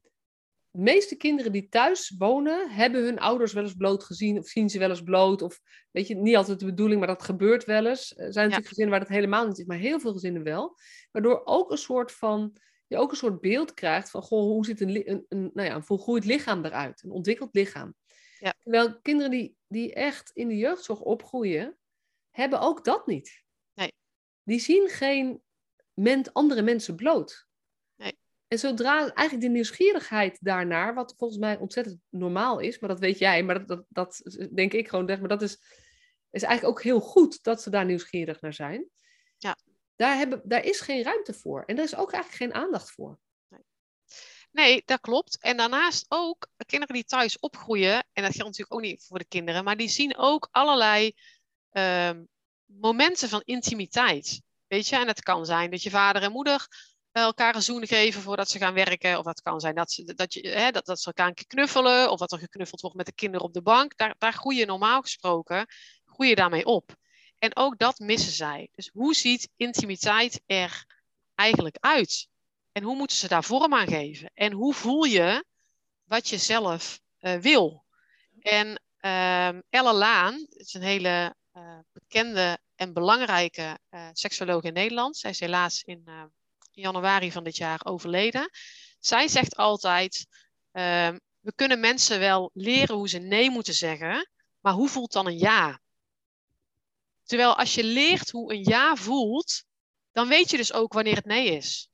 de 0.75 0.81
meeste 0.81 1.15
kinderen 1.15 1.51
die 1.51 1.69
thuis 1.69 2.13
wonen, 2.17 2.69
hebben 2.69 3.03
hun 3.03 3.19
ouders 3.19 3.53
wel 3.53 3.63
eens 3.63 3.73
bloot 3.73 4.03
gezien 4.03 4.37
of 4.37 4.47
zien 4.47 4.69
ze 4.69 4.79
wel 4.79 4.89
eens 4.89 5.03
bloot. 5.03 5.41
Of 5.41 5.61
weet 5.91 6.07
je, 6.07 6.15
niet 6.15 6.35
altijd 6.35 6.59
de 6.59 6.65
bedoeling, 6.65 6.99
maar 6.99 7.07
dat 7.07 7.23
gebeurt 7.23 7.65
wel 7.65 7.85
eens. 7.85 8.11
Er 8.11 8.15
zijn 8.15 8.49
natuurlijk 8.49 8.63
ja. 8.63 8.67
gezinnen 8.67 8.89
waar 8.89 8.99
dat 8.99 9.15
helemaal 9.15 9.47
niet 9.47 9.57
is, 9.57 9.65
maar 9.65 9.77
heel 9.77 9.99
veel 9.99 10.13
gezinnen 10.13 10.43
wel. 10.43 10.77
Waardoor 11.11 11.41
ook 11.45 11.71
een 11.71 11.77
soort 11.77 12.11
van, 12.11 12.57
je 12.87 12.97
ook 12.97 13.11
een 13.11 13.17
soort 13.17 13.41
beeld 13.41 13.73
krijgt 13.73 14.09
van, 14.09 14.21
goh, 14.21 14.39
hoe 14.39 14.65
ziet 14.65 14.81
een, 14.81 15.09
een, 15.09 15.25
een, 15.29 15.51
nou 15.53 15.67
ja, 15.67 15.75
een 15.75 15.83
volgroeid 15.83 16.25
lichaam 16.25 16.65
eruit? 16.65 17.03
Een 17.03 17.11
ontwikkeld 17.11 17.53
lichaam. 17.53 17.95
Ja. 18.39 18.53
Terwijl 18.63 19.01
kinderen 19.01 19.31
die, 19.31 19.55
die 19.67 19.93
echt 19.93 20.31
in 20.33 20.47
de 20.47 20.57
jeugdzorg 20.57 20.99
opgroeien, 20.99 21.77
hebben 22.31 22.59
ook 22.59 22.85
dat 22.85 23.07
niet. 23.07 23.43
Nee. 23.73 23.91
Die 24.43 24.59
zien 24.59 24.89
geen 24.89 25.41
ment, 25.93 26.33
andere 26.33 26.61
mensen 26.61 26.95
bloot. 26.95 27.44
En 28.47 28.59
zodra 28.59 28.97
eigenlijk 28.99 29.41
de 29.41 29.53
nieuwsgierigheid 29.53 30.37
daarnaar, 30.41 30.93
wat 30.93 31.13
volgens 31.17 31.39
mij 31.39 31.57
ontzettend 31.57 31.99
normaal 32.09 32.59
is, 32.59 32.79
maar 32.79 32.89
dat 32.89 32.99
weet 32.99 33.19
jij, 33.19 33.43
maar 33.43 33.65
dat, 33.65 33.85
dat, 33.89 34.21
dat 34.23 34.47
denk 34.51 34.73
ik 34.73 34.87
gewoon, 34.87 35.05
maar 35.05 35.27
dat 35.27 35.41
is, 35.41 35.51
is 36.29 36.43
eigenlijk 36.43 36.77
ook 36.77 36.83
heel 36.83 36.99
goed 36.99 37.43
dat 37.43 37.61
ze 37.61 37.69
daar 37.69 37.85
nieuwsgierig 37.85 38.41
naar 38.41 38.53
zijn. 38.53 38.89
Ja. 39.37 39.57
Daar, 39.95 40.17
hebben, 40.17 40.41
daar 40.43 40.63
is 40.63 40.79
geen 40.79 41.03
ruimte 41.03 41.33
voor 41.33 41.63
en 41.65 41.75
daar 41.75 41.85
is 41.85 41.95
ook 41.95 42.11
eigenlijk 42.11 42.43
geen 42.43 42.63
aandacht 42.63 42.91
voor. 42.91 43.19
Nee. 44.51 44.81
dat 44.85 44.99
klopt. 44.99 45.37
En 45.39 45.57
daarnaast 45.57 46.05
ook 46.07 46.47
kinderen 46.65 46.95
die 46.95 47.05
thuis 47.05 47.39
opgroeien, 47.39 47.93
en 47.93 48.23
dat 48.23 48.35
geldt 48.35 48.37
natuurlijk 48.37 48.73
ook 48.73 48.81
niet 48.81 49.05
voor 49.07 49.19
de 49.19 49.27
kinderen, 49.27 49.63
maar 49.63 49.77
die 49.77 49.89
zien 49.89 50.17
ook 50.17 50.47
allerlei 50.51 51.13
uh, 51.71 52.11
momenten 52.65 53.29
van 53.29 53.41
intimiteit. 53.41 54.41
Weet 54.67 54.87
je, 54.87 54.95
en 54.95 55.07
het 55.07 55.21
kan 55.21 55.45
zijn 55.45 55.71
dat 55.71 55.83
je 55.83 55.89
vader 55.89 56.21
en 56.21 56.31
moeder 56.31 56.67
elkaar 57.23 57.55
een 57.55 57.61
zoen 57.61 57.87
geven 57.87 58.21
voordat 58.21 58.49
ze 58.49 58.57
gaan 58.57 58.73
werken. 58.73 59.17
Of 59.17 59.25
dat 59.25 59.41
kan 59.41 59.59
zijn 59.59 59.75
dat 59.75 59.91
ze, 59.91 60.13
dat 60.15 60.33
je, 60.33 60.47
hè, 60.47 60.71
dat, 60.71 60.85
dat 60.85 60.99
ze 60.99 61.05
elkaar 61.05 61.27
een 61.27 61.33
keer 61.33 61.47
knuffelen. 61.47 62.11
Of 62.11 62.19
dat 62.19 62.31
er 62.31 62.39
geknuffeld 62.39 62.81
wordt 62.81 62.95
met 62.95 63.05
de 63.05 63.13
kinderen 63.13 63.45
op 63.45 63.53
de 63.53 63.61
bank. 63.61 63.97
Daar, 63.97 64.15
daar 64.17 64.33
groei 64.33 64.57
je 64.57 64.65
normaal 64.65 65.01
gesproken 65.01 65.67
groei 66.15 66.29
je 66.29 66.35
daarmee 66.35 66.65
op. 66.65 66.95
En 67.37 67.55
ook 67.55 67.77
dat 67.77 67.99
missen 67.99 68.31
zij. 68.31 68.69
Dus 68.71 68.89
hoe 68.93 69.15
ziet 69.15 69.49
intimiteit 69.55 70.41
er 70.45 70.85
eigenlijk 71.35 71.77
uit? 71.79 72.27
En 72.71 72.83
hoe 72.83 72.95
moeten 72.95 73.17
ze 73.17 73.27
daar 73.27 73.43
vorm 73.43 73.73
aan 73.73 73.87
geven? 73.87 74.31
En 74.33 74.51
hoe 74.51 74.73
voel 74.73 75.03
je 75.03 75.45
wat 76.03 76.29
je 76.29 76.37
zelf 76.37 76.99
uh, 77.19 77.35
wil? 77.35 77.85
En 78.39 78.67
um, 78.67 79.63
Elle 79.69 79.93
Laan 79.93 80.45
is 80.49 80.73
een 80.73 80.81
hele 80.81 81.35
uh, 81.53 81.79
bekende 81.91 82.59
en 82.75 82.93
belangrijke 82.93 83.79
uh, 83.89 84.09
seksuoloog 84.13 84.63
in 84.63 84.73
Nederland. 84.73 85.17
Zij 85.17 85.29
is 85.29 85.39
helaas 85.39 85.83
in 85.83 86.09
januari 86.81 87.31
van 87.31 87.43
dit 87.43 87.57
jaar 87.57 87.79
overleden. 87.83 88.49
Zij 88.99 89.27
zegt 89.27 89.55
altijd: 89.55 90.25
uh, 90.71 91.13
we 91.39 91.53
kunnen 91.55 91.79
mensen 91.79 92.19
wel 92.19 92.51
leren 92.53 92.95
hoe 92.95 93.09
ze 93.09 93.17
nee 93.17 93.49
moeten 93.49 93.73
zeggen, 93.73 94.29
maar 94.59 94.73
hoe 94.73 94.89
voelt 94.89 95.11
dan 95.11 95.27
een 95.27 95.37
ja? 95.37 95.79
Terwijl 97.23 97.57
als 97.57 97.75
je 97.75 97.83
leert 97.83 98.31
hoe 98.31 98.53
een 98.53 98.63
ja 98.63 98.95
voelt, 98.95 99.63
dan 100.11 100.27
weet 100.27 100.49
je 100.49 100.57
dus 100.57 100.73
ook 100.73 100.93
wanneer 100.93 101.15
het 101.15 101.25
nee 101.25 101.47
is. 101.47 101.89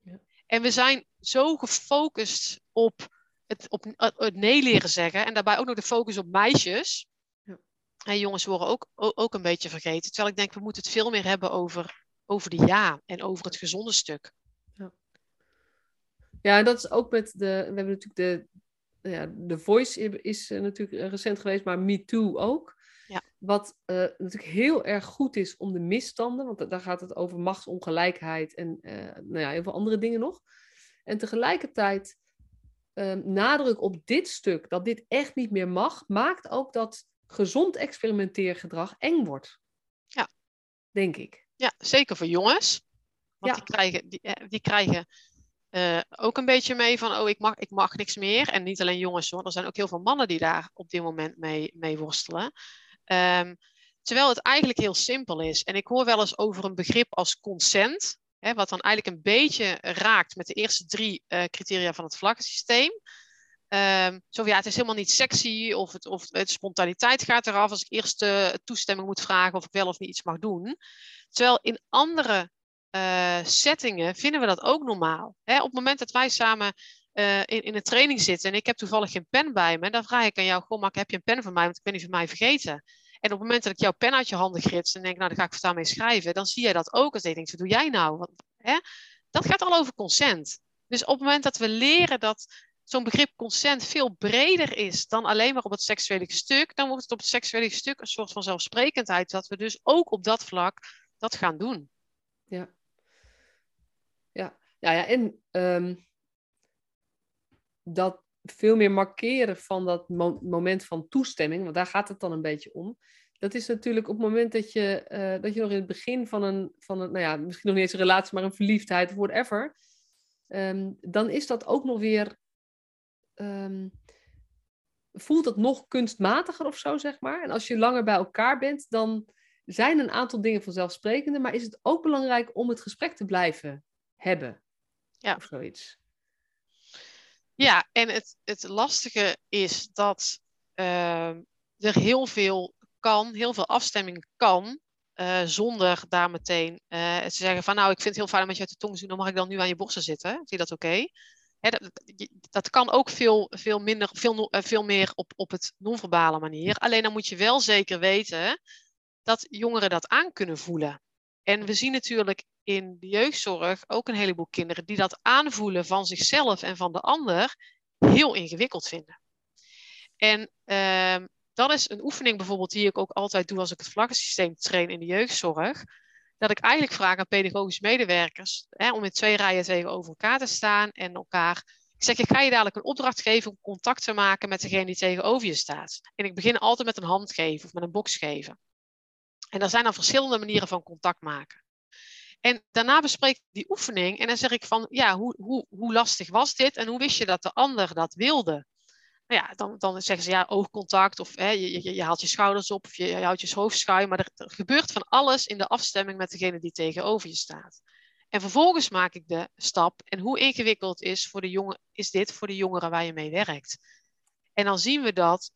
Ja. 0.00 0.20
En 0.46 0.62
we 0.62 0.70
zijn 0.70 1.06
zo 1.20 1.56
gefocust 1.56 2.60
op 2.72 3.08
het, 3.46 3.68
op 3.68 3.84
het 3.96 4.34
nee 4.34 4.62
leren 4.62 4.88
zeggen 4.88 5.26
en 5.26 5.34
daarbij 5.34 5.58
ook 5.58 5.66
nog 5.66 5.74
de 5.74 5.82
focus 5.82 6.18
op 6.18 6.26
meisjes. 6.26 7.06
Ja. 7.42 7.58
En 8.04 8.18
jongens 8.18 8.44
worden 8.44 8.68
ook, 8.68 8.86
ook 8.94 9.34
een 9.34 9.42
beetje 9.42 9.68
vergeten. 9.68 10.10
Terwijl 10.10 10.28
ik 10.28 10.36
denk, 10.36 10.52
we 10.52 10.60
moeten 10.60 10.82
het 10.82 10.92
veel 10.92 11.10
meer 11.10 11.24
hebben 11.24 11.50
over 11.50 12.06
over 12.30 12.50
de 12.50 12.66
ja 12.66 13.02
en 13.06 13.22
over 13.22 13.44
het 13.44 13.56
gezonde 13.56 13.92
stuk. 13.92 14.32
Ja, 14.76 14.92
ja 16.42 16.62
dat 16.62 16.76
is 16.76 16.90
ook 16.90 17.10
met 17.10 17.32
de. 17.36 17.46
We 17.46 17.74
hebben 17.74 17.88
natuurlijk 17.88 18.14
de. 18.14 18.46
Ja, 19.10 19.32
de 19.36 19.58
Voice 19.58 20.20
is 20.20 20.50
uh, 20.50 20.60
natuurlijk 20.60 21.10
recent 21.10 21.38
geweest, 21.38 21.64
maar 21.64 21.78
Me 21.78 22.04
Too 22.04 22.38
ook. 22.38 22.76
Ja. 23.06 23.22
Wat 23.38 23.76
uh, 23.86 23.96
natuurlijk 23.96 24.52
heel 24.52 24.84
erg 24.84 25.04
goed 25.04 25.36
is 25.36 25.56
om 25.56 25.72
de 25.72 25.80
misstanden, 25.80 26.46
want 26.46 26.70
daar 26.70 26.80
gaat 26.80 27.00
het 27.00 27.16
over 27.16 27.38
machtsongelijkheid 27.38 28.54
en 28.54 28.78
uh, 28.80 28.92
nou 29.14 29.38
ja, 29.38 29.50
heel 29.50 29.62
veel 29.62 29.72
andere 29.72 29.98
dingen 29.98 30.20
nog. 30.20 30.40
En 31.04 31.18
tegelijkertijd 31.18 32.18
ehm, 32.92 33.20
nadruk 33.24 33.80
op 33.80 34.06
dit 34.06 34.28
stuk, 34.28 34.68
dat 34.68 34.84
dit 34.84 35.04
echt 35.08 35.34
niet 35.34 35.50
meer 35.50 35.68
mag, 35.68 36.04
maakt 36.08 36.48
ook 36.48 36.72
dat 36.72 37.06
gezond 37.26 37.76
experimenteergedrag 37.76 38.94
eng 38.98 39.24
wordt. 39.24 39.60
Ja. 40.06 40.28
Denk 40.90 41.16
ik. 41.16 41.47
Ja, 41.58 41.72
zeker 41.78 42.16
voor 42.16 42.26
jongens. 42.26 42.82
Want 43.38 43.54
die 43.54 43.64
krijgen, 43.64 44.08
die, 44.08 44.20
eh, 44.22 44.48
die 44.48 44.60
krijgen 44.60 45.06
uh, 45.70 46.00
ook 46.08 46.36
een 46.36 46.44
beetje 46.44 46.74
mee 46.74 46.98
van, 46.98 47.12
oh, 47.12 47.28
ik 47.28 47.38
mag, 47.38 47.54
ik 47.54 47.70
mag 47.70 47.94
niks 47.94 48.16
meer. 48.16 48.48
En 48.48 48.62
niet 48.62 48.80
alleen 48.80 48.98
jongens 48.98 49.30
hoor, 49.30 49.44
er 49.44 49.52
zijn 49.52 49.66
ook 49.66 49.76
heel 49.76 49.88
veel 49.88 50.00
mannen 50.00 50.28
die 50.28 50.38
daar 50.38 50.70
op 50.74 50.88
dit 50.90 51.02
moment 51.02 51.36
mee, 51.36 51.72
mee 51.74 51.98
worstelen. 51.98 52.52
Um, 53.04 53.56
terwijl 54.02 54.28
het 54.28 54.42
eigenlijk 54.42 54.78
heel 54.78 54.94
simpel 54.94 55.40
is. 55.40 55.62
En 55.62 55.74
ik 55.74 55.86
hoor 55.86 56.04
wel 56.04 56.20
eens 56.20 56.38
over 56.38 56.64
een 56.64 56.74
begrip 56.74 57.06
als 57.10 57.40
consent, 57.40 58.16
hè, 58.38 58.54
wat 58.54 58.68
dan 58.68 58.80
eigenlijk 58.80 59.16
een 59.16 59.22
beetje 59.22 59.78
raakt 59.80 60.36
met 60.36 60.46
de 60.46 60.54
eerste 60.54 60.86
drie 60.86 61.22
uh, 61.28 61.44
criteria 61.44 61.92
van 61.92 62.04
het 62.04 62.16
vlaggensysteem. 62.16 62.90
Um, 63.74 64.22
zo 64.28 64.46
ja, 64.46 64.56
het 64.56 64.66
is 64.66 64.74
helemaal 64.74 64.96
niet 64.96 65.10
sexy 65.10 65.72
of 65.72 65.92
het, 65.92 66.06
of 66.06 66.26
het 66.28 66.50
spontaniteit 66.50 67.22
gaat 67.22 67.46
eraf 67.46 67.70
als 67.70 67.80
ik 67.80 67.86
eerst 67.92 68.22
uh, 68.22 68.48
toestemming 68.64 69.08
moet 69.08 69.20
vragen 69.20 69.54
of 69.54 69.64
ik 69.64 69.72
wel 69.72 69.86
of 69.86 69.98
niet 69.98 70.08
iets 70.08 70.22
mag 70.22 70.38
doen. 70.38 70.76
Terwijl 71.30 71.58
in 71.62 71.80
andere 71.88 72.50
uh, 72.90 73.44
settingen 73.44 74.14
vinden 74.14 74.40
we 74.40 74.46
dat 74.46 74.62
ook 74.62 74.82
normaal. 74.82 75.34
Hè, 75.44 75.56
op 75.56 75.64
het 75.64 75.72
moment 75.72 75.98
dat 75.98 76.10
wij 76.10 76.28
samen 76.28 76.72
uh, 77.12 77.40
in, 77.40 77.62
in 77.62 77.74
een 77.74 77.82
training 77.82 78.20
zitten 78.20 78.50
en 78.50 78.56
ik 78.56 78.66
heb 78.66 78.76
toevallig 78.76 79.10
geen 79.10 79.26
pen 79.30 79.52
bij 79.52 79.78
me, 79.78 79.90
dan 79.90 80.04
vraag 80.04 80.26
ik 80.26 80.38
aan 80.38 80.44
jou, 80.44 80.62
goh, 80.62 80.88
heb 80.90 81.10
je 81.10 81.16
een 81.16 81.22
pen 81.22 81.42
voor 81.42 81.52
mij, 81.52 81.64
want 81.64 81.76
ik 81.76 81.82
ben 81.82 81.92
die 81.92 82.02
van 82.02 82.10
mij 82.10 82.28
vergeten. 82.28 82.84
En 83.20 83.32
op 83.32 83.38
het 83.38 83.46
moment 83.48 83.62
dat 83.62 83.72
ik 83.72 83.80
jouw 83.80 83.92
pen 83.92 84.14
uit 84.14 84.28
je 84.28 84.36
handen 84.36 84.62
grits 84.62 84.94
en 84.94 85.02
denk, 85.02 85.16
nou, 85.16 85.28
dan 85.28 85.38
ga 85.38 85.54
ik 85.54 85.60
daarmee 85.60 85.84
schrijven, 85.84 86.34
dan 86.34 86.46
zie 86.46 86.62
jij 86.62 86.72
dat 86.72 86.92
ook. 86.92 87.14
Als 87.14 87.22
je 87.22 87.34
denkt, 87.34 87.50
wat 87.50 87.60
doe 87.60 87.68
jij 87.68 87.88
nou? 87.88 88.16
Wat, 88.16 88.30
hè? 88.56 88.78
Dat 89.30 89.46
gaat 89.46 89.62
al 89.62 89.74
over 89.74 89.94
consent. 89.94 90.58
Dus 90.86 91.04
op 91.04 91.14
het 91.14 91.20
moment 91.20 91.42
dat 91.42 91.56
we 91.56 91.68
leren 91.68 92.20
dat 92.20 92.46
zo'n 92.90 93.04
begrip 93.04 93.30
consent 93.36 93.84
veel 93.84 94.10
breder 94.10 94.76
is 94.76 95.06
dan 95.06 95.24
alleen 95.24 95.54
maar 95.54 95.62
op 95.62 95.70
het 95.70 95.82
seksuele 95.82 96.32
stuk, 96.32 96.76
dan 96.76 96.88
wordt 96.88 97.02
het 97.02 97.12
op 97.12 97.18
het 97.18 97.26
seksuele 97.26 97.70
stuk 97.70 98.00
een 98.00 98.06
soort 98.06 98.32
van 98.32 98.42
zelfsprekendheid, 98.42 99.30
dat 99.30 99.46
we 99.46 99.56
dus 99.56 99.80
ook 99.82 100.12
op 100.12 100.24
dat 100.24 100.44
vlak 100.44 100.78
dat 101.18 101.34
gaan 101.34 101.58
doen. 101.58 101.90
Ja. 102.44 102.74
Ja, 104.32 104.58
ja, 104.78 104.92
ja 104.92 105.06
en 105.06 105.42
um, 105.50 106.06
dat 107.82 108.22
veel 108.42 108.76
meer 108.76 108.90
markeren 108.90 109.56
van 109.56 109.86
dat 109.86 110.08
mo 110.08 110.38
moment 110.42 110.84
van 110.84 111.08
toestemming, 111.08 111.62
want 111.62 111.74
daar 111.74 111.86
gaat 111.86 112.08
het 112.08 112.20
dan 112.20 112.32
een 112.32 112.42
beetje 112.42 112.74
om. 112.74 112.98
Dat 113.38 113.54
is 113.54 113.66
natuurlijk 113.66 114.08
op 114.08 114.18
het 114.18 114.26
moment 114.26 114.52
dat 114.52 114.72
je, 114.72 115.04
uh, 115.08 115.42
dat 115.42 115.54
je 115.54 115.60
nog 115.60 115.70
in 115.70 115.76
het 115.76 115.86
begin 115.86 116.26
van 116.26 116.42
een, 116.42 116.72
van 116.78 117.00
een, 117.00 117.12
nou 117.12 117.24
ja, 117.24 117.36
misschien 117.36 117.70
nog 117.70 117.78
niet 117.78 117.84
eens 117.84 117.92
een 117.92 118.06
relatie, 118.06 118.34
maar 118.34 118.44
een 118.44 118.54
verliefdheid 118.54 119.14
whatever, 119.14 119.76
um, 120.48 120.96
dan 121.00 121.30
is 121.30 121.46
dat 121.46 121.66
ook 121.66 121.84
nog 121.84 121.98
weer, 121.98 122.38
um, 123.40 123.90
voelt 125.12 125.44
het 125.44 125.56
nog 125.56 125.88
kunstmatiger 125.88 126.66
of 126.66 126.78
zo, 126.78 126.98
zeg 126.98 127.20
maar. 127.20 127.42
En 127.42 127.50
als 127.50 127.66
je 127.66 127.78
langer 127.78 128.04
bij 128.04 128.14
elkaar 128.14 128.58
bent, 128.58 128.86
dan 128.88 129.26
zijn 129.64 129.98
een 129.98 130.10
aantal 130.10 130.40
dingen 130.40 130.62
vanzelfsprekende, 130.62 131.38
maar 131.38 131.54
is 131.54 131.62
het 131.62 131.78
ook 131.82 132.02
belangrijk 132.02 132.56
om 132.56 132.68
het 132.68 132.80
gesprek 132.80 133.16
te 133.16 133.24
blijven 133.24 133.84
hebben? 134.16 134.62
Ja. 135.18 135.34
Of 135.34 135.44
zoiets. 135.44 135.98
Ja, 137.54 137.88
en 137.92 138.08
het, 138.08 138.36
het 138.44 138.62
lastige 138.62 139.36
is 139.48 139.88
dat 139.92 140.40
uh, 140.74 141.28
er 141.78 141.98
heel 141.98 142.26
veel 142.26 142.74
kan, 143.00 143.34
heel 143.34 143.54
veel 143.54 143.66
afstemming 143.66 144.26
kan, 144.36 144.78
uh, 145.14 145.42
zonder 145.44 146.02
daar 146.08 146.30
meteen 146.30 146.80
uh, 146.88 147.18
te 147.18 147.30
zeggen 147.30 147.62
van 147.62 147.74
nou, 147.74 147.90
ik 147.90 148.00
vind 148.00 148.08
het 148.08 148.16
heel 148.16 148.26
fijn 148.26 148.42
om 148.42 148.48
met 148.48 148.56
je 148.56 148.62
uit 148.62 148.70
de 148.70 148.76
tong 148.76 148.94
te 148.94 149.00
doen, 149.00 149.08
dan 149.08 149.18
mag 149.18 149.28
ik 149.28 149.34
dan 149.34 149.48
nu 149.48 149.60
aan 149.60 149.68
je 149.68 149.76
borsten 149.76 150.02
zitten. 150.02 150.30
Vind 150.30 150.50
je 150.50 150.56
dat 150.56 150.72
oké? 150.72 151.06
Dat, 151.60 151.90
dat, 152.50 152.70
kan 152.70 152.90
ook 152.90 153.10
veel, 153.10 153.50
veel, 153.50 153.78
minder, 153.78 154.08
veel, 154.12 154.48
veel 154.50 154.84
meer 154.84 155.12
op, 155.14 155.32
op 155.36 155.50
het 155.50 155.72
non-verbale 155.76 156.38
manier. 156.38 156.74
Alleen 156.76 157.02
dan 157.02 157.12
moet 157.12 157.26
je 157.26 157.36
wel 157.36 157.60
zeker 157.60 157.98
weten 157.98 158.60
dat 159.22 159.46
jongeren 159.50 159.90
dat 159.90 160.08
aan 160.08 160.32
kunnen 160.32 160.58
voelen. 160.58 161.02
En 161.42 161.64
we 161.64 161.74
zien 161.74 161.92
natuurlijk 161.92 162.44
in 162.62 162.96
de 163.00 163.06
jeugdzorg 163.06 163.84
ook 163.86 164.08
een 164.08 164.14
heleboel 164.14 164.46
kinderen 164.50 164.84
die 164.84 164.96
dat 164.96 165.18
aanvoelen 165.22 165.86
van 165.86 166.06
zichzelf 166.06 166.62
en 166.62 166.76
van 166.76 166.92
de 166.92 167.00
ander 167.00 167.56
heel 167.98 168.34
ingewikkeld 168.34 168.88
vinden. 168.88 169.20
En 170.16 170.50
uh, 170.64 171.26
dat 171.52 171.72
is 171.72 171.90
een 171.90 172.04
oefening 172.04 172.36
bijvoorbeeld 172.36 172.70
die 172.70 172.86
ik 172.86 172.98
ook 172.98 173.10
altijd 173.10 173.48
doe 173.48 173.58
als 173.58 173.70
ik 173.70 173.78
het 173.78 173.88
vlaggensysteem 173.88 174.54
train 174.54 174.88
in 174.88 174.98
de 174.98 175.06
jeugdzorg. 175.06 175.84
Dat 176.38 176.50
ik 176.50 176.58
eigenlijk 176.58 176.92
vraag 176.94 177.16
aan 177.16 177.26
pedagogische 177.26 177.82
medewerkers 177.82 178.66
hè, 178.70 178.92
om 178.92 179.04
in 179.04 179.10
twee 179.10 179.36
rijen 179.36 179.64
tegenover 179.64 180.08
elkaar 180.08 180.38
te 180.38 180.46
staan 180.46 180.90
en 180.90 181.14
elkaar. 181.14 181.56
Ik 181.96 182.04
zeg, 182.04 182.18
ik 182.18 182.28
ga 182.28 182.40
je 182.40 182.50
dadelijk 182.50 182.76
een 182.76 182.84
opdracht 182.84 183.22
geven 183.22 183.50
om 183.50 183.58
contact 183.60 184.02
te 184.04 184.12
maken 184.12 184.48
met 184.48 184.60
degene 184.60 184.84
die 184.84 184.96
tegenover 184.96 185.46
je 185.46 185.54
staat. 185.54 186.00
En 186.14 186.24
ik 186.24 186.34
begin 186.34 186.58
altijd 186.58 186.86
met 186.86 186.96
een 186.96 187.08
hand 187.08 187.32
geven 187.32 187.66
of 187.66 187.72
met 187.72 187.82
een 187.82 187.90
box 187.90 188.16
geven. 188.16 188.58
En 189.48 189.60
er 189.60 189.70
zijn 189.70 189.84
dan 189.84 189.94
verschillende 189.94 190.38
manieren 190.38 190.68
van 190.68 190.82
contact 190.82 191.20
maken. 191.20 191.64
En 192.40 192.64
daarna 192.70 193.00
bespreek 193.00 193.36
ik 193.36 193.44
die 193.50 193.70
oefening 193.70 194.18
en 194.18 194.26
dan 194.26 194.36
zeg 194.36 194.50
ik 194.50 194.64
van, 194.64 194.86
ja, 194.90 195.16
hoe, 195.16 195.34
hoe, 195.38 195.66
hoe 195.68 195.92
lastig 195.92 196.30
was 196.30 196.54
dit 196.54 196.76
en 196.76 196.86
hoe 196.86 196.98
wist 196.98 197.18
je 197.18 197.26
dat 197.26 197.42
de 197.42 197.52
ander 197.52 197.94
dat 197.94 198.14
wilde? 198.14 198.66
Ja, 199.28 199.52
dan, 199.56 199.74
dan 199.78 200.02
zeggen 200.02 200.24
ze 200.24 200.30
ja, 200.30 200.46
oogcontact 200.48 201.20
of 201.20 201.36
hè, 201.36 201.50
je, 201.50 201.82
je, 201.82 201.94
je, 201.94 202.02
haalt 202.02 202.20
je 202.20 202.26
schouders 202.26 202.70
op 202.70 202.84
of 202.84 202.94
je, 202.96 203.06
je 203.06 203.24
houdt 203.24 203.40
je 203.40 203.54
hoofd 203.54 203.78
schuin. 203.78 204.08
Maar 204.08 204.18
er, 204.18 204.50
gebeurt 204.50 204.92
van 204.92 205.02
alles 205.02 205.46
in 205.46 205.58
de 205.58 205.66
afstemming 205.66 206.18
met 206.18 206.30
degene 206.30 206.58
die 206.58 206.72
tegenover 206.72 207.28
je 207.28 207.34
staat. 207.34 207.80
En 208.28 208.40
vervolgens 208.40 208.90
maak 208.90 209.14
ik 209.14 209.28
de 209.28 209.48
stap. 209.56 210.02
En 210.04 210.18
hoe 210.18 210.38
ingewikkeld 210.38 211.02
is, 211.02 211.28
voor 211.28 211.40
de 211.40 211.50
jongen, 211.50 211.80
is 211.92 212.10
dit 212.10 212.32
voor 212.32 212.46
de 212.46 212.56
jongeren 212.56 212.90
waar 212.90 213.04
je 213.04 213.12
mee 213.12 213.30
werkt? 213.30 213.78
En 214.52 214.64
dan 214.64 214.78
zien 214.78 215.02
we 215.02 215.12
dat 215.12 215.52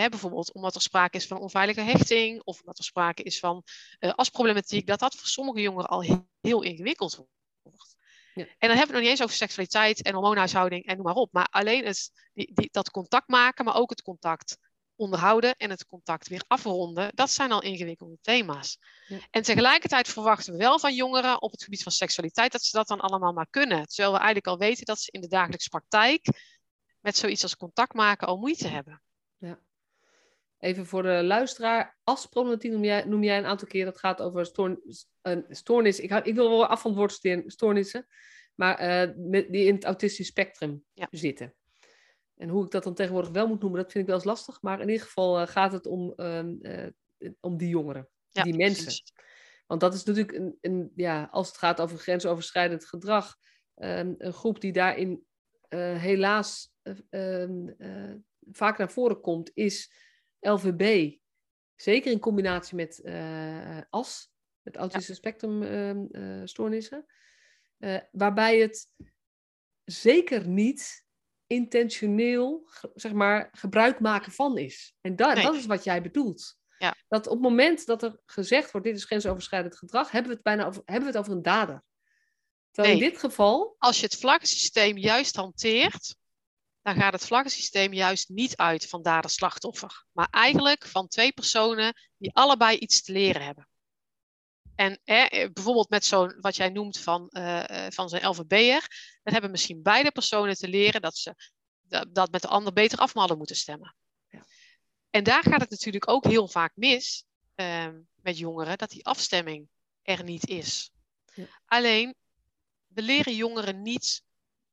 Hè, 0.00 0.08
bijvoorbeeld 0.08 0.52
omdat 0.52 0.74
er 0.74 0.80
sprake 0.80 1.16
is 1.16 1.26
van 1.26 1.38
onveilige 1.38 1.80
hechting 1.80 2.42
of 2.42 2.60
omdat 2.60 2.78
er 2.78 2.84
sprake 2.84 3.22
is 3.22 3.38
van 3.38 3.62
uh, 4.00 4.12
asproblematiek, 4.12 4.86
dat 4.86 4.98
dat 4.98 5.14
voor 5.14 5.28
sommige 5.28 5.60
jongeren 5.60 5.88
al 5.88 6.02
heel, 6.02 6.28
heel 6.40 6.62
ingewikkeld 6.62 7.26
wordt. 7.62 7.96
Ja. 8.40 8.54
En 8.58 8.68
dan 8.68 8.76
hebben 8.76 8.76
we 8.76 8.80
het 8.80 8.90
nog 8.92 9.00
niet 9.00 9.10
eens 9.10 9.22
over 9.22 9.36
seksualiteit 9.36 10.02
en 10.02 10.14
hormoonhuishouding 10.14 10.86
en 10.86 10.96
noem 10.96 11.04
maar 11.04 11.14
op. 11.14 11.32
Maar 11.32 11.48
alleen 11.50 11.84
het, 11.84 12.10
die, 12.32 12.54
die, 12.54 12.68
dat 12.72 12.90
contact 12.90 13.28
maken, 13.28 13.64
maar 13.64 13.74
ook 13.74 13.90
het 13.90 14.02
contact 14.02 14.58
onderhouden 14.96 15.56
en 15.56 15.70
het 15.70 15.86
contact 15.86 16.28
weer 16.28 16.44
afronden, 16.46 17.10
dat 17.14 17.30
zijn 17.30 17.52
al 17.52 17.62
ingewikkelde 17.62 18.18
thema's. 18.20 18.78
Ja. 19.06 19.18
En 19.30 19.42
tegelijkertijd 19.42 20.08
verwachten 20.08 20.52
we 20.52 20.58
wel 20.58 20.78
van 20.78 20.94
jongeren 20.94 21.42
op 21.42 21.50
het 21.50 21.62
gebied 21.62 21.82
van 21.82 21.92
seksualiteit 21.92 22.52
dat 22.52 22.62
ze 22.62 22.76
dat 22.76 22.88
dan 22.88 23.00
allemaal 23.00 23.32
maar 23.32 23.50
kunnen. 23.50 23.86
Terwijl 23.86 24.12
we 24.12 24.18
eigenlijk 24.18 24.46
al 24.46 24.58
weten 24.58 24.84
dat 24.84 25.00
ze 25.00 25.10
in 25.10 25.20
de 25.20 25.28
dagelijkse 25.28 25.68
praktijk 25.68 26.26
met 27.00 27.16
zoiets 27.16 27.42
als 27.42 27.56
contact 27.56 27.94
maken 27.94 28.26
al 28.26 28.36
moeite 28.36 28.68
hebben. 28.68 29.02
Even 30.60 30.86
voor 30.86 31.02
de 31.02 31.22
luisteraar, 31.24 31.98
asproblematiek 32.04 32.70
noem 32.72 32.84
jij, 32.84 33.04
noem 33.04 33.22
jij 33.22 33.38
een 33.38 33.46
aantal 33.46 33.68
keer. 33.68 33.84
Dat 33.84 33.98
gaat 33.98 34.22
over 34.22 34.46
stoorn, 34.46 34.80
een 35.22 35.46
stoornis. 35.48 36.00
Ik, 36.00 36.10
ik, 36.10 36.34
wil 36.34 36.48
wel 36.48 36.66
af 36.66 36.80
van 36.80 36.90
het 36.90 36.98
woord 36.98 37.44
stoornissen, 37.52 38.06
maar 38.54 39.06
uh, 39.08 39.42
die 39.50 39.64
in 39.64 39.74
het 39.74 39.84
autistisch 39.84 40.26
spectrum 40.26 40.84
ja. 40.92 41.08
zitten. 41.10 41.54
En 42.36 42.48
hoe 42.48 42.64
ik 42.64 42.70
dat 42.70 42.84
dan 42.84 42.94
tegenwoordig 42.94 43.30
wel 43.30 43.48
moet 43.48 43.60
noemen, 43.60 43.80
dat 43.80 43.92
vind 43.92 44.04
ik 44.04 44.10
wel 44.10 44.18
eens 44.18 44.28
lastig. 44.28 44.62
Maar 44.62 44.80
in 44.80 44.88
ieder 44.88 45.06
geval 45.06 45.40
uh, 45.40 45.46
gaat 45.46 45.72
het 45.72 45.86
om, 45.86 46.12
uh, 46.16 46.86
om 47.40 47.56
die 47.56 47.68
jongeren, 47.68 48.08
ja, 48.28 48.42
die 48.42 48.56
mensen. 48.56 48.84
Precies. 48.84 49.12
Want 49.66 49.80
dat 49.80 49.94
is 49.94 50.04
natuurlijk, 50.04 50.36
een, 50.36 50.58
een, 50.60 50.92
ja, 50.94 51.28
als 51.30 51.48
het 51.48 51.56
gaat 51.56 51.80
over 51.80 51.98
grensoverschrijdend 51.98 52.84
gedrag, 52.84 53.36
ehm, 53.74 54.14
een 54.18 54.32
groep 54.32 54.60
die 54.60 54.72
daarin 54.72 55.24
helaas 55.98 56.72
ehm, 57.10 57.68
vaak 58.52 58.78
naar 58.78 58.90
voren 58.90 59.20
komt, 59.20 59.50
is 59.54 59.92
LVB, 60.40 61.16
zeker 61.74 62.12
in 62.12 62.18
combinatie 62.18 62.76
met 62.76 63.00
uh, 63.04 63.80
AS, 63.90 64.32
met 64.62 64.76
autische 64.76 65.10
ja. 65.12 65.18
spectrumstoornissen, 65.18 67.06
uh, 67.78 67.98
waarbij 68.10 68.58
het 68.58 68.88
zeker 69.84 70.48
niet 70.48 71.04
intentioneel 71.46 72.68
zeg 72.94 73.12
maar, 73.12 73.48
gebruik 73.52 74.00
maken 74.00 74.32
van 74.32 74.58
is. 74.58 74.94
En 75.00 75.16
da 75.16 75.32
nee. 75.32 75.44
dat 75.44 75.54
is 75.54 75.66
wat 75.66 75.84
jij 75.84 76.02
bedoelt. 76.02 76.58
Ja. 76.78 76.94
Dat 77.08 77.26
op 77.26 77.32
het 77.32 77.42
moment 77.42 77.86
dat 77.86 78.02
er 78.02 78.20
gezegd 78.26 78.70
wordt, 78.70 78.86
dit 78.86 78.96
is 78.96 79.04
grensoverschrijdend 79.04 79.76
gedrag, 79.76 80.10
hebben 80.10 80.30
we 80.30 80.34
het 80.34 80.44
bijna 80.44 80.66
over, 80.66 80.82
hebben 80.84 81.10
we 81.10 81.16
het 81.16 81.24
over 81.26 81.32
een 81.32 81.42
dader. 81.42 81.82
Terwijl 82.70 82.94
nee. 82.94 83.04
in 83.04 83.10
dit 83.10 83.20
geval... 83.20 83.74
Als 83.78 84.00
je 84.00 84.04
het 84.04 84.16
vlaggensysteem 84.16 84.96
juist 84.96 85.36
hanteert, 85.36 86.16
dan 86.82 86.94
gaat 86.94 87.12
het 87.12 87.26
vlaggensysteem 87.26 87.92
juist 87.92 88.28
niet 88.28 88.56
uit 88.56 88.88
van 88.88 89.02
dader-slachtoffer, 89.02 90.04
maar 90.12 90.28
eigenlijk 90.30 90.86
van 90.86 91.08
twee 91.08 91.32
personen 91.32 91.94
die 92.16 92.34
allebei 92.34 92.76
iets 92.76 93.02
te 93.02 93.12
leren 93.12 93.42
hebben. 93.42 93.68
En 94.74 95.00
eh, 95.04 95.48
bijvoorbeeld 95.52 95.90
met 95.90 96.04
zo'n, 96.04 96.36
wat 96.40 96.56
jij 96.56 96.68
noemt 96.68 96.98
van, 96.98 97.26
uh, 97.30 97.86
van 97.88 98.08
zijn 98.08 98.26
LVB'er, 98.26 98.86
dan 99.22 99.32
hebben 99.32 99.50
misschien 99.50 99.82
beide 99.82 100.10
personen 100.10 100.54
te 100.54 100.68
leren 100.68 101.00
dat 101.00 101.16
ze 101.16 101.34
dat, 101.90 102.14
dat 102.14 102.30
met 102.30 102.42
de 102.42 102.48
ander 102.48 102.72
beter 102.72 102.98
af 102.98 103.12
hadden 103.12 103.36
moeten 103.36 103.56
stemmen. 103.56 103.94
Ja. 104.28 104.44
En 105.10 105.24
daar 105.24 105.42
gaat 105.42 105.60
het 105.60 105.70
natuurlijk 105.70 106.08
ook 106.08 106.24
heel 106.24 106.48
vaak 106.48 106.72
mis 106.74 107.24
uh, 107.56 107.88
met 108.14 108.38
jongeren, 108.38 108.78
dat 108.78 108.90
die 108.90 109.06
afstemming 109.06 109.68
er 110.02 110.24
niet 110.24 110.48
is. 110.48 110.90
Ja. 111.34 111.46
Alleen, 111.64 112.14
we 112.86 113.02
leren 113.02 113.34
jongeren 113.34 113.82
niet 113.82 114.22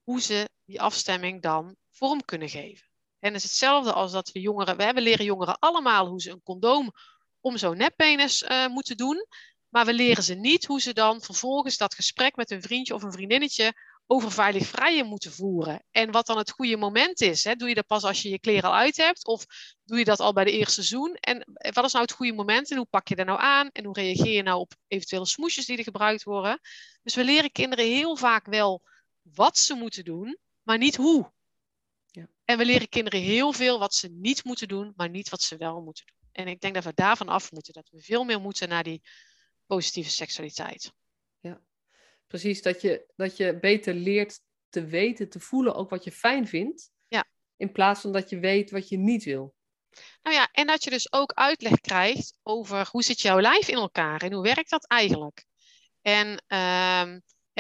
hoe 0.04 0.22
ze 0.22 0.50
die 0.66 0.82
afstemming 0.82 1.42
dan 1.42 1.76
vorm 1.98 2.26
kunnen 2.26 2.50
geven. 2.50 2.88
En 3.20 3.34
is 3.34 3.44
hetzelfde 3.44 3.94
als 3.94 4.12
dat 4.12 4.32
we 4.32 4.40
jongeren, 4.40 4.78
we 4.78 4.84
hebben 4.84 5.04
leren 5.04 5.26
jongeren 5.26 5.60
allemaal 5.60 6.08
hoe 6.08 6.22
ze 6.22 6.32
een 6.32 6.44
condoom 6.44 6.92
om 7.40 7.58
zo'n 7.58 7.78
neppenis 7.78 8.44
uh, 8.44 8.68
moeten 8.68 8.98
doen. 8.98 9.26
Maar 9.70 9.86
we 9.86 9.94
leren 9.94 10.24
ze 10.24 10.34
niet 10.34 10.66
hoe 10.66 10.82
ze 10.82 10.94
dan 10.94 11.22
vervolgens 11.22 11.78
dat 11.78 11.96
gesprek 11.96 12.36
met 12.36 12.52
een 12.52 12.62
vriendje 12.62 12.94
of 12.94 13.04
een 13.04 13.12
vriendinnetje 13.12 13.74
over 14.08 14.32
veilig 14.32 14.68
vrijen 14.68 15.06
moeten 15.06 15.32
voeren. 15.32 15.84
En 15.92 16.12
wat 16.12 16.26
dan 16.26 16.38
het 16.38 16.52
goede 16.52 16.78
moment 16.78 17.22
is. 17.22 17.44
Hè? 17.44 17.56
Doe 17.56 17.70
je 17.70 17.76
dat 17.76 17.88
pas 17.88 18.04
als 18.04 18.22
je 18.22 18.30
je 18.30 18.40
kleren 18.40 18.70
al 18.70 18.76
uit 18.76 18.98
hebt? 18.98 19.26
Of 19.26 19.46
doe 19.84 19.98
je 19.98 20.06
dat 20.06 20.20
al 20.20 20.34
bij 20.34 20.44
de 20.44 20.52
eerste 20.52 20.74
seizoen? 20.74 21.14
En 21.14 21.46
wat 21.74 21.86
is 21.86 21.92
nou 21.92 22.06
het 22.06 22.14
goede 22.14 22.34
moment? 22.34 22.72
En 22.72 22.78
hoe 22.78 22.86
pak 22.86 23.08
je 23.08 23.16
daar 23.16 23.26
nou 23.26 23.40
aan? 23.40 23.70
En 23.72 23.86
hoe 23.86 23.94
reageer 23.94 24.34
je 24.34 24.44
nou 24.44 24.60
op 24.60 24.74
eventuele 24.88 25.26
smoesjes 25.26 25.66
die 25.66 25.78
er 25.78 25.84
gebruikt 25.84 26.24
worden? 26.24 26.60
Dus 27.04 27.16
we 27.16 27.24
leren 27.24 27.52
kinderen 27.52 27.86
heel 27.86 28.16
vaak 28.16 28.46
wel 28.46 28.82
wat 29.22 29.58
ze 29.58 29.74
moeten 29.74 30.04
doen, 30.04 30.38
maar 30.64 30.78
niet 30.78 30.96
hoe. 30.96 31.32
En 32.50 32.58
we 32.58 32.66
leren 32.66 32.90
kinderen 32.90 33.22
heel 33.22 33.54
veel 33.54 33.80
wat 33.80 33.94
ze 33.94 34.08
niet 34.08 34.44
moeten 34.44 34.68
doen, 34.68 34.94
maar 34.96 35.10
niet 35.10 35.30
wat 35.30 35.42
ze 35.42 35.58
wel 35.58 35.82
moeten 35.82 36.06
doen. 36.06 36.16
En 36.32 36.48
ik 36.48 36.60
denk 36.60 36.74
dat 36.74 36.84
we 36.84 36.94
daarvan 36.94 37.28
af 37.28 37.52
moeten, 37.52 37.74
dat 37.74 37.90
we 37.90 38.02
veel 38.02 38.24
meer 38.24 38.42
moeten 38.42 38.70
naar 38.70 38.84
die 38.84 39.02
positieve 39.66 40.10
seksualiteit. 40.10 40.94
Ja, 41.40 41.62
precies. 42.28 42.62
Dat 42.62 42.82
je, 42.82 43.06
dat 43.16 43.38
je 43.38 43.60
beter 43.60 43.94
leert 43.94 44.40
te 44.70 44.86
weten, 44.86 45.30
te 45.30 45.40
voelen 45.40 45.76
ook 45.76 45.90
wat 45.90 46.04
je 46.04 46.12
fijn 46.12 46.48
vindt. 46.48 46.92
Ja. 47.08 47.26
In 47.58 47.72
plaats 47.72 48.02
van 48.02 48.12
dat 48.12 48.30
je 48.30 48.40
weet 48.40 48.72
wat 48.72 48.90
je 48.90 48.98
niet 48.98 49.24
wil. 49.24 49.56
Nou 50.22 50.36
ja, 50.36 50.50
en 50.52 50.68
dat 50.68 50.84
je 50.84 50.90
dus 50.90 51.12
ook 51.12 51.34
uitleg 51.34 51.80
krijgt 51.80 52.38
over 52.44 52.88
hoe 52.92 53.04
zit 53.04 53.22
jouw 53.22 53.40
lijf 53.40 53.68
in 53.68 53.78
elkaar 53.78 54.22
en 54.22 54.34
hoe 54.34 54.44
werkt 54.44 54.70
dat 54.70 54.88
eigenlijk. 54.88 55.46
En 56.02 56.44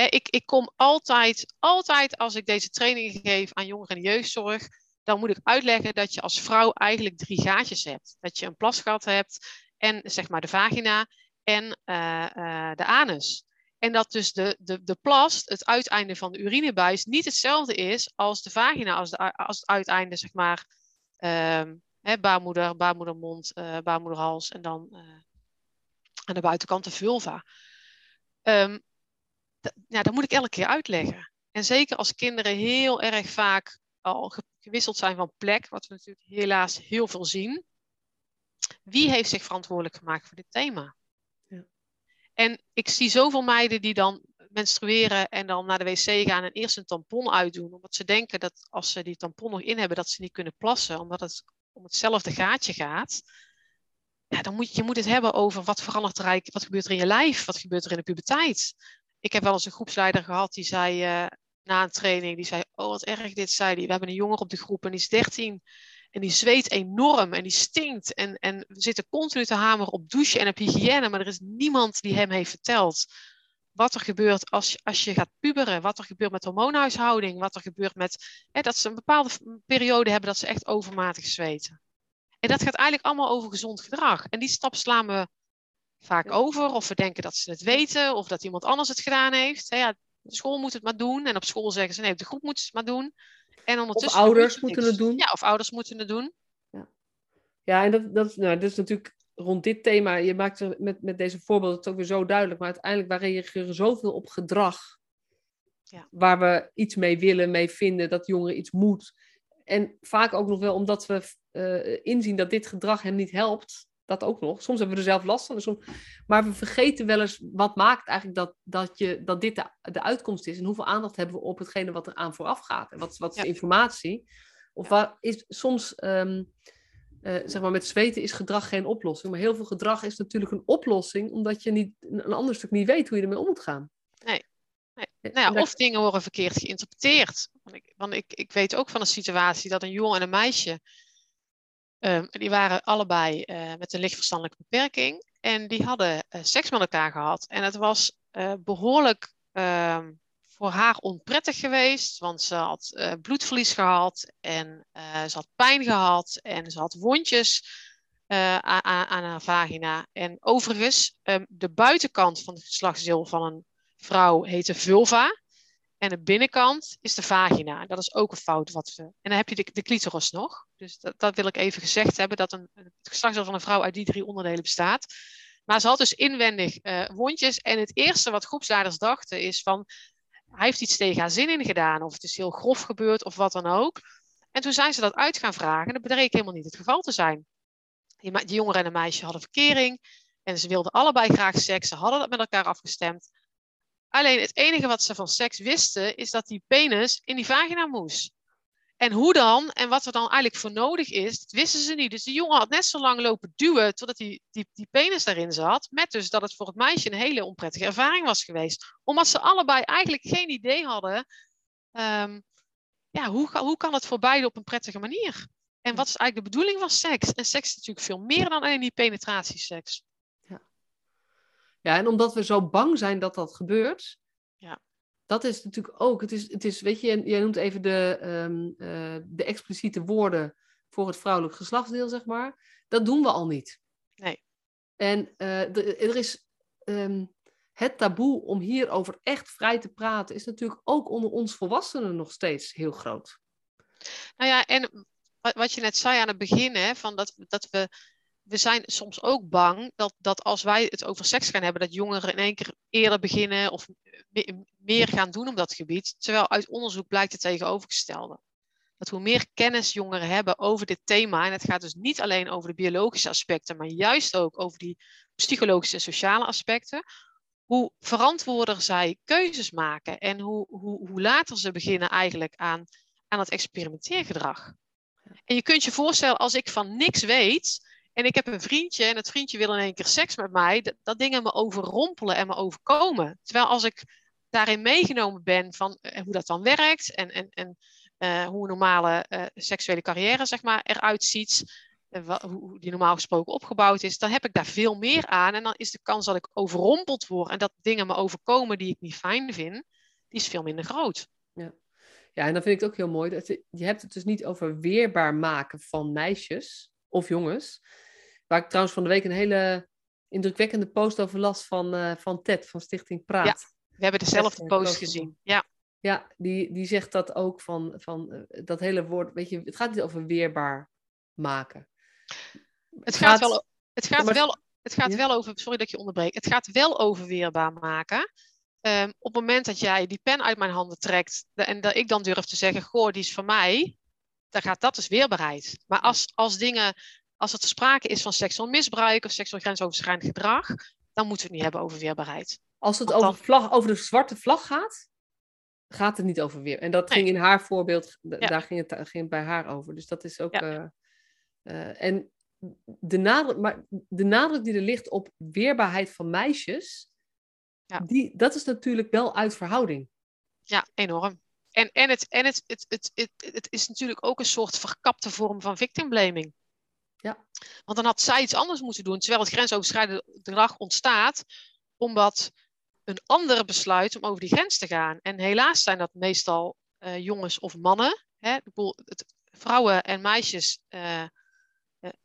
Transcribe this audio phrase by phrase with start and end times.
[0.05, 4.67] ik, ik kom altijd, altijd als ik deze trainingen geef aan jongeren de jeugdzorg,
[5.03, 8.17] dan moet ik uitleggen dat je als vrouw eigenlijk drie gaatjes hebt.
[8.19, 11.07] Dat je een plasgat hebt en zeg maar de vagina
[11.43, 13.45] en uh, uh, de anus.
[13.79, 18.11] En dat dus de, de, de plast, het uiteinde van de urinebuis, niet hetzelfde is
[18.15, 20.65] als de vagina, als, de, als het uiteinde, zeg maar,
[22.01, 24.95] hè, baarmoeder, baarmoedermond, uh, baarmoederhals en dan
[26.25, 27.43] aan de buitenkant de vulva.
[28.43, 28.83] Um,
[29.87, 31.31] ja, dat moet ik elke keer uitleggen.
[31.51, 36.25] En zeker als kinderen heel erg vaak al gewisseld zijn van plek, wat we natuurlijk
[36.27, 37.63] helaas heel veel zien.
[38.83, 40.95] Wie heeft zich verantwoordelijk gemaakt voor dit thema?
[41.45, 41.65] Ja.
[42.33, 46.51] En ik zie zoveel meiden die dan menstrueren en dan naar de wc gaan en
[46.51, 49.97] eerst een tampon uitdoen, omdat ze denken dat als ze die tampon nog in hebben,
[49.97, 53.21] dat ze niet kunnen plassen, omdat het om hetzelfde gaatje gaat.
[54.27, 56.91] ja, dan moet je, je moet het hebben over wat verandert er wat gebeurt er
[56.91, 58.73] in je lijf, wat gebeurt er in de puberteit.
[59.27, 61.27] Ik heb wel eens een groepsleider gehad die zei uh,
[61.63, 63.85] na een training, die zei, oh wat erg dit, zei die.
[63.85, 65.61] We hebben een jongen op de groep en die is 13
[66.11, 70.09] en die zweet enorm en die stinkt en, en we zitten continu te hameren op
[70.09, 73.05] douchen en op hygiëne, maar er is niemand die hem heeft verteld
[73.71, 77.61] wat er gebeurt als als je gaat puberen, wat er gebeurt met hormoonhuishouding, wat er
[77.61, 79.29] gebeurt met hè, dat ze een bepaalde
[79.65, 81.81] periode hebben dat ze echt overmatig zweten.
[82.39, 84.25] En dat gaat eigenlijk allemaal over gezond gedrag.
[84.25, 85.27] En die stap slaan we
[85.99, 89.33] vaak over, of we denken dat ze het weten, of dat iemand anders het gedaan
[89.33, 89.67] heeft.
[89.69, 92.41] Ja, de school moet het maar doen, en op school zeggen ze nee, de groep
[92.41, 93.13] moet het maar doen.
[93.65, 95.17] En ondertussen of ouders moeten het doen.
[95.17, 96.33] Ja, of ouders moeten het doen.
[96.69, 96.87] Ja,
[97.63, 101.01] ja en dat, dat, nou, dat is natuurlijk rond dit thema, je maakt er met,
[101.01, 104.79] met deze voorbeelden het ook weer zo duidelijk, maar uiteindelijk waar reageren zoveel op gedrag.
[105.83, 106.07] Ja.
[106.11, 109.13] Waar we iets mee willen, mee vinden, dat jongeren iets moet.
[109.63, 113.86] En vaak ook nog wel omdat we uh, inzien dat dit gedrag hen niet helpt.
[114.07, 114.61] Dat ook nog.
[114.61, 115.61] Soms hebben we er zelf last van.
[115.61, 115.85] Soms...
[116.27, 120.03] Maar we vergeten wel eens wat maakt eigenlijk dat, dat, je, dat dit de, de
[120.03, 120.57] uitkomst is.
[120.57, 122.91] En hoeveel aandacht hebben we op hetgene wat er aan vooraf gaat.
[122.91, 124.29] En wat, wat is de informatie?
[124.73, 126.51] Of waar is soms um,
[127.21, 129.31] uh, zeg maar, met zweten is gedrag geen oplossing.
[129.31, 132.87] Maar heel veel gedrag is natuurlijk een oplossing, omdat je niet, een ander stuk niet
[132.87, 133.89] weet hoe je ermee om moet gaan.
[134.25, 134.43] Nee.
[134.93, 135.07] nee.
[135.33, 137.49] Nou ja, of dingen worden verkeerd geïnterpreteerd.
[137.63, 140.29] Want, ik, want ik, ik weet ook van een situatie dat een jongen en een
[140.29, 140.79] meisje,
[141.99, 145.25] um, die waren allebei uh, met een lichtverstandelijke beperking.
[145.39, 147.45] En die hadden uh, seks met elkaar gehad.
[147.47, 148.11] En het was
[148.59, 150.11] behoorlijk ehm,
[150.45, 154.87] voor haar onprettig geweest, want ze had bloedverlies gehad en
[155.27, 157.63] ze had pijn gehad en ze had wondjes
[158.27, 160.07] aan, aan, haar vagina.
[160.13, 165.31] En overigens, um, de buitenkant van het geslachtsdeel van een vrouw heet de vulva
[165.97, 167.85] en de binnenkant is de vagina.
[167.85, 169.03] Dat is ook een fout wat we.
[169.03, 170.65] En dan heb je de, de clitoris nog.
[170.75, 173.83] Dus dat, dat, wil ik even gezegd hebben, dat een, het geslachtsdeel van een vrouw
[173.83, 175.05] uit die drie onderdelen bestaat.
[175.65, 176.77] Maar ze had dus inwendig
[177.13, 177.57] wondjes.
[177.57, 179.85] En het eerste wat groepsleiders dachten is van
[180.51, 183.35] hij heeft iets tegen haar zin in gedaan, of het is heel grof gebeurd, of
[183.35, 183.99] wat dan ook.
[184.51, 187.01] En toen zijn ze dat uit gaan vragen, en dat bleek helemaal niet het geval
[187.01, 187.45] te zijn.
[188.17, 189.99] Die, die jongen en een meisje hadden verkering,
[190.43, 193.29] en ze wilden allebei graag seks, ze hadden dat met elkaar afgestemd.
[194.09, 197.85] Alleen het enige wat ze van seks wisten, is dat die penis in die vagina
[197.85, 198.31] moest.
[198.97, 202.11] En hoe dan en wat er dan eigenlijk voor nodig is, wisten ze niet.
[202.11, 205.51] Dus die jongen had net zo lang lopen duwen totdat die, die, die penis daarin
[205.51, 205.87] zat.
[205.91, 208.85] Met dus dat het voor het meisje een hele onprettige ervaring was geweest.
[209.03, 211.25] Omdat ze allebei eigenlijk geen idee hadden,
[211.91, 212.43] um,
[213.09, 215.47] ja, hoe, hoe kan het voor beide op een prettige manier?
[215.81, 217.33] En wat is eigenlijk de bedoeling van seks?
[217.33, 220.03] En seks is natuurlijk veel meer dan alleen die penetratieseks.
[221.81, 221.97] Ja.
[221.97, 224.17] en omdat we zo bang zijn dat dat gebeurt,
[224.57, 224.81] ja
[225.27, 228.75] dat is natuurlijk ook, het is, het is weet je, jij noemt even de, um,
[228.77, 230.55] uh, de expliciete woorden
[230.89, 232.81] voor het vrouwelijk geslachtsdeel, zeg maar.
[232.87, 233.79] Dat doen we al niet.
[234.15, 234.43] Nee.
[234.95, 236.47] En uh, er is
[236.83, 237.33] um,
[237.71, 242.31] het taboe om hierover echt vrij te praten, is natuurlijk ook onder ons volwassenen nog
[242.31, 243.39] steeds heel groot.
[244.37, 245.05] Nou ja, en
[245.41, 247.89] wat je net zei aan het begin, hè, van dat, dat we
[248.47, 251.93] we zijn soms ook bang dat, dat als wij het over seks gaan hebben, dat
[251.93, 253.87] jongeren in één keer eerder beginnen of
[254.77, 256.15] meer gaan doen op dat gebied.
[256.17, 258.39] Terwijl uit onderzoek blijkt het tegenovergestelde.
[258.97, 262.49] Dat hoe meer kennis jongeren hebben over dit thema, en het gaat dus niet alleen
[262.49, 264.97] over de biologische aspecten, maar juist ook over die
[265.35, 267.03] psychologische en sociale aspecten,
[267.65, 272.83] hoe verantwoorder zij keuzes maken en hoe, hoe, hoe later ze beginnen eigenlijk aan,
[273.27, 274.73] aan het experimenteergedrag.
[275.45, 277.86] En je kunt je voorstellen, als ik van niks weet,
[278.17, 280.81] en ik heb een vriendje en het vriendje wil in één keer seks met mij.
[280.81, 283.39] Dat, dat dingen me overrompelen en me overkomen.
[283.43, 284.03] Terwijl als ik
[284.49, 287.77] daarin meegenomen ben van uh, hoe dat dan werkt en, en, en
[288.19, 291.63] uh, hoe een normale uh, seksuele carrière zeg maar, eruit ziet,
[292.41, 295.53] hoe die normaal gesproken opgebouwd is, dan heb ik daar veel meer aan.
[295.53, 298.89] En dan is de kans dat ik overrompeld word en dat dingen me overkomen die
[298.89, 299.73] ik niet fijn vind,
[300.27, 301.27] die is veel minder groot.
[301.53, 301.73] Ja.
[302.33, 303.29] Ja, en dan vind ik het ook heel mooi.
[303.29, 307.81] Dat je hebt het dus niet over weerbaar maken van meisjes of jongens.
[308.47, 309.89] Waar ik trouwens van de week een hele
[310.27, 313.45] indrukwekkende post over las van, uh, van Ted van Stichting Praat.
[313.45, 313.55] Ja,
[313.97, 315.37] we hebben dezelfde post gezien.
[315.41, 315.63] Ja,
[315.99, 319.33] ja die, die zegt dat ook van, van uh, dat hele woord.
[319.33, 320.89] Weet je, het gaat niet over weerbaar
[321.33, 321.87] maken.
[322.99, 325.51] Het, gaat, wel, het gaat, wel, het gaat wel over.
[325.55, 326.35] Sorry dat je onderbreekt.
[326.35, 328.31] Het gaat wel over weerbaar maken.
[328.81, 332.07] Um, op het moment dat jij die pen uit mijn handen trekt en dat ik
[332.07, 333.97] dan durf te zeggen: Goh, die is van mij,
[334.49, 335.83] dan gaat dat dus weerbaarheid.
[335.87, 336.93] Maar als, als dingen
[337.37, 340.67] als er sprake is van seksueel misbruik of seksueel grensoverschrijdend gedrag,
[341.13, 342.59] dan moeten we het niet hebben over weerbaarheid.
[342.77, 345.09] Als het over, vlag, over de zwarte vlag gaat,
[345.87, 346.79] gaat het niet over weer.
[346.79, 349.95] En dat ging in haar voorbeeld, daar ging het, ging bij haar over.
[349.95, 350.61] Dus dat is ook.
[350.61, 350.85] Uh,
[351.63, 352.31] uh, en
[352.99, 357.09] de nadruk, maar de nadruk die er ligt op weerbaarheid van meisjes,
[357.85, 357.99] Ja.
[357.99, 360.07] die, dat is natuurlijk wel uit verhouding.
[360.63, 361.41] Ja, enorm.
[361.71, 365.29] En, en, het, en het, het, het, het, het is natuurlijk ook een soort verkapte
[365.29, 366.53] vorm van victim blaming.
[367.85, 371.43] Want dan had zij iets anders moeten doen, terwijl het grensoverschrijdend gedrag ontstaat,
[371.97, 372.51] omdat
[373.03, 375.19] een ander besluit om over die grens te gaan.
[375.21, 378.23] En helaas zijn dat meestal eh, jongens of mannen.
[378.39, 378.57] Hè?
[378.63, 381.29] Bedoel, het, vrouwen en meisjes eh, eh,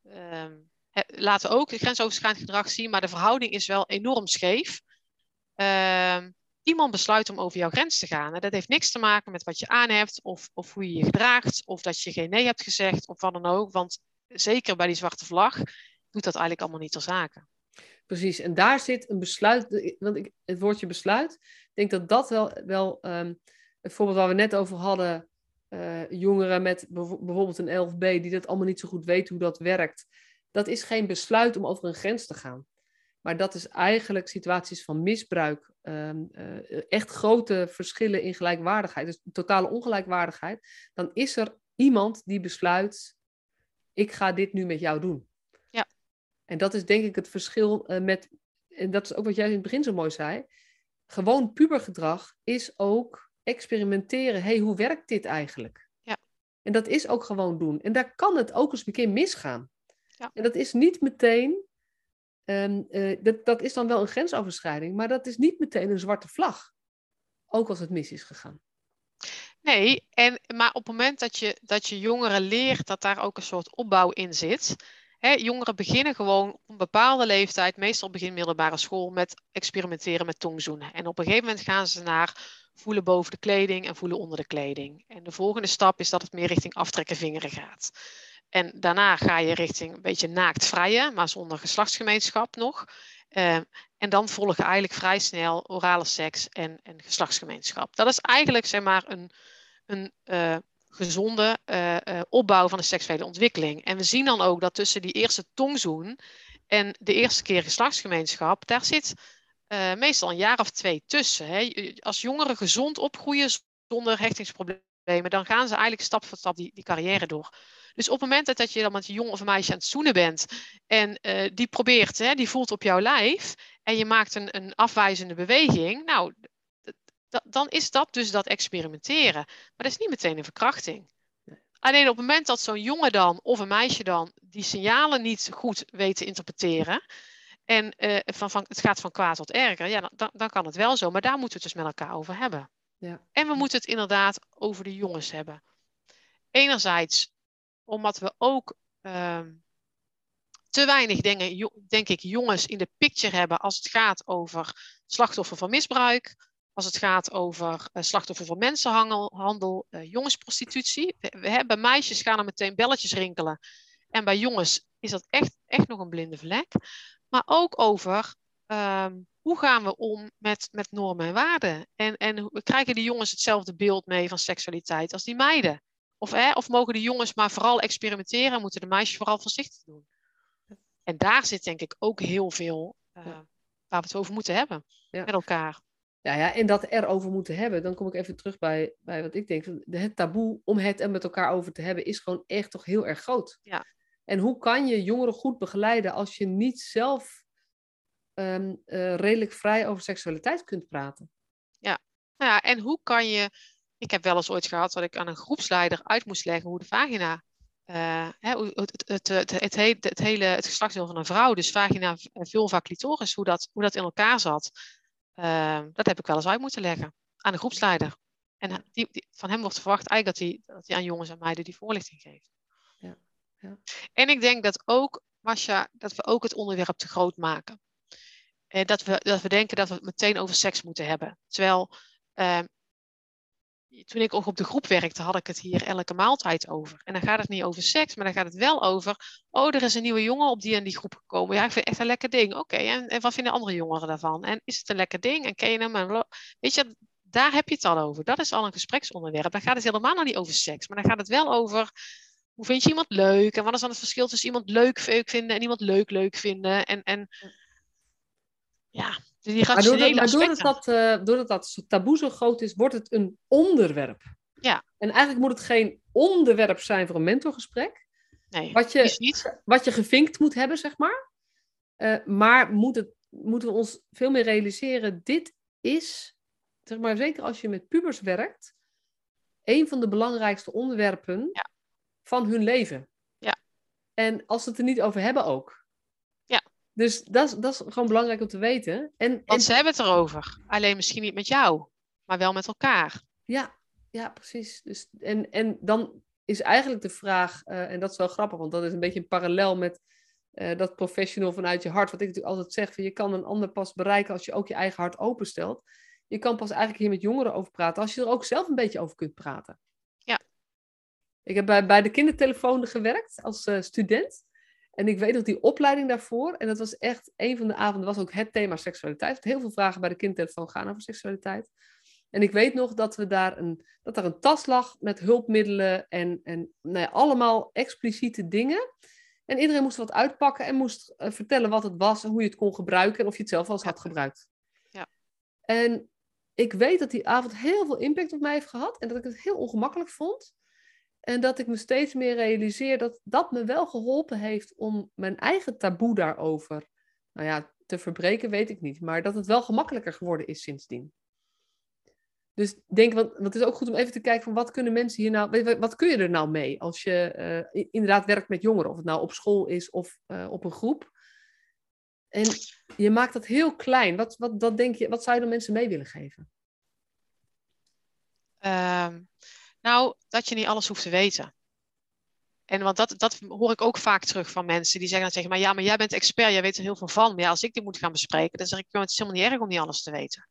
[0.02, 0.56] ehm,
[1.06, 4.80] laten ook grensoverschrijdend gedrag zien, maar de verhouding is wel enorm scheef.
[5.54, 6.30] Ehm,
[6.62, 8.34] iemand besluit om over jouw grens te gaan.
[8.34, 10.98] En dat heeft niks te maken met wat je aan hebt, of, of hoe je
[10.98, 13.72] je gedraagt, of dat je geen nee hebt gezegd, of wat dan ook.
[13.72, 13.98] Want
[14.34, 15.56] zeker bij die zwarte vlag
[16.10, 17.46] doet dat eigenlijk allemaal niet ter zake.
[18.06, 22.28] Precies, en daar zit een besluit, want ik, het woordje besluit, ik denk dat dat
[22.28, 23.34] wel, wel ehm,
[23.80, 25.28] het voorbeeld waar we net over hadden,
[25.68, 29.58] eh, jongeren met bijvoorbeeld een 11B die dat allemaal niet zo goed weten hoe dat
[29.58, 30.06] werkt,
[30.50, 32.66] dat is geen besluit om over een grens te gaan.
[33.20, 39.20] Maar dat is eigenlijk situaties van misbruik, ehm, eh, echt grote verschillen in gelijkwaardigheid, dus
[39.32, 40.68] totale ongelijkwaardigheid.
[40.94, 43.16] Dan is er iemand die besluit,
[43.92, 45.28] ik ga dit nu met jou doen.
[45.70, 45.86] Ja.
[46.44, 48.28] En dat is denk ik het verschil eh, met,
[48.68, 50.46] en dat is ook wat jij in het begin zo mooi zei,
[51.06, 54.42] gewoon pubergedrag is ook experimenteren.
[54.42, 55.88] hey, hoe werkt dit eigenlijk?
[56.02, 56.16] Ja.
[56.62, 57.80] En dat is ook gewoon doen.
[57.80, 59.70] En daar kan het ook eens een keer misgaan.
[60.06, 60.30] Ja.
[60.34, 61.64] En dat is niet meteen,
[62.44, 65.98] ehm, eh, dat, dat is dan wel een grensoverschrijding, maar dat is niet meteen een
[65.98, 66.72] zwarte vlag.
[67.46, 68.60] Ook als het mis is gegaan.
[69.62, 73.36] Nee, en, maar op het moment dat je, dat je jongeren leert dat daar ook
[73.36, 74.76] een soort opbouw in zit.
[75.18, 80.40] Hè, jongeren beginnen gewoon op een bepaalde leeftijd, meestal begin middelbare school, met experimenteren met
[80.40, 80.92] tongzoenen.
[80.92, 84.36] En op een gegeven moment gaan ze naar voelen boven de kleding en voelen onder
[84.36, 85.04] de kleding.
[85.08, 87.90] En de volgende stap is dat het meer richting aftrekken vingeren gaat.
[88.48, 92.84] En daarna ga je richting een beetje naaktvrije, maar zonder geslachtsgemeenschap nog.
[93.30, 93.54] Uh,
[93.98, 97.96] en dan volgen eigenlijk vrij snel orale seks en, en geslachtsgemeenschap.
[97.96, 99.30] Dat is eigenlijk zeg maar een,
[99.92, 100.56] een uh,
[100.88, 103.84] gezonde uh, opbouw van de seksuele ontwikkeling.
[103.84, 106.18] En we zien dan ook dat tussen die eerste tongzoen
[106.66, 109.14] en de eerste keer geslachtsgemeenschap, daar zit
[109.96, 111.46] meestal een jaar of twee tussen.
[111.46, 111.92] Hè.
[111.98, 113.50] Als jongeren gezond opgroeien
[113.88, 117.54] zonder hechtingsproblemen, dan gaan ze eigenlijk stap voor stap die, die carrière door.
[117.94, 119.86] Dus op het moment dat je dan met een jongen of een meisje aan het
[119.86, 120.46] zoenen bent
[120.86, 121.18] en
[121.54, 126.04] die probeert, hè, die voelt op jouw lijf en je maakt een, een afwijzende beweging,
[126.04, 126.32] nou,
[127.44, 129.44] dan is dat dus dat experimenteren.
[129.46, 131.10] Maar dat is niet meteen een verkrachting.
[131.78, 135.48] Alleen op het moment dat zo'n jongen dan of een meisje dan die signalen niet
[135.52, 137.04] goed weet te interpreteren
[137.64, 140.76] en uh, van, van, het gaat van kwaad tot erger, ja, dan, dan kan het
[140.76, 141.10] wel zo.
[141.10, 142.70] Maar daar moeten we het dus met elkaar over hebben.
[142.98, 143.20] Ja.
[143.32, 145.62] En we moeten het inderdaad over de jongens hebben.
[146.50, 147.32] Enerzijds
[147.84, 149.40] omdat we ook uh,
[150.68, 155.56] te weinig, dingen, denk ik, jongens in de picture hebben als het gaat over slachtoffer
[155.56, 161.16] van misbruik, als het gaat over uh, slachtoffer van mensenhandel, uh, jongensprostitutie.
[161.18, 163.58] We, bij meisjes gaan er meteen belletjes rinkelen.
[164.10, 166.72] En bij jongens is dat echt, echt nog een blinde vlek.
[167.28, 168.34] Maar ook over
[168.66, 171.86] um, hoe gaan we om met, met normen en waarden.
[171.96, 175.82] En, en krijgen die jongens hetzelfde beeld mee van seksualiteit als die meiden.
[176.18, 179.82] Of, hè, of mogen de jongens maar vooral experimenteren en moeten de meisjes vooral voorzichtig
[179.84, 180.06] doen.
[181.02, 183.46] En daar zit denk ik ook heel veel uh, ja.
[183.88, 185.24] waar we het over moeten hebben ja.
[185.24, 185.80] met elkaar.
[186.22, 189.34] Ja, ja, en dat erover moeten hebben, dan kom ik even terug bij, bij wat
[189.34, 189.64] ik denk.
[189.90, 193.06] Het taboe om het er met elkaar over te hebben is gewoon echt toch heel
[193.06, 193.58] erg groot.
[193.62, 193.84] Ja.
[194.24, 197.44] En hoe kan je jongeren goed begeleiden als je niet zelf
[198.34, 201.30] um, uh, redelijk vrij over seksualiteit kunt praten?
[201.78, 201.98] Ja.
[202.36, 203.50] Nou ja, en hoe kan je
[204.02, 206.78] ik heb wel eens ooit gehad dat ik aan een groepsleider uit moest leggen hoe
[206.78, 207.42] de vagina,
[207.86, 211.70] uh, hè, het, het, het, het, hele, het hele het geslachtsdeel van een vrouw, dus
[211.70, 214.70] vagina, vulva, clitoris, hoe dat, hoe dat in elkaar zat,
[215.34, 218.16] uh, dat heb ik wel eens uit moeten leggen aan een groepsleider.
[218.56, 221.38] En die, die, van hem wordt verwacht eigenlijk dat hij, dat hij aan jongens en
[221.38, 222.50] meiden die voorlichting geeft.
[222.98, 223.16] Ja.
[223.58, 223.78] Ja.
[224.12, 227.80] En ik denk dat ook, Masha, dat we ook het onderwerp te groot maken.
[228.66, 231.38] En dat we, dat we denken dat we het meteen over seks moeten hebben.
[231.48, 231.90] Terwijl
[232.34, 232.60] uh,
[234.06, 237.00] toen ik ook op de groep werkte, had ik het hier elke maaltijd over.
[237.04, 239.16] En dan gaat het niet over seks, maar dan gaat het wel over.
[239.50, 241.56] Oh, er is een nieuwe jongen op die en die groep gekomen.
[241.56, 242.52] Ja, ik vind het echt een lekker ding.
[242.52, 244.44] Oké, okay, en, en, wat vinden andere jongeren daarvan?
[244.44, 245.44] En is het een lekker ding?
[245.44, 245.96] En ken je hem?
[245.96, 246.26] En
[246.60, 248.24] weet je, daar heb je het al over.
[248.24, 249.52] Dat is al een gespreksonderwerp.
[249.52, 251.90] Dan gaat het helemaal nog niet over seks, maar dan gaat het wel over.
[252.54, 253.56] Hoe vind je iemand leuk?
[253.56, 256.84] En wat is dan het verschil tussen iemand leuk vinden en iemand leuk leuk vinden?
[256.84, 257.28] En, en
[258.90, 262.94] ja, die maar doordat, maar doordat dat, uh, doordat dat taboe zo groot is, wordt
[262.94, 264.22] het een onderwerp.
[264.60, 264.84] Ja.
[264.98, 268.06] En eigenlijk moet het geen onderwerp zijn voor een mentorgesprek.
[268.50, 269.60] nee, wat, je, niet.
[269.64, 271.30] wat je gevinkt moet hebben, zeg maar.
[271.96, 276.36] Eh, maar moet het, moeten we ons veel meer realiseren, dit is,
[276.82, 278.74] zeg maar, zeker als je met pubers werkt,
[279.64, 281.70] een van de belangrijkste onderwerpen Ja.
[282.22, 283.08] van hun leven.
[283.38, 283.56] Ja.
[284.14, 285.81] En als ze het er niet over hebben ook.
[286.92, 289.12] Dus dat is, dat is gewoon belangrijk om te weten.
[289.16, 290.58] En, en Want ze hebben het erover.
[290.66, 291.84] Alleen misschien niet met jou,
[292.24, 293.22] maar wel met elkaar.
[293.44, 293.74] Ja,
[294.10, 294.82] ja, precies.
[294.82, 298.72] Dus, en, en dan is eigenlijk de vraag, eh, en dat is wel grappig, want
[298.72, 300.00] dat is een beetje een parallel met
[300.52, 302.10] eh, dat professional vanuit je hart.
[302.10, 304.68] Wat ik natuurlijk altijd zeg, van je kan een ander pas bereiken als je ook
[304.68, 305.82] je eigen hart openstelt.
[306.26, 308.74] Je kan pas eigenlijk hier met jongeren over praten als je er ook zelf een
[308.74, 309.78] beetje over kunt praten.
[310.18, 310.40] Ja.
[311.42, 314.44] Ik heb bij, bij de kindertelefoon gewerkt als eh, student.
[314.94, 316.52] En ik weet nog die opleiding daarvoor.
[316.52, 319.44] En dat was echt een van de avonden, was ook het thema seksualiteit.
[319.44, 321.70] Heel veel vragen bij de kindertelefoon gaan over seksualiteit.
[322.30, 326.08] En ik weet nog dat, we daar een, dat er een tas lag met hulpmiddelen
[326.08, 328.90] en, en nou ja, allemaal expliciete dingen.
[329.44, 332.48] En iedereen moest wat uitpakken en moest eh, vertellen wat het was en hoe je
[332.48, 334.48] het kon gebruiken en of je het zelf al eens had gebruikt.
[334.90, 335.06] Ja.
[335.60, 336.10] En
[336.54, 339.24] ik weet dat die avond heel veel impact op mij heeft gehad en dat ik
[339.24, 340.54] het heel ongemakkelijk vond.
[341.22, 345.36] En dat ik me steeds meer realiseer dat dat me wel geholpen heeft om mijn
[345.36, 346.86] eigen taboe daarover,
[347.32, 349.00] nou ja, te verbreken, weet ik niet.
[349.00, 351.12] Maar dat het wel gemakkelijker geworden is sindsdien.
[352.54, 354.92] Dus denk, want, want het is ook goed om even te kijken van wat kunnen
[354.92, 358.62] mensen hier nou, wat- kun je er nou mee als je eh, inderdaad werkt met
[358.62, 361.10] jongeren, of het nou op school is of eh, op een groep.
[362.28, 362.46] En
[362.96, 364.16] je maakt dat heel klein.
[364.16, 366.50] Wat, wat, dat denk je, wat zou je dan mensen mee willen geven?
[368.58, 369.20] Ehm,
[369.82, 371.54] nou, dat je niet alles hoeft te weten.
[372.64, 375.50] En want dat, dat hoor ik ook vaak terug van mensen die zeggen dan tegen
[375.50, 377.34] mij, ja, maar jij bent expert, jij weet er heel veel van.
[377.34, 379.40] Maar ja, als ik dit moet gaan bespreken, dan zeg ik, "Joh, het is helemaal
[379.40, 380.48] niet erg om niet alles te weten.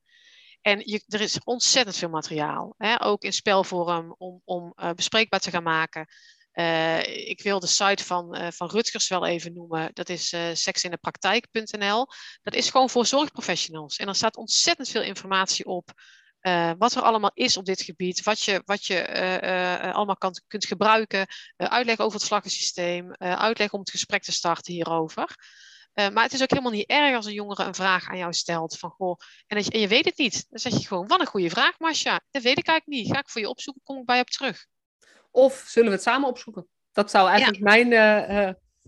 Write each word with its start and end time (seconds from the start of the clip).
En 0.62 0.80
je, 0.86 1.04
er 1.08 1.22
is 1.22 1.44
ontzettend 1.44 1.98
veel 1.98 2.10
materiaal, 2.10 2.74
hè? 2.78 3.04
ook 3.04 3.24
in 3.24 3.34
spelvorm, 3.34 4.16
om, 4.18 4.42
om 4.46 4.74
eh, 4.76 4.92
bespreekbaar 4.92 5.40
te 5.40 5.50
gaan 5.50 5.64
maken. 5.64 6.08
Eh, 6.52 7.30
ik 7.30 7.42
wil 7.42 7.60
de 7.60 7.68
site 7.68 8.04
van, 8.04 8.36
eh, 8.36 8.52
van 8.52 8.70
Rutgers 8.70 9.08
wel 9.08 9.26
even 9.26 9.54
noemen. 9.54 9.90
Dat 9.94 10.10
is 10.10 10.34
eh 10.34 10.50
seksindepraktijk.nl. 10.54 12.08
Dat 12.42 12.54
is 12.54 12.70
gewoon 12.70 12.90
voor 12.90 13.06
zorgprofessionals. 13.06 13.98
En 13.98 14.08
er 14.08 14.16
staat 14.16 14.38
ontzettend 14.38 14.90
veel 14.90 15.02
informatie 15.02 15.66
op. 15.66 15.94
eh, 16.42 16.72
wat 16.78 16.96
er 16.96 17.02
allemaal 17.02 17.32
is 17.34 17.58
op 17.58 17.66
dit 17.66 17.82
gebied. 17.82 18.24
Wat 18.24 18.42
je, 18.42 18.62
wat 18.66 18.86
je 18.86 19.00
eh, 19.00 19.88
eh, 19.88 19.96
allemaal 19.96 20.18
kan, 20.18 20.36
kunt 20.48 20.66
gebruiken. 20.66 21.28
uitleg 21.58 22.00
over 22.00 22.20
het 22.20 22.28
vlaggensysteem. 22.28 23.14
uitleg 23.16 23.72
om 23.72 23.80
het 23.80 23.90
gesprek 23.90 24.24
te 24.24 24.32
starten 24.32 24.74
hierover. 24.74 25.36
Maar 25.94 26.24
het 26.24 26.34
is 26.34 26.42
ook 26.42 26.50
helemaal 26.50 26.72
niet 26.72 26.90
erg 26.90 27.16
als 27.16 27.26
een 27.26 27.34
jongere 27.34 27.64
een 27.64 27.76
vraag 27.76 28.10
aan 28.10 28.18
jou 28.18 28.34
stelt. 28.34 28.78
Van, 28.78 28.90
goh, 28.90 29.18
en, 29.48 29.56
dat 29.56 29.66
je, 29.66 29.72
en 29.72 29.80
je 29.80 29.88
weet 29.88 30.06
het 30.06 30.18
niet. 30.18 30.46
Dan 30.50 30.60
zeg 30.60 30.74
je 30.74 30.88
gewoon, 30.88 31.08
wat 31.08 31.20
een 31.20 31.26
goede 31.26 31.50
vraag, 31.50 31.80
Masha. 31.80 32.20
Dat 32.32 32.42
weet 32.42 32.58
ik 32.58 32.68
eigenlijk 32.68 33.02
niet. 33.02 33.14
Ga 33.14 33.20
ik 33.20 33.30
voor 33.30 33.42
je 33.42 33.50
opzoeken, 33.50 33.82
kom 33.84 34.00
ik 34.00 34.06
bij 34.06 34.16
je 34.16 34.22
op 34.22 34.30
terug. 34.30 34.66
Of 35.32 35.64
zullen 35.68 35.90
we 35.90 35.96
het 35.96 36.04
samen 36.04 36.30
opzoeken? 36.30 36.68
Dat 36.92 37.12
zou 37.12 37.30
eigenlijk 37.30 37.60
mijn. 37.64 37.90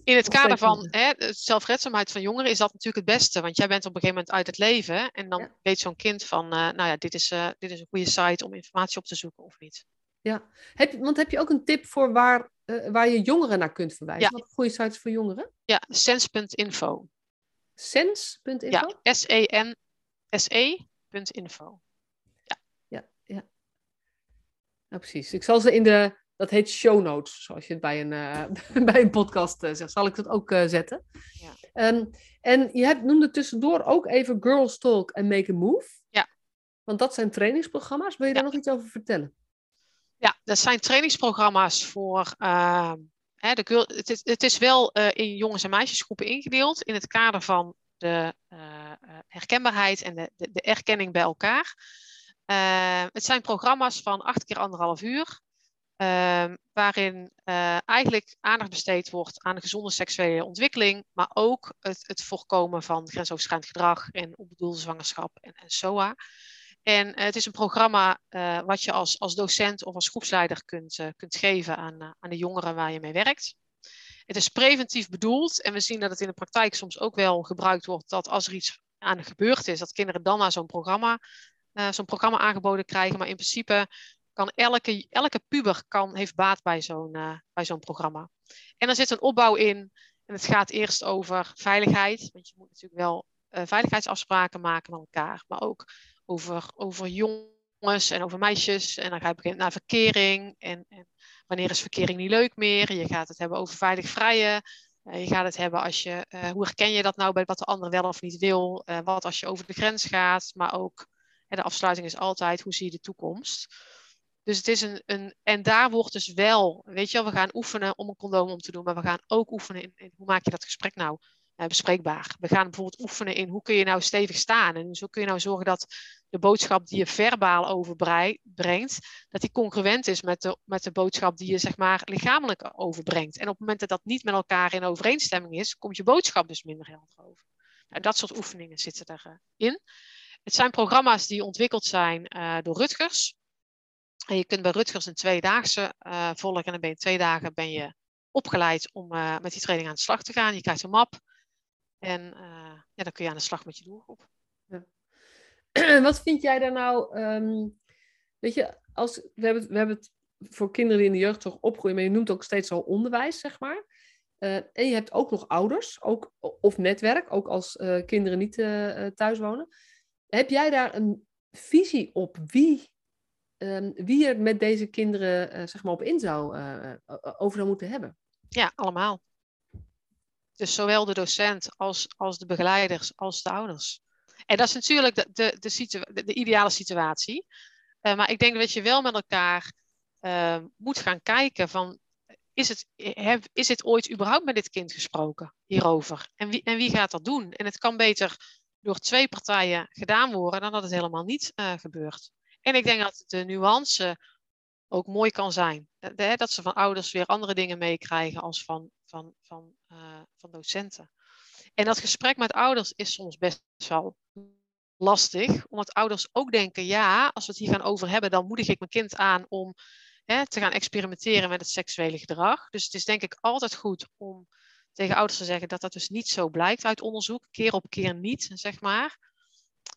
In 0.04 0.16
het 0.16 0.28
kader 0.28 0.58
van 0.58 0.88
hè, 0.91 1.14
de 1.14 1.34
zelfredzaamheid 1.34 2.12
van 2.12 2.22
jongeren 2.22 2.51
is 2.51 2.58
dat 2.58 2.74
natuurlijk 2.74 3.08
het 3.08 3.18
beste. 3.18 3.41
Want 3.41 3.58
jij 3.58 3.68
bent 3.68 3.86
op 3.86 3.95
een 3.95 4.01
gegeven 4.01 4.16
moment 4.16 4.36
uit 4.36 4.47
het 4.47 4.58
leven. 4.58 5.12
En 5.12 5.30
dan 5.30 5.41
Ja. 5.41 5.56
weet 5.62 5.80
zo'n 5.80 5.95
kind 5.95 6.24
van, 6.24 6.43
eh, 6.45 6.49
nou 6.72 6.89
ja, 6.89 6.97
dit 6.97 7.14
is, 7.14 7.32
eh, 7.32 7.49
dit 7.60 7.72
is 7.72 7.80
een 7.80 7.88
goede 7.89 8.10
site 8.10 8.45
om 8.45 8.54
informatie 8.54 8.97
op 8.97 9.06
te 9.06 9.16
zoeken 9.16 9.43
of 9.43 9.60
niet. 9.60 9.86
ja. 10.22 10.43
heb, 10.74 10.93
want 10.99 11.18
heb 11.18 11.30
je 11.32 11.39
ook 11.39 11.49
een 11.49 11.66
tip 11.66 11.86
voor 11.86 12.12
waar, 12.14 12.49
eh, 12.66 12.89
waar 12.91 13.10
je 13.10 13.22
jongeren 13.22 13.60
naar 13.60 13.72
kunt 13.72 13.93
verwijzen? 13.93 14.30
Ja. 14.32 14.38
Wat 14.39 14.49
goede 14.54 14.70
sites 14.70 14.97
voor 14.97 15.12
jongeren? 15.12 15.51
Ja, 15.66 15.82
sense.info. 15.88 17.08
Sens.info? 17.76 18.68
Ja, 19.04 19.14
S-E-N, 19.14 19.76
S-E.info. 20.30 21.80
ja, 22.88 23.08
ja. 23.24 23.45
Nou, 24.89 25.01
precies. 25.01 25.34
Ik 25.34 25.43
zal 25.43 25.60
ze 25.60 25.74
in 25.76 25.84
de, 25.84 26.18
dat 26.36 26.50
heet 26.50 26.70
show 26.70 27.02
notes, 27.02 27.44
zoals 27.44 27.68
je 27.68 27.74
het 27.74 27.82
bij 27.82 28.02
een, 28.02 28.14
eh, 28.14 28.84
bij 28.94 29.02
een 29.02 29.10
podcast 29.10 29.64
eh, 29.64 29.74
zegt, 29.74 29.92
zal 29.92 30.06
ik 30.06 30.16
dat 30.16 30.28
ook 30.28 30.52
eh, 30.52 30.68
zetten. 30.68 31.06
Ja. 31.32 31.54
Ehm, 31.74 32.06
en 32.42 32.70
je 32.74 32.86
hebt, 32.86 33.04
noemde 33.04 33.30
tussendoor 33.30 33.84
ook 33.84 34.08
even 34.08 34.38
Girls 34.40 34.78
Talk 34.78 35.12
en 35.12 35.28
Make 35.28 35.52
a 35.52 35.56
Move. 35.56 35.88
Ja. 36.10 36.28
Want 36.84 37.00
dat 37.00 37.14
zijn 37.14 37.32
trainingsprogramma's. 37.32 38.18
Wil 38.18 38.28
je 38.28 38.34
daar 38.34 38.44
nog 38.44 38.54
iets 38.54 38.68
over 38.68 38.90
vertellen? 38.90 39.34
Ja, 40.18 40.36
dat 40.44 40.58
zijn 40.58 40.80
trainingsprogramma's 40.80 41.86
voor. 41.86 42.34
ehm, 42.38 42.98
hè, 43.36 43.54
de 43.54 43.66
girl, 43.66 43.84
het, 43.96 44.10
is, 44.10 44.22
het 44.24 44.44
is 44.44 44.58
wel 44.58 44.92
in 44.92 45.36
jongens- 45.36 45.64
en 45.64 45.70
meisjesgroepen 45.70 46.26
ingedeeld 46.26 46.82
in 46.82 46.94
het 46.94 47.08
kader 47.08 47.42
van 47.42 47.76
de 47.98 48.34
herkenbaarheid 49.28 50.02
en 50.02 50.16
de, 50.16 50.32
de, 50.36 50.50
de 50.52 50.62
erkenning 50.62 51.12
bij 51.12 51.22
elkaar. 51.22 51.76
Eh, 52.46 53.04
het 53.12 53.24
zijn 53.24 53.42
programma's 53.42 54.02
van 54.02 54.22
acht 54.22 54.44
keer 54.44 54.58
anderhalf 54.58 55.02
uur, 55.02 55.40
ehm, 56.04 56.56
waarin 56.74 57.32
eh, 57.43 57.78
eigenlijk 57.86 58.36
aandacht 58.39 58.70
besteed 58.70 59.10
wordt 59.10 59.43
aan 59.43 59.56
de 59.56 59.62
gezonde 59.62 59.91
seksuele 59.91 60.45
ontwikkeling, 60.45 61.06
maar 61.12 61.30
ook 61.34 61.74
het, 61.80 62.04
het 62.08 62.24
voorkomen 62.24 62.84
van 62.84 63.10
grensoverschrijdend 63.10 63.72
gedrag 63.72 64.10
en 64.10 64.38
onbedoelde 64.38 64.80
zwangerschap 64.80 65.38
en, 65.41 65.51
en 65.54 65.70
SOA. 65.70 66.16
En 66.84 67.14
eh, 67.14 67.26
het 67.26 67.36
is 67.36 67.45
een 67.45 67.51
programma 67.51 68.20
eh, 68.30 68.62
wat 68.62 68.84
je 68.84 68.91
als, 68.91 69.20
als 69.20 69.36
docent 69.36 69.86
of 69.86 69.95
als 69.95 70.10
groepsleider 70.10 70.64
kunt, 70.66 70.99
kunt 71.16 71.36
geven 71.36 71.78
aan, 71.78 72.01
aan 72.20 72.30
de 72.30 72.38
jongeren 72.38 72.76
waar 72.76 72.91
je 72.91 72.99
mee 72.99 73.14
werkt. 73.14 73.56
Het 74.26 74.36
is 74.36 74.49
preventief 74.49 75.10
bedoeld 75.10 75.62
en 75.62 75.74
we 75.74 75.80
zien 75.80 75.99
dat 75.99 76.10
het 76.10 76.22
in 76.22 76.28
de 76.28 76.34
praktijk 76.34 76.76
soms 76.76 76.99
ook 76.99 77.16
wel 77.16 77.41
gebruikt 77.41 77.86
wordt 77.86 78.10
dat 78.10 78.28
als 78.28 78.47
er 78.47 78.54
iets 78.54 78.82
aan 78.97 79.24
gebeurd 79.24 79.68
is, 79.68 79.80
dat 79.80 79.91
kinderen 79.91 80.24
dan 80.24 80.39
naar 80.39 80.51
zo'n 80.51 80.66
programma, 80.66 81.20
zo'n 81.89 82.06
programma 82.06 82.38
aangeboden 82.38 82.86
krijgen. 82.86 83.18
Maar 83.18 83.28
in 83.28 83.36
principe 83.36 83.88
kan 84.34 84.52
elke, 84.56 85.08
elke 85.10 85.40
puber 85.48 85.84
kan, 85.88 86.16
heeft 86.16 86.36
baat 86.36 86.62
bij 86.62 86.82
zo'n 86.82 87.14
eh, 87.16 87.38
bij 87.54 87.66
zo'n 87.66 87.80
programma. 87.80 88.30
En 88.78 88.90
er 88.90 88.96
zit 88.96 89.10
een 89.10 89.22
opbouw 89.22 89.56
in 89.56 89.92
en 90.26 90.34
het 90.34 90.46
gaat 90.46 90.70
eerst 90.70 91.04
over 91.04 91.52
veiligheid, 91.56 92.30
want 92.32 92.48
je 92.48 92.54
moet 92.58 92.70
natuurlijk 92.70 93.02
wel 93.02 93.26
eh, 93.50 93.64
veiligheidsafspraken 93.66 94.62
maken 94.62 94.92
met 94.92 95.00
elkaar, 95.00 95.44
maar 95.48 95.62
ook 95.62 95.86
over, 96.26 96.70
over 96.76 97.08
jongens 97.08 98.10
en 98.10 98.24
over 98.24 98.40
meisjes. 98.40 98.98
En 98.98 99.10
dan 99.10 99.22
ga 99.22 99.28
je 99.28 99.36
beginnen 99.36 99.60
naar 99.60 99.72
verkering. 99.72 100.56
En, 100.58 100.86
en 100.90 101.08
wanneer 101.48 101.70
is 101.70 101.82
verkering 101.82 102.18
niet 102.18 102.30
leuk 102.30 102.56
meer? 102.56 102.94
Je 102.94 103.08
gaat 103.08 103.28
het 103.28 103.38
hebben 103.38 103.58
over 103.58 103.76
veilig 103.76 104.08
vrijen. 104.08 104.62
Eh, 105.04 105.24
je 105.24 105.28
gaat 105.28 105.46
het 105.46 105.58
hebben 105.58 105.82
als 105.82 106.04
je, 106.04 106.26
hoe 106.54 106.66
herken 106.66 106.92
je 106.92 107.04
dat 107.04 107.16
nou 107.16 107.34
bij 107.34 107.46
wat 107.46 107.58
de 107.58 107.66
ander 107.66 107.90
wel 107.90 108.04
of 108.04 108.22
niet 108.22 108.38
wil? 108.38 108.86
Wat 109.04 109.26
als 109.26 109.40
je 109.40 109.48
over 109.48 109.66
de 109.66 109.74
grens 109.74 110.06
gaat? 110.06 110.52
Maar 110.56 110.74
ook, 110.80 111.08
de 111.48 111.64
afsluiting 111.64 112.08
is 112.08 112.18
altijd, 112.18 112.62
hoe 112.62 112.74
zie 112.74 112.86
je 112.86 112.92
de 112.92 113.00
toekomst? 113.00 113.76
Dus 114.44 114.58
het 114.58 114.68
is 114.68 114.82
een, 114.82 115.02
een, 115.06 115.36
en 115.44 115.64
daar 115.64 115.89
wordt 115.89 116.14
dus 116.14 116.34
wel, 116.34 116.84
weet 116.86 117.12
je 117.12 117.18
wel, 117.18 117.32
we 117.32 117.38
gaan 117.38 117.50
oefenen 117.54 117.98
om 117.98 118.10
een 118.10 118.16
condoom 118.16 118.50
om 118.50 118.60
te 118.60 118.72
doen, 118.72 118.84
maar 118.84 118.96
we 118.96 119.02
gaan 119.02 119.22
ook 119.28 119.52
oefenen 119.52 119.82
in, 119.82 120.12
hoe 120.16 120.26
maak 120.26 120.44
je 120.44 120.52
dat 120.52 120.64
gesprek 120.64 120.96
nou 120.96 121.18
eh, 121.56 121.68
bespreekbaar. 121.68 122.36
We 122.39 122.48
gaan 122.48 122.64
bijvoorbeeld 122.64 123.02
oefenen 123.02 123.36
in 123.36 123.50
hoe 123.50 123.62
kun 123.62 123.76
je 123.76 123.84
nou 123.84 124.02
stevig 124.02 124.36
staan 124.36 124.76
en 124.76 124.96
zo 124.96 125.08
kun 125.08 125.22
je 125.22 125.28
nou 125.28 125.39
zorgen 125.39 125.66
dat 125.66 125.86
de 126.30 126.39
boodschap 126.39 126.88
die 126.88 126.98
je 126.98 127.06
verbaal 127.06 127.68
overbrengt, 127.68 128.98
dat 129.30 129.41
die 129.41 129.52
congruent 129.52 130.08
is 130.08 130.22
met 130.22 130.41
de, 130.41 130.58
met 130.64 130.84
de 130.84 130.91
boodschap 130.91 131.38
die 131.38 131.52
je 131.52 131.58
zeg 131.58 131.78
maar 131.78 132.02
lichamelijk 132.04 132.72
overbrengt. 132.76 133.38
En 133.38 133.44
op 133.44 133.50
het 133.50 133.60
moment 133.60 133.80
dat 133.80 133.89
dat 133.89 134.02
niet 134.04 134.24
met 134.24 134.34
elkaar 134.34 134.74
in 134.74 134.84
overeenstemming 134.84 135.54
is, 135.54 135.76
komt 135.76 135.98
je 135.98 136.04
boodschap 136.04 136.48
dus 136.48 136.64
minder 136.64 136.88
helder 136.88 137.30
over. 137.30 137.46
Nou, 137.89 138.02
dat 138.02 138.18
soort 138.18 138.38
oefeningen 138.38 138.78
zitten 138.78 139.06
erin. 139.06 139.80
Het 140.44 140.54
zijn 140.54 140.72
programma's 140.72 141.28
die 141.28 141.44
ontwikkeld 141.44 141.84
zijn 141.84 142.38
uh, 142.38 142.58
door 142.62 142.78
Rutgers. 142.78 143.36
En 144.26 144.38
je 144.38 144.46
kunt 144.46 144.62
bij 144.62 144.72
Rutgers 144.72 145.06
een 145.06 145.14
tweedaagse 145.14 145.94
uh, 146.08 146.32
volgen 146.34 146.64
en 146.64 146.72
dan 146.72 146.82
ben 146.82 146.90
je 146.90 146.96
twee 146.96 147.18
dagen 147.18 147.54
ben 147.54 147.72
je 147.72 147.94
opgeleid 148.32 148.90
om 148.94 149.08
met 149.42 149.52
die 149.52 149.62
training 149.62 149.90
aan 149.90 149.96
de 149.96 150.02
slag 150.02 150.22
te 150.24 150.34
gaan. 150.34 150.56
Je 150.56 150.62
krijgt 150.62 150.84
een 150.84 150.90
map 150.90 151.14
en 152.00 152.22
ja, 152.94 153.04
dan 153.04 153.12
kun 153.12 153.24
je 153.24 153.30
aan 153.30 153.38
de 153.38 153.42
slag 153.42 153.66
met 153.66 153.78
je 153.78 153.84
doelgroep. 153.84 154.28
Wat 156.08 156.22
vind 156.22 156.42
jij 156.42 156.60
daar 156.60 156.72
nou, 156.72 157.16
ehm, 157.16 157.68
weet 158.40 158.54
je, 158.54 158.78
als, 158.94 159.16
we, 159.36 159.46
hebben, 159.46 159.68
we 159.68 159.78
hebben 159.78 159.96
het 159.96 160.12
voor 160.40 160.72
kinderen 160.72 160.98
die 160.98 161.08
in 161.08 161.14
de 161.14 161.20
jeugdzorg 161.20 161.58
opgroeien, 161.60 161.96
maar 161.96 162.06
je 162.06 162.12
noemt 162.12 162.30
ook 162.30 162.44
steeds 162.44 162.72
al 162.72 162.82
onderwijs, 162.82 163.40
zeg 163.40 163.60
maar. 163.60 163.86
En 164.38 164.88
je 164.88 164.94
hebt 164.94 165.12
ook 165.12 165.32
nog 165.32 165.48
ouders, 165.48 166.02
ook, 166.02 166.34
of 166.40 166.78
netwerk, 166.78 167.34
ook 167.34 167.48
als 167.48 167.76
kinderen 168.06 168.38
niet 168.38 168.54
thuis 169.16 169.40
wonen. 169.40 169.68
Heb 170.28 170.50
jij 170.50 170.70
daar 170.70 170.96
een 170.96 171.28
visie 171.52 172.16
op 172.16 172.38
wie, 172.46 172.93
um, 173.64 173.93
wie 173.95 174.28
er 174.28 174.39
met 174.39 174.59
deze 174.59 174.86
kinderen 174.86 175.70
zeg 175.70 175.84
maar 175.84 175.93
op 175.93 176.01
in 176.01 176.20
zou, 176.20 176.57
over 177.38 177.57
zou 177.57 177.68
moeten 177.68 177.89
hebben? 177.89 178.18
Ja, 178.49 178.72
allemaal. 178.76 179.22
Dus 180.55 180.74
zowel 180.74 181.05
de 181.05 181.14
docent 181.14 181.78
als, 181.78 182.07
als 182.18 182.38
de 182.38 182.45
begeleiders 182.45 183.11
als 183.16 183.41
de 183.41 183.49
ouders. 183.49 184.01
En 184.45 184.57
dat 184.57 184.68
is 184.68 184.74
natuurlijk 184.74 185.16
de, 185.16 185.28
de, 185.34 185.57
de, 186.14 186.24
de 186.24 186.34
ideale 186.34 186.70
situatie. 186.70 187.45
maar 188.01 188.32
ik 188.32 188.39
denk 188.39 188.55
dat 188.55 188.72
je 188.72 188.82
wel 188.82 189.01
met 189.01 189.14
elkaar 189.14 189.74
moet 190.78 190.99
gaan 190.99 191.22
kijken 191.22 191.70
van 191.70 191.99
is 192.53 192.70
het, 192.70 192.88
is 193.53 193.68
het 193.68 193.84
ooit 193.84 194.11
überhaupt 194.11 194.45
met 194.45 194.55
dit 194.55 194.70
kind 194.70 194.93
gesproken 194.93 195.53
hierover? 195.66 196.30
En 196.36 196.49
wie, 196.49 196.64
en 196.64 196.78
wie 196.78 196.89
gaat 196.89 197.11
dat 197.11 197.26
doen? 197.26 197.51
En 197.51 197.66
het 197.66 197.78
kan 197.78 197.97
beter 197.97 198.36
door 198.80 198.97
twee 198.97 199.28
partijen 199.28 199.88
gedaan 199.89 200.34
worden 200.34 200.61
dan 200.61 200.72
dat 200.72 200.84
het 200.84 200.91
helemaal 200.91 201.24
niet 201.24 201.51
uh, 201.55 201.74
gebeurt. 201.78 202.32
En 202.64 202.76
ik 202.76 202.84
denk 202.84 203.01
dat 203.01 203.24
de 203.28 203.43
nuance 203.43 204.18
ook 204.88 205.07
mooi 205.07 205.32
kan 205.32 205.51
zijn. 205.51 205.88
Dat, 206.36 206.51
ze 206.51 206.61
van 206.61 206.74
ouders 206.74 207.11
weer 207.11 207.26
andere 207.26 207.53
dingen 207.53 207.78
meekrijgen 207.78 208.41
als 208.41 208.64
van, 208.64 208.89
van, 209.05 209.34
van, 209.41 209.74
uh, 209.91 210.22
van 210.38 210.51
docenten. 210.51 211.11
En 211.74 211.86
dat 211.86 211.99
gesprek 211.99 212.38
met 212.38 212.53
ouders 212.53 212.93
is 212.95 213.14
soms 213.14 213.38
best 213.38 213.61
wel 213.88 214.16
lastig, 214.97 215.66
omdat 215.68 215.93
ouders 215.93 216.28
ook 216.32 216.51
denken, 216.51 216.86
ja, 216.86 217.32
als 217.34 217.45
we 217.45 217.51
het 217.51 217.61
hier 217.61 217.72
gaan 217.72 217.88
over 217.88 218.09
hebben, 218.09 218.32
dan 218.32 218.47
moedig 218.47 218.68
ik 218.68 218.80
mijn 218.80 218.91
kind 218.91 219.16
aan 219.16 219.45
om 219.49 219.74
hè, 220.26 220.47
te 220.47 220.59
gaan 220.59 220.72
experimenteren 220.72 221.49
met 221.49 221.59
het 221.59 221.70
seksuele 221.70 222.18
gedrag. 222.18 222.70
Dus 222.70 222.84
het 222.84 222.93
is 222.93 223.05
denk 223.05 223.22
ik 223.22 223.38
altijd 223.39 223.76
goed 223.76 224.07
om 224.18 224.47
tegen 224.93 225.16
ouders 225.16 225.38
te 225.38 225.45
zeggen 225.45 225.68
dat 225.68 225.82
dat 225.82 225.93
dus 225.93 226.09
niet 226.09 226.28
zo 226.28 226.49
blijkt 226.49 226.86
uit 226.86 227.01
onderzoek, 227.01 227.47
keer 227.51 227.74
op 227.74 227.86
keer 227.89 228.16
niet, 228.16 228.49
zeg 228.53 228.82
maar. 228.82 229.18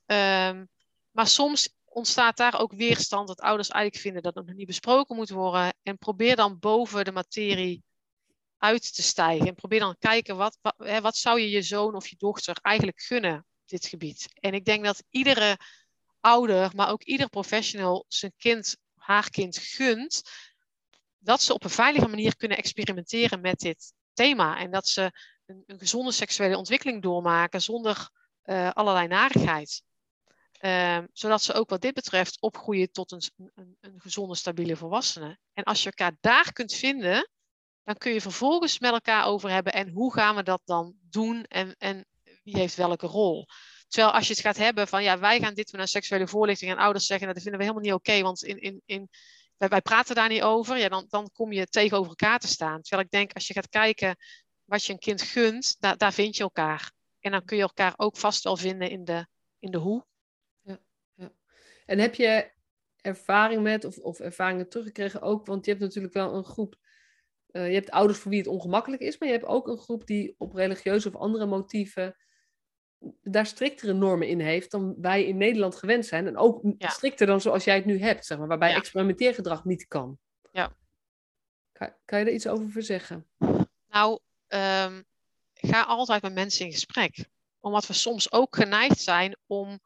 Ehm, 0.07 0.65
maar 1.11 1.27
soms 1.27 1.75
ontstaat 1.97 2.37
daar 2.37 2.61
ook 2.61 2.73
weerstand 2.73 3.29
dat 3.29 3.41
ouders 3.41 3.69
eigenlijk 3.69 4.03
vinden 4.03 4.23
dat 4.23 4.35
het 4.35 4.47
nog 4.47 4.57
niet 4.57 4.67
besproken 4.67 5.17
moet 5.17 5.31
worden. 5.31 5.75
En 5.83 5.99
probeer 5.99 6.37
dan 6.37 6.59
boven 6.59 7.05
de 7.05 7.13
materie 7.13 7.85
uit 8.59 8.95
te 8.95 9.03
stijgen. 9.03 9.47
En 9.47 9.55
probeer 9.55 9.81
dan 9.81 9.97
kijken 9.99 10.37
wat, 10.37 10.59
wat, 10.63 10.75
hè, 10.77 11.01
wat 11.01 11.17
zou 11.17 11.41
je 11.41 11.51
je 11.51 11.63
zoon 11.63 11.95
of 11.95 12.09
je 12.09 12.17
dochter 12.19 12.59
eigenlijk 12.63 13.01
gunnen 13.01 13.37
op 13.39 13.69
dit 13.69 13.87
gebied. 13.87 14.29
En 14.41 14.55
ik 14.55 14.65
denk 14.65 14.85
dat 14.85 15.03
iedere 15.11 15.59
ouder, 16.21 16.71
maar 16.75 16.91
ook 16.91 17.03
ieder 17.03 17.29
professional 17.29 18.05
zijn 18.09 18.33
kind 18.37 18.77
haar 18.95 19.31
kind 19.31 19.57
gunt, 19.59 20.23
dat 21.19 21.43
ze 21.43 21.55
op 21.55 21.65
een 21.65 21.71
veilige 21.71 22.09
manier 22.09 22.37
kunnen 22.37 22.59
experimenteren 22.59 23.41
met 23.41 23.59
dit 23.59 23.93
thema. 24.13 24.59
En 24.59 24.71
dat 24.71 24.89
ze 24.89 25.13
een, 25.47 25.63
een 25.67 25.79
gezonde 25.79 26.13
seksuele 26.13 26.57
ontwikkeling 26.57 27.03
doormaken 27.03 27.63
zonder 27.63 28.11
uh, 28.45 28.71
allerlei 28.71 29.07
narigheid. 29.07 29.83
Ehm, 30.67 31.07
zodat 31.13 31.43
ze 31.43 31.53
ook 31.53 31.71
wat 31.71 31.81
dit 31.81 31.95
betreft 31.95 32.41
opgroeien 32.41 32.91
tot 32.93 33.13
een, 33.13 33.23
een, 33.55 33.77
een, 33.81 34.01
gezonde, 34.01 34.35
stabiele 34.35 34.77
volwassene. 34.77 35.39
En 35.53 35.65
als 35.65 35.83
je 35.83 35.91
elkaar 35.91 36.17
daar 36.21 36.53
kunt 36.53 36.75
vinden, 36.75 37.31
dan 37.85 37.95
kun 37.95 38.13
je 38.13 38.21
vervolgens 38.21 38.79
met 38.79 38.93
elkaar 38.93 39.27
over 39.27 39.51
hebben 39.51 39.73
en 39.73 39.89
hoe 39.89 40.13
gaan 40.13 40.37
we 40.37 40.43
dat 40.43 40.61
dan 40.65 40.95
doen 41.01 41.45
en, 41.45 41.75
en 41.79 42.07
wie 42.43 42.57
heeft 42.57 42.75
welke 42.75 43.07
rol. 43.07 43.47
Terwijl 43.89 44.15
als 44.15 44.27
je 44.27 44.33
het 44.33 44.43
gaat 44.43 44.57
hebben 44.57 44.89
van 44.89 45.03
ja, 45.03 45.19
wij 45.19 45.41
gaan 45.41 45.55
dit 45.55 45.71
doen 45.71 45.81
aan 45.81 45.87
seksuele 45.87 46.29
voorlichting 46.29 46.71
en 46.71 46.79
ouders 46.79 47.07
zeggen 47.07 47.27
dat 47.27 47.37
vinden 47.43 47.61
we 47.61 47.67
helemaal 47.67 47.85
niet 47.85 48.07
oké, 48.09 48.23
want 48.23 48.43
in, 48.43 48.59
in, 48.59 48.83
in, 48.85 49.09
wij, 49.57 49.69
wij, 49.69 49.81
praten 49.81 50.15
daar 50.15 50.29
niet 50.29 50.43
over, 50.43 50.79
ja, 50.79 50.89
dan, 50.89 51.07
dan 51.09 51.31
kom 51.33 51.53
je 51.53 51.67
tegenover 51.67 52.09
elkaar 52.09 52.39
te 52.39 52.49
staan. 52.49 52.83
Terwijl 52.83 53.03
ik 53.03 53.11
denk 53.11 53.33
als 53.33 53.47
je 53.47 53.55
gaat 53.55 53.69
kijken 53.69 54.17
wat 54.65 54.85
je 54.85 54.93
een 54.93 54.99
kind 54.99 55.23
gunt, 55.23 55.77
daar, 55.79 55.97
daar 55.97 56.13
vind 56.13 56.37
je 56.37 56.43
elkaar. 56.43 56.93
En 57.21 57.31
dan 57.31 57.45
kun 57.45 57.57
je 57.57 57.63
elkaar 57.63 57.95
ook 57.97 58.17
vast 58.17 58.45
wel 58.45 58.57
vinden 58.57 58.91
in 58.91 59.05
de, 59.05 59.27
in 59.59 59.71
de 59.71 59.79
hoe. 59.79 60.05
En 61.87 61.99
heb 61.99 62.15
je 62.15 62.51
ervaring 63.01 63.63
met 63.63 63.85
of, 63.85 63.99
of 63.99 64.21
ervaringen 64.21 64.69
teruggekregen 64.69 65.23
ook? 65.23 65.47
Want 65.47 65.65
je 65.65 65.71
hebt 65.71 65.83
natuurlijk 65.83 66.15
wel 66.15 66.35
een 66.35 66.45
groep. 66.45 66.77
Uh, 67.53 67.69
je 67.69 67.75
hebt 67.75 67.91
ouders 67.91 68.19
voor 68.19 68.31
wie 68.31 68.41
het 68.41 68.49
ongemakkelijk 68.49 69.03
is, 69.03 69.19
maar 69.19 69.29
je 69.29 69.35
hebt 69.35 69.47
ook 69.47 69.69
een 69.69 69.79
groep 69.79 70.07
die 70.07 70.35
op 70.39 70.55
religieuze 70.55 71.09
of 71.09 71.15
andere 71.15 71.47
motieven 71.47 72.17
daar 73.23 73.47
striktere 73.47 73.93
normen 73.93 74.29
in 74.29 74.41
heeft 74.41 74.71
dan 74.71 74.95
wij 75.01 75.25
in 75.25 75.37
Nederland 75.37 75.77
gewend 75.77 76.07
zijn. 76.07 76.27
En 76.27 76.37
ook 76.37 76.63
strikter 76.79 77.27
dan 77.27 77.41
zoals 77.41 77.65
jij 77.65 77.75
het 77.75 77.85
nu 77.85 78.01
hebt, 78.01 78.27
zeg 78.27 78.39
maar, 78.39 78.47
waarbij 78.47 78.75
experimenteergedrag 78.75 79.65
niet 79.65 79.87
kan. 79.87 80.19
Ja. 80.53 80.77
Kan, 81.73 81.93
kan 82.05 82.19
je 82.19 82.25
er 82.25 82.33
iets 82.33 82.47
over 82.47 82.83
zeggen? 82.83 83.27
Nou, 83.89 84.19
um, 84.49 85.05
ga 85.55 85.83
altijd 85.83 86.23
met 86.23 86.35
mensen 86.35 86.67
in 86.67 86.73
gesprek. 86.73 87.29
Omdat 87.61 87.87
we 87.87 87.93
soms 87.93 88.33
ook 88.33 88.57
geneigd 88.57 88.99
zijn 89.01 89.37
om 89.47 89.81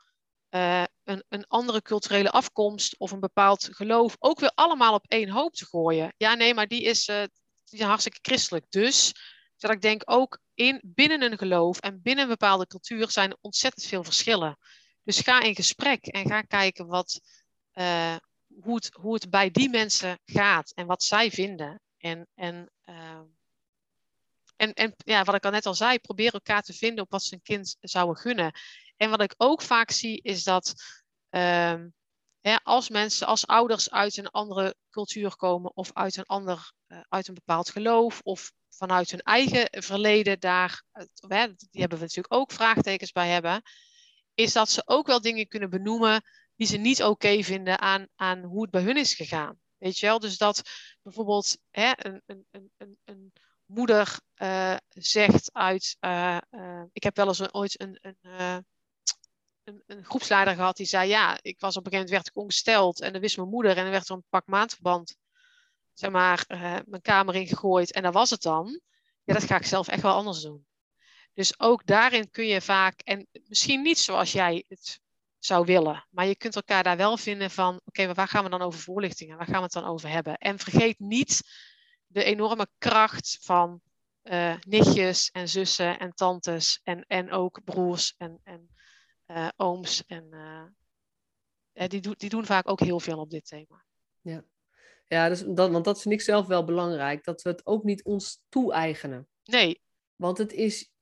uh, 0.51 0.85
een, 1.05 1.25
een 1.29 1.47
andere 1.47 1.83
culturele 1.83 2.31
afkomst 2.31 2.99
of 2.99 3.11
een 3.11 3.21
bepaald 3.21 3.69
geloof 3.71 4.17
ook 4.19 4.41
weer 4.41 4.53
allemaal 4.55 4.95
op 4.95 5.07
één 5.09 5.29
hoop 5.29 5.55
te 5.55 5.67
gooien. 5.67 6.15
Ja, 6.17 6.35
nee, 6.35 6.55
maar 6.55 6.69
die 6.69 6.83
is, 6.83 7.09
uh, 7.09 7.23
die 7.65 7.79
is 7.79 7.81
hartstikke 7.81 8.19
christelijk. 8.23 8.67
Dus 8.69 9.13
dat 9.57 9.71
ik 9.71 9.81
denk 9.81 10.03
ook 10.05 10.39
in, 10.55 10.81
binnen 10.85 11.23
een 11.23 11.39
geloof 11.39 11.79
en 11.79 12.03
binnen 12.03 12.25
een 12.25 12.31
bepaalde 12.31 12.67
cultuur 12.67 13.11
zijn 13.11 13.37
ontzettend 13.41 13.87
veel 13.87 14.05
verschillen. 14.05 14.59
Dus 15.05 15.21
ga 15.21 15.41
in 15.41 15.55
gesprek 15.55 16.07
en 16.07 16.27
ga 16.27 16.41
kijken 16.41 16.87
wat, 16.87 17.21
uh, 17.75 18.17
hoe, 18.61 18.75
het, 18.75 18.91
hoe 18.93 19.15
het 19.15 19.31
bij 19.31 19.51
die 19.51 19.71
mensen 19.71 20.19
gaat 20.25 20.73
en 20.75 20.87
wat 20.87 21.03
zij 21.03 21.31
vinden. 21.31 21.81
En, 21.99 22.27
en, 22.35 22.71
uh, 22.87 23.21
en, 24.57 24.73
en 24.73 24.95
ja, 24.97 25.25
wat 25.25 25.35
ik 25.35 25.45
al 25.45 25.51
net 25.51 25.67
al 25.67 25.75
zei, 25.75 25.99
probeer 25.99 26.33
elkaar 26.33 26.63
te 26.63 26.73
vinden 26.73 27.05
op 27.05 27.11
wat 27.11 27.23
ze 27.23 27.35
een 27.35 27.43
kind 27.43 27.77
zouden 27.81 28.17
gunnen. 28.17 28.53
En 29.03 29.11
wat 29.11 29.21
ik 29.21 29.35
ook 29.37 29.63
vaak 29.63 29.91
zie 29.91 30.21
is 30.23 30.45
dat 30.45 30.75
uh, 31.31 31.75
als 32.63 32.89
mensen, 32.89 33.27
als 33.27 33.47
ouders 33.47 33.91
uit 33.91 34.17
een 34.17 34.29
andere 34.29 34.75
cultuur 34.91 35.37
komen 35.37 35.77
of 35.77 35.91
uit 35.93 36.17
een 36.17 36.25
ander, 36.25 36.73
uh, 36.89 37.01
uit 37.09 37.29
een 37.29 37.35
bepaald 37.35 37.71
geloof 37.71 38.21
of 38.23 38.53
vanuit 38.69 39.11
hun 39.11 39.21
eigen 39.21 39.69
verleden 39.71 40.41
daar, 40.41 40.83
die 41.71 41.81
hebben 41.81 41.99
we 41.99 42.05
natuurlijk 42.05 42.35
ook 42.35 42.53
vraagtekens 42.53 43.13
bij 43.13 43.29
hebben, 43.29 43.63
is 44.35 44.53
dat 44.53 44.71
ze 44.71 44.83
ook 44.85 45.07
wel 45.07 45.21
dingen 45.21 45.49
kunnen 45.49 45.71
benoemen 45.71 46.23
die 46.57 46.67
ze 46.67 46.77
niet 46.77 47.03
oké 47.03 47.43
vinden 47.43 47.79
aan, 47.79 48.07
aan 48.17 48.43
hoe 48.43 48.63
het 48.63 48.71
bij 48.71 48.83
hun 48.83 48.97
is 48.97 49.15
gegaan. 49.15 49.61
Weet 49.79 49.99
je 49.99 50.07
wel? 50.07 50.19
Dus 50.19 50.39
dat 50.39 50.63
bijvoorbeeld 51.03 51.59
hè, 51.71 51.93
een, 51.97 52.23
een, 52.27 52.47
een, 52.51 52.99
een 53.05 53.33
moeder 53.67 54.21
uh, 54.37 54.77
zegt 54.89 55.53
uit. 55.53 55.97
Ik 56.93 57.03
heb 57.03 57.17
wel 57.17 57.27
eens 57.27 57.53
ooit 57.53 57.81
een, 57.81 57.99
een, 58.03 58.67
een, 59.87 60.05
groepsleider 60.05 60.55
gehad 60.55 60.77
die 60.77 60.87
zei: 60.87 61.09
Ja, 61.09 61.39
ik 61.43 61.61
was 61.61 61.77
op 61.77 61.87
een 61.87 61.93
gegeven 61.93 62.11
moment 62.11 62.11
werd 62.11 62.27
ik 62.27 62.43
ongesteld 62.43 63.01
en 63.01 63.13
dan 63.13 63.21
wist 63.21 63.37
mijn 63.37 63.49
moeder 63.49 63.77
en 63.77 63.85
er 63.85 63.91
werd 63.91 64.09
er 64.09 64.15
een 64.15 64.25
pak 64.29 64.47
maandverband 64.47 65.19
zeg 66.01 66.11
maar, 66.11 66.45
uh, 66.49 66.77
mijn 66.85 67.03
kamer 67.03 67.35
ingegooid 67.35 67.93
en 67.93 68.03
dat 68.03 68.15
was 68.15 68.31
het 68.31 68.43
dan. 68.43 68.81
Ja, 69.25 69.35
dat 69.35 69.45
ga 69.45 69.57
ik 69.57 69.67
zelf 69.67 69.89
echt 69.89 70.03
wel 70.03 70.15
anders 70.15 70.41
doen. 70.41 70.67
Dus 71.35 71.61
ook 71.61 71.87
daarin 71.87 72.31
kun 72.31 72.47
je 72.47 72.61
vaak, 72.61 73.01
en 73.01 73.27
misschien 73.47 73.83
niet 73.83 73.99
zoals 73.99 74.33
jij 74.33 74.65
het 74.69 75.01
zou 75.39 75.65
willen, 75.65 76.07
maar 76.11 76.27
je 76.27 76.37
kunt 76.37 76.57
elkaar 76.57 76.83
daar 76.83 76.97
wel 76.97 77.17
vinden 77.17 77.51
van, 77.51 77.81
oké, 77.85 78.15
waar 78.15 78.29
gaan 78.29 78.45
we 78.45 78.51
dan 78.51 78.63
over 78.63 78.81
voorlichtingen? 78.81 79.37
Waar 79.37 79.47
gaan 79.47 79.57
we 79.57 79.63
het 79.63 79.73
dan 79.73 79.85
over 79.85 80.09
hebben? 80.09 80.39
En 80.39 80.59
vergeet 80.59 80.99
niet 80.99 81.41
de 82.07 82.25
enorme 82.25 82.69
kracht 82.79 83.39
van 83.41 83.81
uh, 84.23 84.55
nichtjes 84.61 85.31
en 85.31 85.49
zussen 85.49 85.99
en 85.99 86.15
tantes 86.15 86.81
en, 86.83 87.05
en 87.07 87.33
ook 87.33 87.65
broers 87.65 88.15
en, 88.19 88.41
en 88.45 88.69
uh, 89.31 89.49
ooms. 89.57 90.05
En, 90.07 90.29
uh, 90.31 91.89
die, 91.89 92.01
do 92.01 92.15
die 92.17 92.31
doen 92.31 92.45
vaak 92.45 92.69
ook 92.69 92.81
heel 92.81 93.01
veel 93.01 93.19
op 93.19 93.31
dit 93.31 93.47
thema. 93.47 93.85
Ja, 94.21 94.45
ja, 95.07 95.29
dus 95.29 95.45
dat, 95.47 95.71
want 95.71 95.85
dat 95.85 96.01
vind 96.01 96.15
ik 96.15 96.21
zelf 96.21 96.47
wel 96.47 96.65
belangrijk. 96.65 97.25
Dat 97.25 97.43
we 97.43 97.49
het 97.49 97.67
ook 97.67 97.85
niet 97.85 98.05
ons 98.05 98.43
toe-eigenen. 98.49 99.29
Nee. 99.45 99.83
Want 100.17 100.39
het 100.39 100.53
is, 100.53 100.93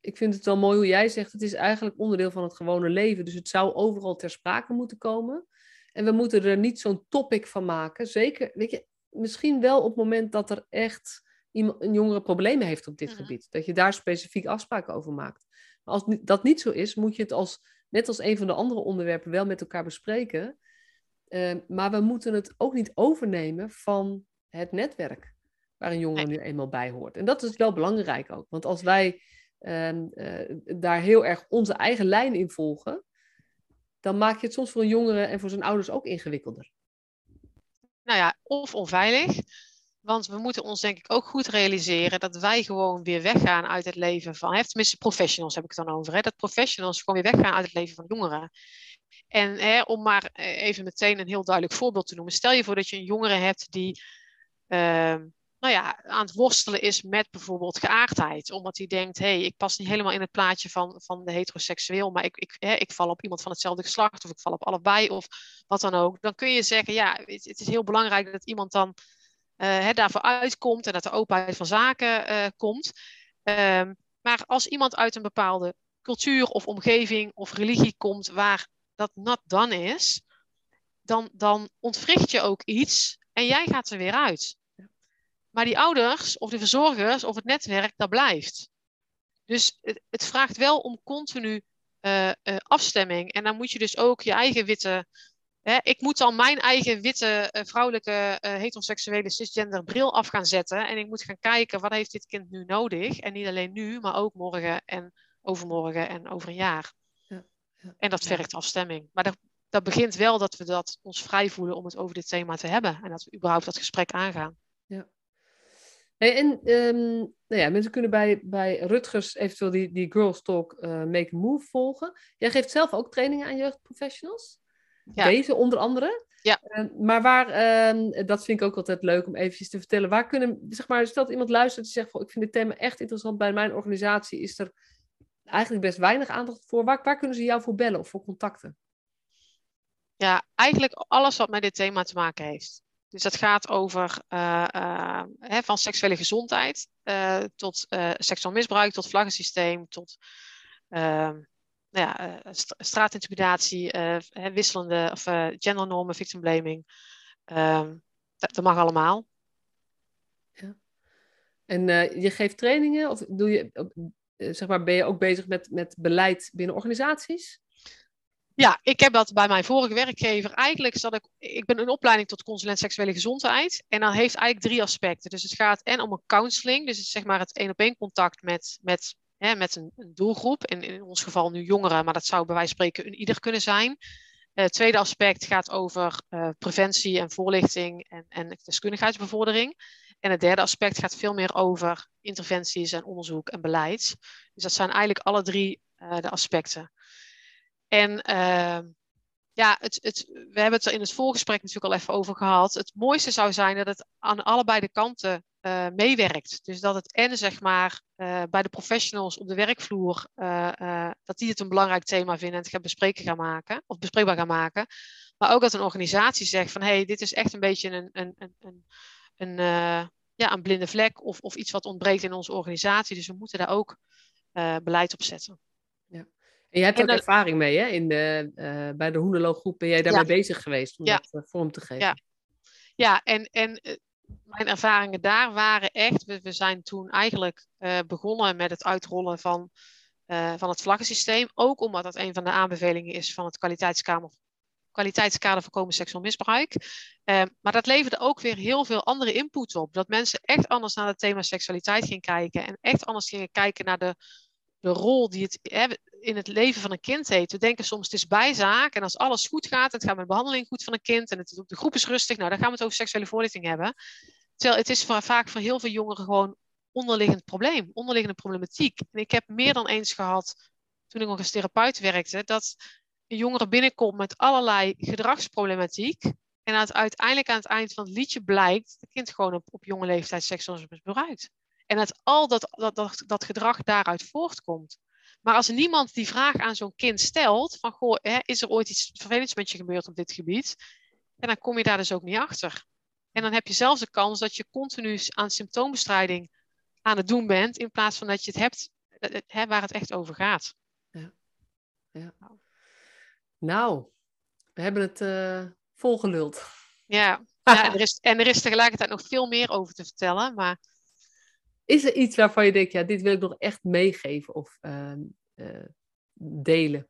ik 0.00 0.16
vind 0.16 0.34
het 0.34 0.44
wel 0.44 0.56
mooi 0.56 0.76
hoe 0.76 0.86
jij 0.86 1.08
zegt, 1.08 1.32
het 1.32 1.42
is 1.42 1.52
eigenlijk 1.52 1.98
onderdeel 1.98 2.30
van 2.30 2.42
het 2.42 2.56
gewone 2.56 2.88
leven. 2.88 3.24
Dus 3.24 3.34
het 3.34 3.48
zou 3.48 3.74
overal 3.74 4.16
ter 4.16 4.30
sprake 4.30 4.72
moeten 4.72 4.98
komen. 4.98 5.46
En 5.92 6.04
we 6.04 6.12
moeten 6.12 6.44
er 6.44 6.58
niet 6.58 6.80
zo'n 6.80 7.04
topic 7.08 7.46
van 7.46 7.64
maken. 7.64 8.06
Zeker, 8.06 8.50
weet 8.54 8.70
je, 8.70 8.86
misschien 9.08 9.60
wel 9.60 9.78
op 9.78 9.86
het 9.86 9.96
moment 9.96 10.32
dat 10.32 10.50
er 10.50 10.66
echt 10.68 11.22
iemand, 11.50 11.82
een 11.82 11.92
jongere 11.92 12.22
problemen 12.22 12.66
heeft 12.66 12.86
op 12.86 12.96
dit 12.96 13.08
mhm. 13.08 13.16
gebied. 13.16 13.46
Dat 13.50 13.64
je 13.64 13.72
daar 13.72 13.92
specifiek 13.92 14.46
afspraken 14.46 14.94
over 14.94 15.12
maakt. 15.12 15.46
Maar 15.84 15.94
als 15.94 16.16
dat 16.20 16.42
niet 16.42 16.60
zo 16.60 16.70
is, 16.70 16.94
moet 16.94 17.16
je 17.16 17.22
het 17.22 17.32
als, 17.32 17.60
net 17.88 18.08
als 18.08 18.18
een 18.18 18.36
van 18.36 18.46
de 18.46 18.52
andere 18.52 18.80
onderwerpen 18.80 19.30
wel 19.30 19.46
met 19.46 19.60
elkaar 19.60 19.84
bespreken. 19.84 20.58
Ehm, 21.28 21.58
maar 21.68 21.90
we 21.90 22.00
moeten 22.00 22.34
het 22.34 22.54
ook 22.56 22.74
niet 22.74 22.92
overnemen 22.94 23.70
van 23.70 24.24
het 24.48 24.72
netwerk. 24.72 25.30
waar 25.76 25.90
een 25.90 25.98
jongere 25.98 26.26
nu 26.26 26.38
eenmaal 26.38 26.68
bij 26.68 26.90
hoort. 26.90 27.16
En 27.16 27.24
dat 27.24 27.42
is 27.42 27.56
wel 27.56 27.72
belangrijk 27.72 28.32
ook. 28.32 28.46
Want 28.50 28.64
als 28.64 28.82
wij 28.82 29.20
ehm, 29.58 30.06
eh, 30.10 30.56
daar 30.64 31.00
heel 31.00 31.26
erg 31.26 31.46
onze 31.48 31.72
eigen 31.72 32.04
lijn 32.04 32.34
in 32.34 32.50
volgen, 32.50 33.04
dan 34.00 34.18
maak 34.18 34.40
je 34.40 34.46
het 34.46 34.54
soms 34.54 34.70
voor 34.70 34.82
een 34.82 34.88
jongere 34.88 35.24
en 35.24 35.40
voor 35.40 35.48
zijn 35.48 35.62
ouders 35.62 35.90
ook 35.90 36.04
ingewikkelder. 36.04 36.70
Nou 38.02 38.18
ja, 38.18 38.34
of 38.42 38.74
onveilig. 38.74 39.38
Want 40.02 40.26
we 40.26 40.38
moeten 40.38 40.62
ons 40.62 40.80
denk 40.80 40.98
ik 40.98 41.12
ook 41.12 41.24
goed 41.24 41.46
realiseren 41.46 42.20
dat 42.20 42.36
wij 42.36 42.62
gewoon 42.62 43.02
weer 43.02 43.22
weggaan 43.22 43.66
uit 43.66 43.84
het 43.84 43.94
leven 43.94 44.34
van, 44.34 44.54
hè, 44.54 44.64
tenminste 44.64 44.96
professionals 44.96 45.54
heb 45.54 45.64
ik 45.64 45.72
het 45.76 45.86
dan 45.86 45.96
over, 45.96 46.14
hè, 46.14 46.20
dat 46.20 46.36
professionals 46.36 47.02
gewoon 47.02 47.22
weer 47.22 47.32
weggaan 47.32 47.54
uit 47.54 47.64
het 47.64 47.74
leven 47.74 47.94
van 47.94 48.04
jongeren. 48.08 48.50
En 49.28 49.58
hè, 49.58 49.80
om 49.80 50.02
maar 50.02 50.30
eh, 50.32 50.62
even 50.62 50.84
meteen 50.84 51.18
een 51.18 51.28
heel 51.28 51.44
duidelijk 51.44 51.74
voorbeeld 51.74 52.06
te 52.06 52.14
noemen. 52.14 52.32
Stel 52.32 52.52
je 52.52 52.64
voor 52.64 52.74
dat 52.74 52.88
je 52.88 52.96
een 52.96 53.04
jongere 53.04 53.34
hebt 53.34 53.70
die 53.70 54.00
uh, 54.68 55.16
nou 55.58 55.74
ja, 55.74 56.04
aan 56.04 56.26
het 56.26 56.34
worstelen 56.34 56.80
is 56.80 57.02
met 57.02 57.30
bijvoorbeeld 57.30 57.78
geaardheid. 57.78 58.50
Omdat 58.50 58.78
hij 58.78 58.86
denkt, 58.86 59.18
hé, 59.18 59.24
hey, 59.24 59.42
ik 59.42 59.56
pas 59.56 59.78
niet 59.78 59.88
helemaal 59.88 60.12
in 60.12 60.20
het 60.20 60.30
plaatje 60.30 60.68
van, 60.68 61.00
van 61.04 61.24
de 61.24 61.32
heteroseksueel, 61.32 62.10
maar 62.10 62.24
ik, 62.24 62.36
ik, 62.36 62.56
hè, 62.58 62.74
ik 62.74 62.92
val 62.92 63.08
op 63.08 63.22
iemand 63.22 63.42
van 63.42 63.52
hetzelfde 63.52 63.82
geslacht 63.82 64.24
of 64.24 64.30
ik 64.30 64.40
val 64.40 64.52
op 64.52 64.66
allebei 64.66 65.08
of 65.08 65.26
wat 65.66 65.80
dan 65.80 65.94
ook. 65.94 66.20
Dan 66.20 66.34
kun 66.34 66.52
je 66.52 66.62
zeggen, 66.62 66.94
ja, 66.94 67.20
het 67.24 67.60
is 67.60 67.66
heel 67.66 67.84
belangrijk 67.84 68.32
dat 68.32 68.44
iemand 68.44 68.72
dan 68.72 68.94
uh, 69.62 69.90
daarvoor 69.92 70.22
uitkomt 70.22 70.86
en 70.86 70.92
dat 70.92 71.02
de 71.02 71.10
openheid 71.10 71.56
van 71.56 71.66
zaken 71.66 72.30
uh, 72.30 72.46
komt. 72.56 72.92
Um, 73.42 73.96
maar 74.20 74.42
als 74.46 74.66
iemand 74.66 74.96
uit 74.96 75.16
een 75.16 75.22
bepaalde 75.22 75.74
cultuur 76.02 76.44
of 76.44 76.66
omgeving 76.66 77.30
of 77.34 77.52
religie 77.52 77.94
komt 77.96 78.28
waar 78.28 78.68
dat 78.94 79.10
nat 79.14 79.40
dan 79.44 79.72
is, 79.72 80.22
dan, 81.02 81.28
dan 81.32 81.68
ontwricht 81.80 82.30
je 82.30 82.40
ook 82.40 82.62
iets 82.62 83.18
en 83.32 83.46
jij 83.46 83.66
gaat 83.66 83.90
er 83.90 83.98
weer 83.98 84.12
uit. 84.12 84.56
Maar 85.50 85.64
die 85.64 85.78
ouders 85.78 86.38
of 86.38 86.50
de 86.50 86.58
verzorgers 86.58 87.24
of 87.24 87.34
het 87.34 87.44
netwerk, 87.44 87.92
dat 87.96 88.08
blijft. 88.08 88.68
Dus 89.44 89.78
het, 89.80 90.00
het 90.10 90.24
vraagt 90.24 90.56
wel 90.56 90.78
om 90.78 91.00
continu 91.04 91.62
uh, 92.00 92.30
afstemming. 92.62 93.32
En 93.32 93.44
dan 93.44 93.56
moet 93.56 93.70
je 93.70 93.78
dus 93.78 93.96
ook 93.96 94.22
je 94.22 94.32
eigen 94.32 94.64
witte. 94.64 95.06
Hè, 95.62 95.78
ik 95.82 96.00
moet 96.00 96.18
dan 96.18 96.36
mijn 96.36 96.58
eigen 96.58 97.00
witte, 97.00 97.52
uh, 97.56 97.62
vrouwelijke, 97.64 98.38
heteroseksuele, 98.40 99.30
cisgender 99.30 99.84
bril 99.84 100.14
af 100.14 100.28
gaan 100.28 100.46
zetten. 100.46 100.88
En 100.88 100.98
ik 100.98 101.08
moet 101.08 101.22
gaan 101.22 101.38
kijken, 101.38 101.80
wat 101.80 101.92
heeft 101.92 102.12
dit 102.12 102.26
kind 102.26 102.50
nu 102.50 102.64
nodig? 102.64 103.18
En 103.18 103.32
niet 103.32 103.46
alleen 103.46 103.72
nu, 103.72 104.00
maar 104.00 104.16
ook 104.16 104.34
morgen 104.34 104.82
en 104.84 105.12
overmorgen 105.42 106.08
en 106.08 106.28
over 106.28 106.48
een 106.48 106.54
jaar. 106.54 106.92
Ja, 107.22 107.44
ja, 107.76 107.94
en 107.98 108.10
dat 108.10 108.24
vergt 108.24 108.54
afstemming. 108.54 109.08
Maar 109.12 109.24
dat, 109.24 109.36
dat 109.68 109.82
begint 109.82 110.14
wel 110.14 110.38
dat 110.38 110.56
we 110.56 110.64
dat 110.64 110.98
ons 111.02 111.22
vrij 111.22 111.48
voelen 111.48 111.76
om 111.76 111.84
het 111.84 111.96
over 111.96 112.14
dit 112.14 112.28
thema 112.28 112.56
te 112.56 112.66
hebben. 112.66 112.98
En 113.02 113.10
dat 113.10 113.24
we 113.24 113.36
überhaupt 113.36 113.64
dat 113.64 113.78
gesprek 113.78 114.10
aangaan. 114.10 114.56
Ja. 114.86 115.08
En 116.16 116.60
um, 116.64 117.34
nou 117.46 117.62
ja, 117.62 117.70
mensen 117.70 117.92
kunnen 117.92 118.10
bij, 118.10 118.40
bij 118.44 118.78
Rutgers 118.78 119.34
eventueel 119.34 119.70
die, 119.70 119.92
die 119.92 120.12
Girls 120.12 120.42
Talk 120.42 120.76
uh, 120.80 120.90
Make 120.90 121.30
a 121.34 121.38
Move 121.38 121.66
volgen. 121.66 122.12
Jij 122.38 122.50
geeft 122.50 122.70
zelf 122.70 122.92
ook 122.92 123.12
trainingen 123.12 123.46
aan 123.46 123.56
jeugdprofessionals. 123.56 124.60
Ja. 125.14 125.24
Deze 125.24 125.54
onder 125.54 125.78
andere. 125.78 126.24
Ja. 126.42 126.60
Uh, 126.64 126.84
maar 126.98 127.22
waar, 127.22 127.48
uh, 127.94 128.26
dat 128.26 128.44
vind 128.44 128.60
ik 128.60 128.66
ook 128.66 128.76
altijd 128.76 129.02
leuk 129.02 129.26
om 129.26 129.36
eventjes 129.36 129.68
te 129.68 129.78
vertellen. 129.78 130.08
Waar 130.08 130.26
kunnen, 130.26 130.66
zeg 130.68 130.88
maar, 130.88 131.06
stel 131.06 131.22
dat 131.22 131.32
iemand 131.32 131.50
luistert 131.50 131.86
en 131.86 131.92
zegt 131.92 132.10
van 132.10 132.20
ik 132.20 132.30
vind 132.30 132.44
dit 132.44 132.54
thema 132.54 132.76
echt 132.76 133.00
interessant. 133.00 133.38
Bij 133.38 133.52
mijn 133.52 133.74
organisatie 133.74 134.40
is 134.40 134.58
er 134.58 134.72
eigenlijk 135.44 135.84
best 135.84 135.98
weinig 135.98 136.28
aandacht 136.28 136.64
voor. 136.66 136.84
Waar, 136.84 137.00
waar 137.02 137.18
kunnen 137.18 137.36
ze 137.36 137.42
jou 137.42 137.62
voor 137.62 137.74
bellen 137.74 138.00
of 138.00 138.08
voor 138.08 138.24
contacten? 138.24 138.76
Ja, 140.16 140.42
eigenlijk 140.54 140.92
alles 141.08 141.36
wat 141.36 141.48
met 141.48 141.62
dit 141.62 141.74
thema 141.74 142.02
te 142.02 142.14
maken 142.14 142.44
heeft. 142.44 142.82
Dus 143.08 143.22
dat 143.22 143.36
gaat 143.36 143.68
over 143.68 144.22
uh, 144.28 144.66
uh, 144.76 145.22
hè, 145.38 145.62
van 145.62 145.78
seksuele 145.78 146.16
gezondheid 146.16 146.88
uh, 147.04 147.44
tot 147.56 147.86
seksueel 148.14 148.54
misbruik, 148.54 148.92
tot 148.92 149.08
vlaggensysteem, 149.08 149.88
tot 149.88 150.16
ehm, 150.88 151.40
nou 151.92 152.06
ja, 152.06 152.40
st 152.52 152.74
straatintimidatie, 152.78 153.90
wisselende 154.52 155.08
of 155.12 155.22
gendernormen, 155.58 156.14
victim 156.14 156.40
blaming. 156.40 156.84
Ehm, 157.44 157.94
dat, 158.36 158.54
dat, 158.54 158.64
mag 158.64 158.76
allemaal. 158.76 159.26
Ja. 160.52 160.76
En 161.66 161.86
je 162.20 162.30
geeft 162.30 162.58
trainingen 162.58 163.10
of 163.10 163.24
doe 163.28 163.50
je, 163.50 163.70
zeg 164.36 164.68
maar, 164.68 164.82
ben 164.82 164.94
je 164.94 165.04
ook 165.04 165.18
bezig 165.18 165.46
met, 165.46 165.70
met 165.70 165.94
beleid 165.98 166.50
binnen 166.52 166.76
organisaties? 166.76 167.60
Ja, 168.54 168.78
ik 168.82 169.00
heb 169.00 169.12
dat 169.12 169.32
bij 169.32 169.48
mijn 169.48 169.64
vorige 169.64 169.94
werkgever. 169.94 170.50
Eigenlijk 170.50 170.96
zat 170.96 171.14
ik, 171.14 171.28
ik 171.38 171.64
ben 171.64 171.78
een 171.78 171.88
opleiding 171.88 172.28
tot 172.28 172.42
consulent 172.42 172.78
seksuele 172.78 173.12
gezondheid. 173.12 173.84
En 173.88 174.00
dan 174.00 174.12
heeft 174.12 174.34
eigenlijk 174.34 174.66
drie 174.66 174.82
aspecten. 174.82 175.30
Dus 175.30 175.42
het 175.42 175.54
gaat 175.54 175.82
en 175.82 176.00
om 176.00 176.12
een 176.12 176.22
counseling, 176.26 176.86
dus 176.86 176.96
het 176.96 177.04
is 177.04 177.10
zeg 177.10 177.24
maar 177.24 177.38
het 177.38 177.56
één 177.56 177.70
op 177.70 177.78
één 177.78 177.96
contact 177.96 178.42
met, 178.42 178.78
met, 178.82 179.16
met 179.42 179.76
een, 179.76 179.92
een, 179.96 180.14
doelgroep. 180.14 180.64
In, 180.64 180.82
in 180.82 181.02
ons 181.02 181.22
geval 181.22 181.50
nu 181.50 181.62
jongeren, 181.62 182.04
maar 182.04 182.14
dat 182.14 182.24
zou 182.24 182.46
bij 182.46 182.54
wijze 182.54 182.74
van 182.76 182.86
spreken 182.86 183.06
een 183.06 183.18
ieder 183.18 183.40
kunnen 183.40 183.60
zijn. 183.60 183.90
Uh, 183.90 184.64
het 184.64 184.72
tweede 184.72 184.98
aspect 184.98 185.44
gaat 185.44 185.70
over 185.70 186.20
uh, 186.30 186.48
preventie 186.58 187.18
en 187.18 187.30
voorlichting 187.30 188.06
en, 188.08 188.26
en 188.28 188.58
deskundigheidsbevordering. 188.64 189.74
En 190.20 190.30
het 190.30 190.40
derde 190.40 190.62
aspect 190.62 190.98
gaat 190.98 191.16
veel 191.16 191.34
meer 191.34 191.54
over 191.54 192.08
interventies 192.20 192.92
en 192.92 193.04
onderzoek 193.04 193.48
en 193.48 193.60
beleid. 193.60 194.16
Dus 194.54 194.62
dat 194.62 194.72
zijn 194.72 194.88
eigenlijk 194.88 195.26
alle 195.26 195.42
drie 195.42 195.80
uh, 195.98 196.18
de 196.18 196.30
aspecten. 196.30 196.92
En 197.88 198.30
uh, 198.30 198.78
ja, 199.52 199.76
het, 199.80 199.98
het, 200.02 200.24
we 200.26 200.60
hebben 200.60 200.78
het 200.78 200.86
er 200.86 200.92
in 200.92 201.00
het 201.00 201.12
voorgesprek 201.12 201.62
natuurlijk 201.62 201.92
al 201.92 202.00
even 202.00 202.14
over 202.14 202.36
gehad. 202.36 202.74
Het 202.74 202.92
mooiste 202.94 203.30
zou 203.30 203.52
zijn 203.52 203.76
dat 203.76 203.86
het 203.86 204.06
aan 204.18 204.42
allebei 204.42 204.80
de 204.80 204.88
kanten 204.88 205.44
uh, 205.62 205.86
meewerkt. 205.88 206.60
Dus 206.62 206.80
dat 206.80 206.94
het 206.94 207.12
en 207.12 207.38
zeg 207.38 207.60
maar 207.60 208.00
uh, 208.16 208.42
bij 208.50 208.62
de 208.62 208.68
professionals 208.68 209.38
op 209.38 209.48
de 209.48 209.54
werkvloer, 209.54 210.26
uh, 210.36 211.10
dat 211.24 211.38
die 211.38 211.48
het 211.48 211.60
een 211.60 211.68
belangrijk 211.68 212.04
thema 212.04 212.38
vinden 212.38 212.56
en 212.56 212.62
het 212.62 212.72
gaan 212.72 212.82
bespreken 212.82 213.24
gaan 213.24 213.36
maken, 213.36 213.82
of 213.86 213.98
bespreekbaar 213.98 214.36
gaan 214.36 214.46
maken. 214.46 214.86
Maar 215.38 215.54
ook 215.54 215.60
dat 215.60 215.72
een 215.72 215.80
organisatie 215.80 216.46
zegt 216.46 216.72
van 216.72 216.82
hé, 216.82 216.88
hey, 216.88 217.04
dit 217.04 217.20
is 217.20 217.32
echt 217.32 217.52
een 217.52 217.60
beetje 217.60 217.90
een, 217.90 218.08
een, 218.12 218.34
een, 218.38 218.54
een, 218.60 218.84
een 219.36 219.56
ja, 220.34 220.52
een 220.52 220.62
blinde 220.62 220.86
vlek 220.86 221.24
of, 221.24 221.40
of 221.40 221.54
iets 221.54 221.70
wat 221.70 221.84
ontbreekt 221.84 222.22
in 222.22 222.32
onze 222.32 222.52
organisatie. 222.52 223.16
Dus 223.16 223.26
we 223.26 223.34
moeten 223.38 223.58
daar 223.58 223.68
ook 223.68 223.96
beleid 224.82 225.12
op 225.12 225.22
zetten. 225.22 225.58
En 226.72 226.80
jij 226.80 226.88
hebt 226.88 226.98
en 226.98 227.10
ook 227.10 227.16
ervaring 227.16 227.56
mee, 227.56 227.78
hè? 227.78 227.86
In 227.86 228.08
de, 228.08 228.52
uh, 228.54 228.96
bij 228.96 229.10
de 229.10 229.18
Hoenelo 229.18 229.54
groep 229.54 229.78
ben 229.78 229.88
jij 229.88 230.02
daarmee 230.02 230.20
ja. 230.20 230.26
bezig 230.26 230.62
geweest 230.62 230.98
om 230.98 231.06
ja. 231.06 231.16
dat 231.16 231.28
uh, 231.32 231.40
vorm 231.44 231.72
te 231.72 231.80
geven. 231.80 231.98
Ja, 231.98 232.16
ja 232.94 233.22
en, 233.22 233.44
en 233.44 233.80
uh, 233.82 233.96
mijn 234.44 234.68
ervaringen 234.68 235.20
daar 235.20 235.52
waren 235.52 235.90
echt... 235.90 236.24
We, 236.24 236.40
we 236.42 236.52
zijn 236.52 236.82
toen 236.82 237.10
eigenlijk 237.10 237.66
begonnen 238.06 238.56
met 238.56 238.70
het 238.70 238.84
uitrollen 238.84 239.38
van, 239.38 239.70
van 240.56 240.68
het 240.68 240.82
vlaggensysteem. 240.82 241.48
Ook 241.54 241.80
omdat 241.80 242.02
dat 242.02 242.16
een 242.16 242.34
van 242.34 242.44
de 242.44 242.50
aanbevelingen 242.50 243.14
is 243.14 243.34
van 243.34 243.44
het 243.44 243.58
kwaliteitskamer, 243.58 244.30
kwaliteitskader 244.90 245.62
voorkomen 245.62 245.94
seksueel 245.94 246.22
misbruik. 246.22 246.74
maar 247.60 247.72
dat 247.72 247.86
leverde 247.86 248.18
ook 248.18 248.40
weer 248.40 248.56
heel 248.56 248.84
veel 248.84 249.04
andere 249.04 249.32
input 249.32 249.76
op. 249.76 249.92
Dat 249.92 250.08
mensen 250.08 250.40
echt 250.42 250.68
anders 250.68 250.94
naar 250.94 251.06
het 251.06 251.18
thema 251.18 251.42
seksualiteit 251.42 252.04
gingen 252.04 252.20
kijken. 252.20 252.66
En 252.66 252.78
echt 252.80 253.04
anders 253.04 253.28
gingen 253.28 253.50
kijken 253.50 253.84
naar 253.84 253.98
de 253.98 254.14
de 254.82 254.90
rol 254.90 255.28
die 255.28 255.42
het 255.42 255.58
hè, 255.62 255.86
in 256.22 256.36
het 256.36 256.48
leven 256.48 256.80
van 256.80 256.92
een 256.92 257.00
kind 257.00 257.28
heeft. 257.28 257.52
We 257.52 257.58
denken 257.58 257.84
soms 257.84 258.04
het 258.04 258.14
is 258.14 258.26
bijzaak 258.26 258.94
en 258.94 259.02
als 259.02 259.18
alles 259.18 259.46
goed 259.46 259.66
gaat, 259.66 259.92
het 259.92 260.04
gaat 260.04 260.16
met 260.16 260.24
de 260.24 260.30
behandeling 260.30 260.66
goed 260.66 260.84
van 260.84 260.92
een 260.92 261.00
kind 261.00 261.30
en 261.30 261.38
het, 261.38 261.62
de 261.66 261.76
groep 261.76 261.94
is 261.94 262.06
rustig, 262.06 262.36
nou 262.36 262.50
dan 262.50 262.58
gaan 262.58 262.66
we 262.66 262.72
het 262.72 262.82
over 262.82 262.96
seksuele 262.96 263.26
voorlichting 263.26 263.64
hebben. 263.64 263.94
Terwijl 264.56 264.80
het 264.80 264.90
is 264.90 265.04
vaak 265.04 265.48
voor 265.48 265.60
heel 265.60 265.80
veel 265.80 265.90
jongeren 265.90 266.24
gewoon 266.24 266.56
onderliggend 266.92 267.44
probleem, 267.44 267.90
onderliggende 267.92 268.40
problematiek. 268.40 269.00
En 269.00 269.20
ik 269.20 269.30
heb 269.30 269.44
meer 269.46 269.72
dan 269.72 269.88
eens 269.88 270.12
gehad, 270.12 270.70
toen 271.08 271.20
ik 271.20 271.28
nog 271.28 271.38
als 271.38 271.50
therapeut 271.50 271.98
werkte, 271.98 272.42
dat 272.44 272.76
een 273.26 273.36
jongere 273.36 273.68
binnenkomt 273.68 274.16
met 274.16 274.36
allerlei 274.36 274.94
gedragsproblematiek. 274.98 276.22
En 276.62 276.74
dat 276.74 276.92
uiteindelijk 276.92 277.48
aan 277.48 277.56
het 277.56 277.66
eind 277.66 277.92
van 277.92 278.04
het 278.04 278.12
liedje 278.12 278.42
blijkt 278.42 278.86
dat 278.86 279.00
het 279.00 279.10
kind 279.10 279.34
gewoon 279.34 279.54
op, 279.54 279.68
op 279.70 279.84
jonge 279.84 280.06
leeftijd 280.06 280.42
seksueel 280.42 280.86
misbruikt. 280.88 281.50
En 281.86 281.96
dat 281.96 282.20
al 282.22 282.48
dat, 282.48 282.68
dat, 282.70 282.94
dat, 282.94 283.22
dat 283.26 283.44
gedrag 283.44 283.82
daaruit 283.82 284.22
voortkomt. 284.22 284.98
Maar 285.42 285.54
als 285.54 285.68
niemand 285.68 286.14
die 286.14 286.26
vraag 286.26 286.56
aan 286.56 286.74
zo'n 286.74 286.94
kind 286.94 287.20
stelt, 287.20 287.76
van 287.80 287.92
goh, 287.92 288.16
hè, 288.20 288.38
is 288.42 288.62
er 288.62 288.68
ooit 288.68 288.90
iets 288.90 289.10
vervelends 289.14 289.54
met 289.54 289.70
je 289.70 289.78
gebeurd 289.78 290.08
op 290.08 290.16
dit 290.16 290.32
gebied? 290.32 290.76
En 291.38 291.46
dan 291.48 291.58
kom 291.58 291.76
je 291.76 291.84
daar 291.84 291.96
dus 291.96 292.12
ook 292.12 292.22
niet 292.22 292.36
achter. 292.36 292.84
En 293.32 293.42
dan 293.42 293.52
heb 293.52 293.66
je 293.66 293.72
zelfs 293.72 294.00
de 294.00 294.10
kans 294.10 294.38
dat 294.38 294.54
je 294.54 294.66
continu 294.70 295.18
aan 295.28 295.50
symptoombestrijding 295.50 296.50
aan 297.02 297.16
het 297.16 297.28
doen 297.28 297.46
bent, 297.46 297.76
in 297.76 297.90
plaats 297.90 298.18
van 298.18 298.26
dat 298.26 298.44
je 298.44 298.50
het 298.50 298.60
hebt 298.60 298.90
hè, 299.46 299.66
waar 299.66 299.82
het 299.82 299.92
echt 299.92 300.12
over 300.12 300.34
gaat. 300.34 300.74
Ja. 301.10 301.32
ja. 302.10 302.34
Nou, 303.58 304.04
we 304.72 304.82
hebben 304.82 305.02
het 305.02 305.20
uh, 305.20 305.64
volgeluld. 305.94 306.66
Ja, 307.06 307.44
ja 307.62 307.84
en, 307.84 307.92
er 307.92 308.00
is, 308.00 308.18
en 308.20 308.38
er 308.38 308.46
is 308.46 308.62
tegelijkertijd 308.62 309.10
nog 309.10 309.22
veel 309.26 309.46
meer 309.46 309.70
over 309.70 309.94
te 309.94 310.04
vertellen, 310.04 310.54
maar 310.54 310.78
is 311.92 312.04
er 312.04 312.14
iets 312.14 312.36
waarvan 312.36 312.64
je 312.64 312.72
denkt, 312.72 312.92
ja, 312.92 313.02
dit 313.02 313.22
wil 313.22 313.32
ik 313.32 313.40
nog 313.40 313.54
echt 313.58 313.84
meegeven 313.84 314.54
of 314.54 314.78
uh, 314.80 315.12
uh, 315.54 315.86
delen? 316.62 317.08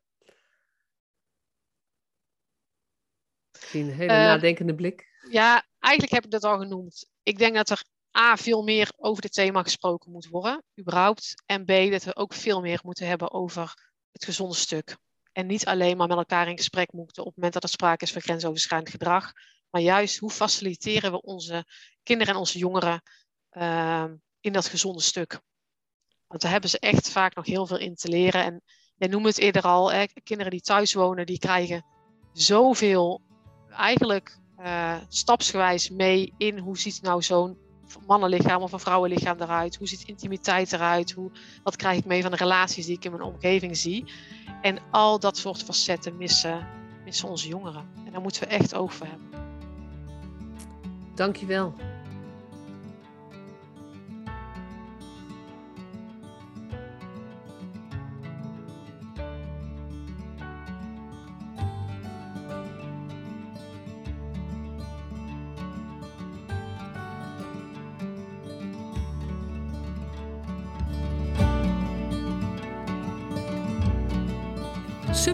Misschien 3.51 3.87
een 3.87 3.93
hele 3.93 4.11
uh, 4.11 4.17
nadenkende 4.17 4.75
blik. 4.75 5.07
Ja, 5.29 5.65
eigenlijk 5.79 6.13
heb 6.13 6.25
ik 6.25 6.31
dat 6.31 6.43
al 6.43 6.59
genoemd. 6.59 7.09
Ik 7.23 7.37
denk 7.37 7.55
dat 7.55 7.69
er 7.69 7.83
A, 8.17 8.37
veel 8.37 8.63
meer 8.63 8.91
over 8.97 9.21
dit 9.21 9.33
thema 9.33 9.63
gesproken 9.63 10.11
moet 10.11 10.27
worden, 10.27 10.63
überhaupt. 10.79 11.43
En 11.45 11.65
B, 11.65 11.91
dat 11.91 12.03
we 12.03 12.15
ook 12.15 12.33
veel 12.33 12.61
meer 12.61 12.79
moeten 12.83 13.07
hebben 13.07 13.31
over 13.31 13.91
het 14.11 14.25
gezonde 14.25 14.55
stuk. 14.55 14.97
En 15.31 15.45
niet 15.45 15.65
alleen 15.65 15.97
maar 15.97 16.07
met 16.07 16.17
elkaar 16.17 16.47
in 16.47 16.57
gesprek 16.57 16.91
moeten 16.91 17.21
op 17.21 17.27
het 17.27 17.35
moment 17.35 17.53
dat 17.53 17.63
er 17.63 17.69
sprake 17.69 18.03
is 18.03 18.11
van 18.11 18.21
grensoverschrijdend 18.21 18.91
gedrag. 18.91 19.31
Maar 19.69 19.81
juist 19.81 20.17
hoe 20.17 20.29
faciliteren 20.29 21.11
we 21.11 21.21
onze 21.21 21.65
kinderen 22.03 22.33
en 22.33 22.39
onze 22.39 22.57
jongeren 22.57 23.01
uh, 23.51 24.11
in 24.43 24.53
dat 24.53 24.67
gezonde 24.67 25.01
stuk. 25.01 25.39
Want 26.27 26.41
daar 26.41 26.51
hebben 26.51 26.69
ze 26.69 26.79
echt 26.79 27.09
vaak 27.09 27.35
nog 27.35 27.45
heel 27.45 27.65
veel 27.65 27.77
in 27.77 27.95
te 27.95 28.07
leren. 28.07 28.43
En 28.43 28.61
jij 28.95 29.07
noemde 29.07 29.27
het 29.27 29.37
eerder 29.37 29.61
al, 29.61 29.91
hè, 29.91 30.05
kinderen 30.23 30.51
die 30.51 30.61
thuis 30.61 30.93
wonen, 30.93 31.25
die 31.25 31.39
krijgen 31.39 31.85
zoveel 32.33 33.21
eigenlijk 33.69 34.37
uh, 34.59 34.95
stapsgewijs 35.07 35.89
mee 35.89 36.33
in 36.37 36.57
hoe 36.57 36.77
ziet 36.77 37.01
nou 37.01 37.21
zo'n 37.21 37.57
mannenlichaam 38.07 38.61
of 38.61 38.71
een 38.71 38.79
vrouwenlichaam 38.79 39.41
eruit? 39.41 39.75
Hoe 39.75 39.87
ziet 39.87 40.03
intimiteit 40.03 40.73
eruit? 40.73 41.11
Hoe, 41.11 41.31
wat 41.63 41.75
krijg 41.75 41.97
ik 41.97 42.05
mee 42.05 42.21
van 42.21 42.31
de 42.31 42.37
relaties 42.37 42.85
die 42.85 42.95
ik 42.95 43.05
in 43.05 43.11
mijn 43.11 43.23
omgeving 43.23 43.77
zie? 43.77 44.05
En 44.61 44.79
al 44.91 45.19
dat 45.19 45.37
soort 45.37 45.63
facetten 45.63 46.17
missen, 46.17 46.67
missen 47.03 47.29
onze 47.29 47.47
jongeren. 47.47 47.89
En 48.05 48.11
daar 48.11 48.21
moeten 48.21 48.41
we 48.41 48.47
echt 48.47 48.75
oog 48.75 48.93
voor 48.93 49.07
hebben. 49.07 49.29
Dankjewel. 51.15 51.92